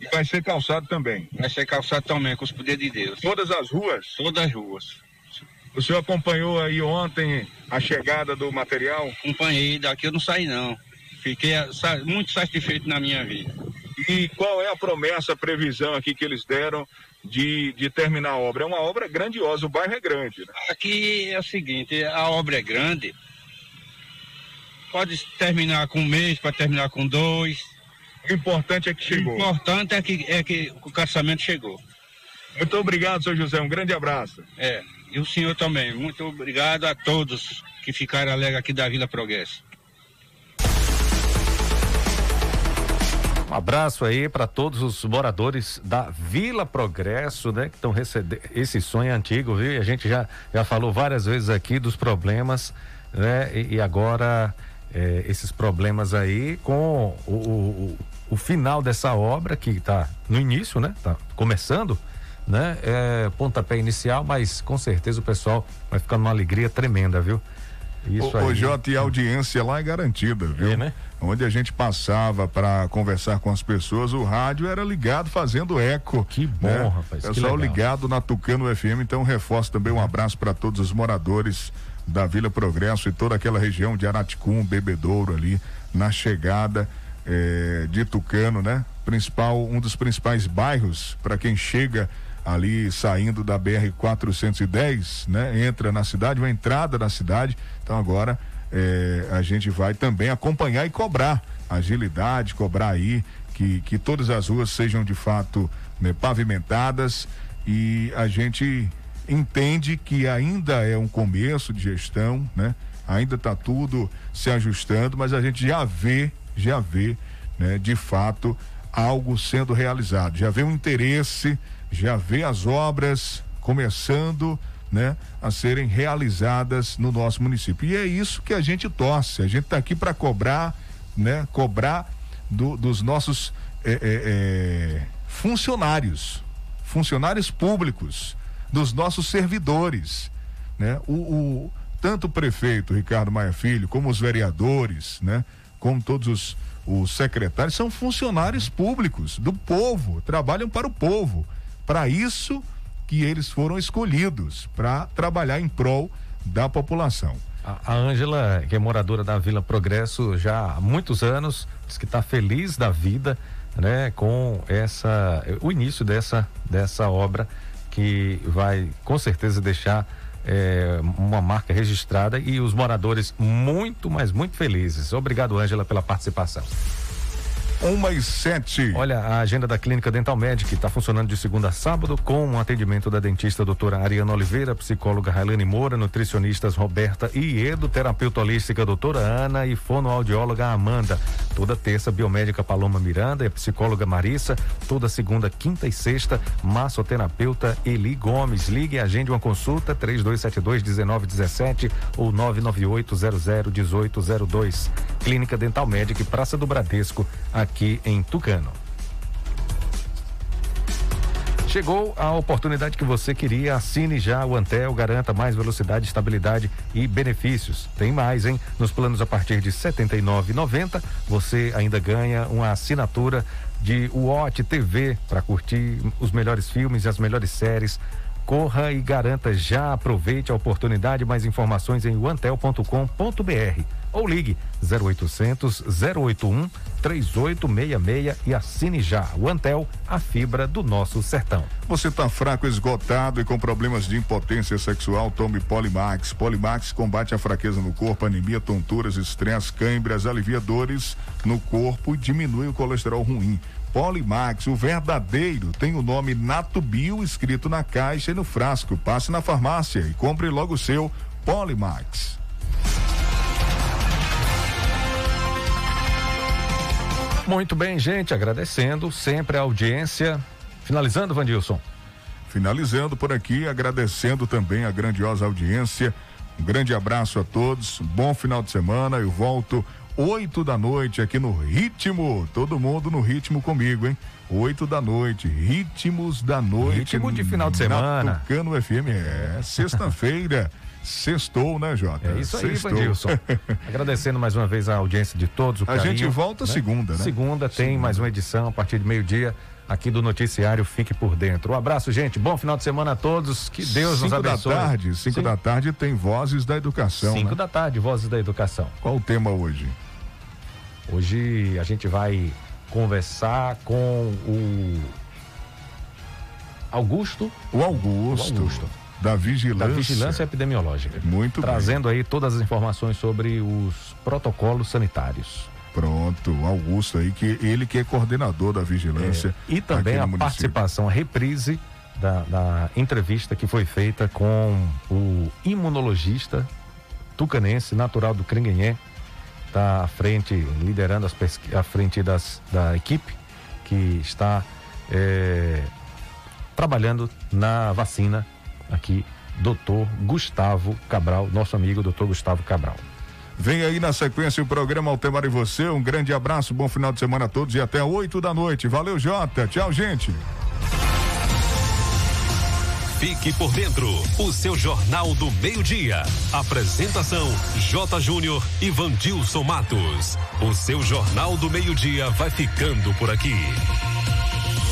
E 0.00 0.06
vai 0.14 0.24
ser 0.24 0.44
calçado 0.44 0.86
também? 0.86 1.28
Vai 1.32 1.50
ser 1.50 1.66
calçado 1.66 2.06
também, 2.06 2.36
com 2.36 2.44
os 2.44 2.52
poderes 2.52 2.78
de 2.78 2.88
Deus. 2.88 3.20
Todas 3.20 3.50
as 3.50 3.68
ruas? 3.68 4.14
Todas 4.16 4.44
as 4.44 4.52
ruas. 4.52 5.09
O 5.74 5.80
senhor 5.80 6.00
acompanhou 6.00 6.60
aí 6.60 6.82
ontem 6.82 7.46
a 7.70 7.78
chegada 7.78 8.34
do 8.34 8.50
material? 8.50 9.08
Acompanhei, 9.20 9.78
daqui 9.78 10.06
eu 10.06 10.12
não 10.12 10.20
saí 10.20 10.46
não. 10.46 10.76
Fiquei 11.22 11.52
muito 12.04 12.32
satisfeito 12.32 12.88
na 12.88 12.98
minha 12.98 13.24
vida. 13.24 13.54
E 14.08 14.28
qual 14.30 14.62
é 14.62 14.70
a 14.70 14.76
promessa, 14.76 15.32
a 15.32 15.36
previsão 15.36 15.94
aqui 15.94 16.14
que 16.14 16.24
eles 16.24 16.44
deram 16.44 16.88
de, 17.24 17.72
de 17.74 17.90
terminar 17.90 18.30
a 18.30 18.38
obra? 18.38 18.64
É 18.64 18.66
uma 18.66 18.80
obra 18.80 19.06
grandiosa, 19.06 19.66
o 19.66 19.68
bairro 19.68 19.94
é 19.94 20.00
grande. 20.00 20.40
Né? 20.40 20.52
Aqui 20.70 21.30
é 21.30 21.38
o 21.38 21.42
seguinte, 21.42 22.02
a 22.04 22.28
obra 22.30 22.58
é 22.58 22.62
grande, 22.62 23.14
pode 24.90 25.18
terminar 25.38 25.86
com 25.88 26.00
um 26.00 26.06
mês, 26.06 26.38
pode 26.38 26.56
terminar 26.56 26.88
com 26.88 27.06
dois. 27.06 27.62
O 28.28 28.32
importante 28.32 28.88
é 28.88 28.94
que 28.94 29.04
chegou. 29.04 29.34
O 29.34 29.36
importante 29.36 29.94
é 29.94 30.02
que, 30.02 30.24
é 30.26 30.42
que 30.42 30.72
o 30.82 30.90
caçamento 30.90 31.42
chegou. 31.42 31.78
Muito 32.56 32.76
obrigado, 32.76 33.22
senhor 33.22 33.36
José. 33.36 33.60
Um 33.60 33.68
grande 33.68 33.92
abraço. 33.92 34.42
É, 34.58 34.82
e 35.10 35.18
o 35.18 35.26
senhor 35.26 35.54
também. 35.54 35.94
Muito 35.94 36.24
obrigado 36.24 36.84
a 36.84 36.94
todos 36.94 37.62
que 37.84 37.92
ficaram 37.92 38.32
alegres 38.32 38.58
aqui 38.58 38.72
da 38.72 38.88
Vila 38.88 39.08
Progresso. 39.08 39.62
Um 43.50 43.54
abraço 43.54 44.04
aí 44.04 44.28
para 44.28 44.46
todos 44.46 44.80
os 44.80 45.04
moradores 45.04 45.80
da 45.84 46.02
Vila 46.02 46.64
Progresso, 46.64 47.50
né? 47.50 47.68
Que 47.68 47.74
estão 47.74 47.90
recebendo 47.90 48.40
esse 48.54 48.80
sonho 48.80 49.12
antigo, 49.12 49.56
viu? 49.56 49.80
A 49.80 49.84
gente 49.84 50.08
já, 50.08 50.28
já 50.54 50.64
falou 50.64 50.92
várias 50.92 51.24
vezes 51.24 51.50
aqui 51.50 51.80
dos 51.80 51.96
problemas, 51.96 52.72
né? 53.12 53.50
E, 53.52 53.74
e 53.74 53.80
agora 53.80 54.54
é, 54.94 55.24
esses 55.26 55.50
problemas 55.50 56.14
aí 56.14 56.58
com 56.62 57.16
o, 57.26 57.32
o, 57.32 57.98
o 58.30 58.36
final 58.36 58.80
dessa 58.80 59.14
obra 59.14 59.56
que 59.56 59.70
está 59.70 60.08
no 60.28 60.38
início, 60.38 60.80
né? 60.80 60.94
Tá 61.02 61.16
começando, 61.34 61.98
né? 62.50 62.76
É 62.82 63.30
pontapé 63.38 63.78
inicial, 63.78 64.24
mas 64.24 64.60
com 64.60 64.76
certeza 64.76 65.20
o 65.20 65.22
pessoal 65.22 65.66
vai 65.90 65.98
ficar 66.00 66.18
numa 66.18 66.30
alegria 66.30 66.68
tremenda, 66.68 67.20
viu? 67.20 67.40
Isso 68.06 68.30
o, 68.34 68.36
aí. 68.36 68.46
O 68.46 68.54
Jota, 68.54 68.90
e 68.90 68.96
a 68.96 69.00
audiência 69.00 69.62
lá 69.62 69.78
é 69.78 69.82
garantida, 69.82 70.46
viu? 70.46 70.72
É, 70.72 70.76
né? 70.76 70.92
Onde 71.20 71.44
a 71.44 71.50
gente 71.50 71.72
passava 71.72 72.48
para 72.48 72.88
conversar 72.88 73.38
com 73.40 73.50
as 73.50 73.62
pessoas, 73.62 74.12
o 74.12 74.24
rádio 74.24 74.66
era 74.66 74.82
ligado 74.82 75.28
fazendo 75.28 75.78
eco. 75.78 76.24
Que 76.24 76.46
bom, 76.46 76.68
né? 76.68 76.92
rapaz. 76.94 77.26
Pessoal 77.26 77.56
ligado 77.56 78.08
na 78.08 78.20
Tucano 78.20 78.74
FM, 78.74 79.02
então 79.02 79.22
reforço 79.22 79.70
também 79.70 79.92
um 79.92 80.00
abraço 80.00 80.38
para 80.38 80.54
todos 80.54 80.80
os 80.80 80.92
moradores 80.92 81.72
da 82.06 82.26
Vila 82.26 82.50
Progresso 82.50 83.08
e 83.08 83.12
toda 83.12 83.34
aquela 83.34 83.58
região 83.58 83.96
de 83.96 84.06
Araticum, 84.06 84.64
Bebedouro 84.64 85.34
ali, 85.34 85.60
na 85.92 86.10
chegada 86.10 86.88
eh, 87.26 87.86
de 87.90 88.04
Tucano, 88.04 88.62
né? 88.62 88.84
Principal, 89.04 89.62
um 89.62 89.78
dos 89.78 89.94
principais 89.94 90.46
bairros 90.46 91.16
para 91.22 91.36
quem 91.36 91.54
chega 91.54 92.08
ali 92.44 92.90
saindo 92.90 93.44
da 93.44 93.58
BR 93.58 93.92
410, 93.96 95.26
né? 95.28 95.66
Entra 95.66 95.92
na 95.92 96.04
cidade, 96.04 96.40
uma 96.40 96.50
entrada 96.50 96.98
na 96.98 97.08
cidade. 97.08 97.56
Então 97.82 97.98
agora 97.98 98.38
é, 98.72 99.28
a 99.32 99.42
gente 99.42 99.70
vai 99.70 99.94
também 99.94 100.30
acompanhar 100.30 100.86
e 100.86 100.90
cobrar 100.90 101.42
agilidade, 101.68 102.54
cobrar 102.54 102.90
aí 102.90 103.24
que, 103.54 103.80
que 103.82 103.98
todas 103.98 104.30
as 104.30 104.48
ruas 104.48 104.70
sejam 104.70 105.04
de 105.04 105.14
fato 105.14 105.70
né, 106.00 106.12
pavimentadas 106.12 107.28
e 107.66 108.12
a 108.16 108.26
gente 108.26 108.88
entende 109.28 109.96
que 109.96 110.26
ainda 110.26 110.84
é 110.84 110.96
um 110.96 111.06
começo 111.06 111.72
de 111.72 111.82
gestão, 111.82 112.48
né? 112.56 112.74
Ainda 113.06 113.34
está 113.34 113.54
tudo 113.54 114.10
se 114.32 114.50
ajustando, 114.50 115.16
mas 115.16 115.32
a 115.32 115.40
gente 115.40 115.66
já 115.66 115.84
vê, 115.84 116.32
já 116.56 116.80
vê, 116.80 117.16
né, 117.58 117.78
de 117.78 117.94
fato, 117.96 118.56
algo 118.92 119.36
sendo 119.36 119.72
realizado. 119.72 120.36
Já 120.36 120.50
vê 120.50 120.62
um 120.62 120.70
interesse, 120.70 121.58
já 121.90 122.16
vê 122.16 122.42
as 122.42 122.66
obras 122.66 123.42
começando 123.60 124.58
né, 124.90 125.16
a 125.40 125.50
serem 125.50 125.86
realizadas 125.86 126.98
no 126.98 127.12
nosso 127.12 127.42
município. 127.42 127.88
E 127.88 127.96
é 127.96 128.04
isso 128.04 128.42
que 128.42 128.54
a 128.54 128.60
gente 128.60 128.88
torce. 128.88 129.42
A 129.42 129.46
gente 129.46 129.64
está 129.64 129.76
aqui 129.76 129.94
para 129.94 130.12
cobrar, 130.12 130.76
né, 131.16 131.46
cobrar 131.52 132.10
do, 132.50 132.76
dos 132.76 133.02
nossos 133.02 133.52
é, 133.84 133.92
é, 133.92 133.98
é, 134.02 135.02
funcionários, 135.28 136.42
funcionários 136.84 137.50
públicos, 137.50 138.36
dos 138.72 138.92
nossos 138.92 139.28
servidores, 139.28 140.30
né? 140.78 141.00
O, 141.06 141.12
o, 141.12 141.72
tanto 142.00 142.26
o 142.26 142.30
prefeito 142.30 142.94
Ricardo 142.94 143.30
Maia 143.30 143.52
Filho, 143.52 143.88
como 143.88 144.08
os 144.08 144.20
vereadores, 144.20 145.18
né? 145.20 145.44
Como 145.78 146.02
todos 146.02 146.28
os, 146.28 146.56
os 146.86 147.10
secretários 147.16 147.74
são 147.74 147.90
funcionários 147.90 148.68
públicos 148.68 149.38
do 149.38 149.52
povo, 149.52 150.20
trabalham 150.20 150.68
para 150.68 150.86
o 150.86 150.90
povo. 150.90 151.46
Para 151.90 152.06
isso 152.06 152.62
que 153.08 153.24
eles 153.24 153.50
foram 153.50 153.76
escolhidos 153.76 154.68
para 154.76 155.06
trabalhar 155.06 155.58
em 155.58 155.66
prol 155.66 156.08
da 156.44 156.68
população. 156.68 157.34
A 157.64 157.92
Ângela, 157.92 158.62
que 158.68 158.76
é 158.76 158.78
moradora 158.78 159.24
da 159.24 159.40
Vila 159.40 159.60
Progresso 159.60 160.38
já 160.38 160.74
há 160.76 160.80
muitos 160.80 161.24
anos, 161.24 161.66
diz 161.88 161.98
que 161.98 162.04
está 162.04 162.22
feliz 162.22 162.76
da 162.76 162.90
vida, 162.90 163.36
né, 163.74 164.12
com 164.14 164.62
essa 164.68 165.44
o 165.60 165.72
início 165.72 166.04
dessa 166.04 166.48
dessa 166.64 167.10
obra 167.10 167.48
que 167.90 168.40
vai 168.46 168.88
com 169.02 169.18
certeza 169.18 169.60
deixar 169.60 170.06
é, 170.44 171.00
uma 171.18 171.42
marca 171.42 171.74
registrada 171.74 172.38
e 172.38 172.60
os 172.60 172.72
moradores 172.72 173.34
muito, 173.36 174.08
mas 174.08 174.30
muito 174.30 174.56
felizes. 174.56 175.12
Obrigado, 175.12 175.58
Ângela, 175.58 175.84
pela 175.84 176.02
participação. 176.02 176.62
Uma 177.82 178.12
e 178.12 178.20
sete. 178.20 178.92
Olha, 178.94 179.20
a 179.20 179.40
agenda 179.40 179.66
da 179.66 179.78
Clínica 179.78 180.10
Dental 180.10 180.36
Medic 180.36 180.74
está 180.74 180.90
funcionando 180.90 181.28
de 181.28 181.36
segunda 181.36 181.68
a 181.68 181.72
sábado 181.72 182.14
com 182.22 182.46
um 182.46 182.60
atendimento 182.60 183.08
da 183.08 183.18
dentista 183.18 183.64
doutora 183.64 184.00
Ariana 184.00 184.34
Oliveira, 184.34 184.74
psicóloga 184.74 185.30
Railane 185.30 185.64
Moura, 185.64 185.96
nutricionistas 185.96 186.76
Roberta 186.76 187.30
e 187.32 187.66
Edo, 187.66 187.88
terapeuta 187.88 188.42
holística 188.42 188.84
doutora 188.84 189.20
Ana 189.20 189.66
e 189.66 189.76
fonoaudióloga 189.76 190.66
Amanda. 190.66 191.18
Toda 191.54 191.74
terça, 191.74 192.12
biomédica 192.12 192.62
Paloma 192.62 193.00
Miranda 193.00 193.44
e 193.44 193.46
a 193.46 193.50
psicóloga 193.50 194.04
Marissa. 194.04 194.56
Toda 194.86 195.08
segunda, 195.08 195.48
quinta 195.48 195.88
e 195.88 195.92
sexta, 195.92 196.38
massoterapeuta 196.62 197.78
Eli 197.86 198.14
Gomes. 198.14 198.68
Ligue 198.68 198.96
e 198.96 199.00
agende 199.00 199.30
uma 199.30 199.40
consulta 199.40 199.94
3272-1917 199.94 201.90
ou 202.18 202.30
998001802. 202.30 204.90
Clínica 205.20 205.56
Dental 205.56 205.86
Medic, 205.86 206.22
Praça 206.24 206.58
do 206.58 206.66
Bradesco, 206.66 207.26
aqui 207.52 207.69
aqui 207.70 208.00
em 208.04 208.22
Tucano. 208.22 208.70
Chegou 211.68 212.12
a 212.16 212.32
oportunidade 212.32 212.98
que 212.98 213.04
você 213.04 213.32
queria. 213.32 213.76
Assine 213.76 214.18
já 214.18 214.44
o 214.44 214.56
Antel, 214.56 214.92
garanta 214.92 215.32
mais 215.32 215.54
velocidade, 215.54 216.04
estabilidade 216.04 216.68
e 216.92 217.06
benefícios. 217.06 217.88
Tem 217.96 218.10
mais, 218.10 218.44
hein? 218.44 218.58
Nos 218.76 218.90
planos 218.90 219.20
a 219.20 219.26
partir 219.26 219.60
de 219.60 219.70
R$ 219.70 219.76
79,90, 219.76 221.00
você 221.28 221.72
ainda 221.76 222.00
ganha 222.00 222.48
uma 222.48 222.72
assinatura 222.72 223.46
de 223.80 224.10
UOT 224.12 224.64
TV 224.64 225.16
para 225.28 225.40
curtir 225.40 226.02
os 226.18 226.32
melhores 226.32 226.68
filmes 226.68 227.04
e 227.04 227.08
as 227.08 227.18
melhores 227.18 227.52
séries. 227.52 228.00
Corra 228.44 228.90
e 228.90 229.00
garanta 229.00 229.54
já, 229.54 229.92
aproveite 229.92 230.50
a 230.50 230.56
oportunidade. 230.56 231.24
Mais 231.24 231.44
informações 231.44 232.04
em 232.04 232.16
uantel.com.br 232.16 233.99
ou 234.12 234.26
ligue 234.26 234.56
0800 234.82 235.82
081 236.16 236.68
3866 237.02 238.36
e 238.46 238.54
assine 238.54 239.00
já 239.00 239.28
o 239.36 239.48
Antel, 239.48 239.88
a 240.06 240.18
fibra 240.18 240.66
do 240.66 240.82
nosso 240.82 241.22
sertão. 241.22 241.64
Você 241.88 242.08
está 242.08 242.28
fraco, 242.28 242.66
esgotado 242.66 243.40
e 243.40 243.44
com 243.44 243.58
problemas 243.58 244.06
de 244.06 244.16
impotência 244.16 244.76
sexual? 244.78 245.30
Tome 245.30 245.60
Polimax. 245.60 246.32
Polimax 246.32 246.92
combate 246.92 247.34
a 247.34 247.38
fraqueza 247.38 247.80
no 247.80 247.92
corpo, 247.92 248.26
anemia, 248.26 248.60
tonturas, 248.60 249.16
estresse, 249.16 249.72
câimbras, 249.72 250.26
alivia 250.26 250.60
dores 250.60 251.16
no 251.44 251.58
corpo 251.58 252.14
e 252.14 252.18
diminui 252.18 252.68
o 252.68 252.72
colesterol 252.72 253.22
ruim. 253.22 253.58
Polimax, 253.92 254.68
o 254.68 254.76
verdadeiro, 254.76 255.72
tem 255.72 255.96
o 255.96 256.02
nome 256.02 256.34
Nato 256.34 256.80
Bio 256.80 257.24
escrito 257.24 257.68
na 257.68 257.82
caixa 257.82 258.30
e 258.30 258.34
no 258.34 258.44
frasco. 258.44 258.96
Passe 258.96 259.32
na 259.32 259.40
farmácia 259.40 260.00
e 260.00 260.14
compre 260.14 260.48
logo 260.48 260.74
o 260.74 260.78
seu 260.78 261.10
Polimax. 261.44 262.38
Muito 267.50 267.74
bem, 267.74 267.98
gente, 267.98 268.32
agradecendo 268.32 269.10
sempre 269.10 269.56
a 269.56 269.62
audiência. 269.62 270.38
Finalizando, 270.84 271.34
Vandilson. 271.34 271.80
Finalizando 272.48 273.16
por 273.16 273.32
aqui, 273.32 273.66
agradecendo 273.66 274.46
também 274.46 274.84
a 274.84 274.90
grandiosa 274.92 275.46
audiência. 275.46 276.14
Um 276.60 276.62
grande 276.62 276.94
abraço 276.94 277.40
a 277.40 277.44
todos, 277.44 277.98
bom 278.00 278.32
final 278.34 278.62
de 278.62 278.70
semana. 278.70 279.16
Eu 279.16 279.32
volto 279.32 279.84
oito 280.16 280.62
da 280.62 280.78
noite 280.78 281.20
aqui 281.20 281.40
no 281.40 281.50
Ritmo. 281.58 282.48
Todo 282.54 282.78
mundo 282.78 283.10
no 283.10 283.20
ritmo 283.20 283.60
comigo, 283.60 284.06
hein? 284.06 284.16
Oito 284.48 284.86
da 284.86 285.00
noite, 285.00 285.48
ritmos 285.48 286.42
da 286.42 286.62
noite. 286.62 286.98
Ritmo 287.16 287.32
de 287.32 287.42
final 287.42 287.68
de 287.68 287.78
semana. 287.78 288.42
Tucano 288.46 288.80
FM, 288.80 289.08
é 289.08 289.60
sexta-feira. 289.60 290.70
Sextou, 291.02 291.78
né, 291.78 291.96
Jota? 291.96 292.28
É 292.28 292.40
isso 292.40 292.56
aí, 292.56 292.68
Sextou. 292.68 292.90
Vandilson. 292.90 293.28
Agradecendo 293.88 294.38
mais 294.38 294.54
uma 294.54 294.66
vez 294.66 294.88
a 294.88 294.96
audiência 294.96 295.38
de 295.38 295.46
todos. 295.46 295.82
a 295.82 295.86
carinho, 295.86 296.16
gente 296.16 296.26
volta 296.26 296.64
né? 296.64 296.72
segunda, 296.72 297.12
né? 297.14 297.18
Segunda 297.18 297.68
tem 297.68 297.86
segunda. 297.86 298.02
mais 298.02 298.18
uma 298.18 298.28
edição 298.28 298.68
a 298.68 298.72
partir 298.72 298.98
de 298.98 299.06
meio-dia 299.06 299.54
aqui 299.88 300.10
do 300.10 300.22
Noticiário 300.22 300.84
Fique 300.84 301.12
por 301.12 301.34
Dentro. 301.34 301.72
Um 301.72 301.76
abraço, 301.76 302.12
gente. 302.12 302.38
Bom 302.38 302.56
final 302.56 302.76
de 302.76 302.84
semana 302.84 303.12
a 303.12 303.16
todos. 303.16 303.68
Que 303.68 303.84
Deus 303.84 304.20
cinco 304.20 304.24
nos 304.24 304.32
abençoe. 304.32 304.74
Da 304.74 304.80
tarde, 304.82 305.16
cinco 305.16 305.36
Sim. 305.36 305.42
da 305.42 305.56
tarde 305.56 305.92
tem 305.92 306.14
Vozes 306.14 306.64
da 306.64 306.76
Educação. 306.76 307.32
Cinco 307.32 307.50
né? 307.50 307.56
da 307.56 307.68
tarde, 307.68 307.98
Vozes 307.98 308.28
da 308.28 308.38
Educação. 308.38 308.86
Qual 309.00 309.16
o 309.16 309.20
tema 309.20 309.50
hoje? 309.50 309.88
Hoje 311.12 311.76
a 311.78 311.82
gente 311.82 312.06
vai 312.06 312.52
conversar 312.90 313.76
com 313.84 314.32
o 314.46 315.00
Augusto. 316.92 317.50
O 317.72 317.82
Augusto. 317.82 318.54
O 318.54 318.58
Augusto 318.58 318.99
da 319.20 319.36
vigilância. 319.36 319.88
Da 319.88 319.94
vigilância 319.94 320.42
epidemiológica. 320.42 321.20
Muito 321.22 321.60
Trazendo 321.60 322.08
bem. 322.08 322.18
aí 322.18 322.24
todas 322.24 322.54
as 322.54 322.62
informações 322.62 323.16
sobre 323.16 323.60
os 323.60 324.16
protocolos 324.24 324.88
sanitários. 324.88 325.68
Pronto, 325.92 326.56
Augusto 326.64 327.18
aí, 327.18 327.32
que 327.32 327.58
ele 327.62 327.84
que 327.84 327.98
é 327.98 328.04
coordenador 328.04 328.72
da 328.72 328.82
vigilância. 328.82 329.54
É, 329.68 329.74
e 329.74 329.80
também 329.80 330.18
a 330.18 330.26
participação, 330.26 331.08
a 331.08 331.10
reprise 331.10 331.80
da, 332.16 332.42
da, 332.42 332.90
entrevista 332.96 333.56
que 333.56 333.66
foi 333.66 333.84
feita 333.84 334.28
com 334.28 334.88
o 335.10 335.50
imunologista 335.64 336.66
tucanense, 337.36 337.94
natural 337.94 338.34
do 338.34 338.44
Cringuenhé, 338.44 338.96
está 339.66 340.04
à 340.04 340.06
frente, 340.06 340.54
liderando 340.80 341.26
as 341.26 341.34
à 341.74 341.82
frente 341.82 342.22
das, 342.22 342.60
da 342.70 342.94
equipe 342.94 343.34
que 343.84 344.20
está 344.22 344.62
é, 345.10 345.82
trabalhando 346.76 347.28
na 347.50 347.92
vacina 347.92 348.46
aqui, 348.90 349.24
doutor 349.58 350.06
Gustavo 350.22 350.96
Cabral, 351.08 351.48
nosso 351.52 351.76
amigo 351.76 352.02
doutor 352.02 352.26
Gustavo 352.26 352.62
Cabral. 352.62 352.96
Vem 353.58 353.82
aí 353.82 354.00
na 354.00 354.12
sequência 354.12 354.62
o 354.62 354.66
programa 354.66 355.10
Altemar 355.10 355.44
e 355.44 355.48
você. 355.48 355.86
Um 355.88 356.02
grande 356.02 356.32
abraço, 356.32 356.72
bom 356.72 356.88
final 356.88 357.12
de 357.12 357.20
semana 357.20 357.44
a 357.44 357.48
todos 357.48 357.74
e 357.74 357.80
até 357.80 358.02
8 358.02 358.40
da 358.40 358.54
noite. 358.54 358.88
Valeu, 358.88 359.18
Jota. 359.18 359.68
Tchau, 359.68 359.92
gente. 359.92 360.34
Fique 363.20 363.52
por 363.52 363.70
dentro, 363.72 364.08
o 364.38 364.50
seu 364.50 364.74
Jornal 364.74 365.34
do 365.34 365.50
Meio-Dia. 365.50 366.22
Apresentação: 366.54 367.46
J. 367.76 368.18
Júnior 368.18 368.66
e 368.80 368.90
Vandilson 368.90 369.62
Matos. 369.62 370.38
O 370.62 370.72
seu 370.72 371.02
Jornal 371.02 371.54
do 371.58 371.68
Meio-Dia 371.68 372.30
vai 372.30 372.48
ficando 372.48 373.12
por 373.16 373.28
aqui. 373.28 373.54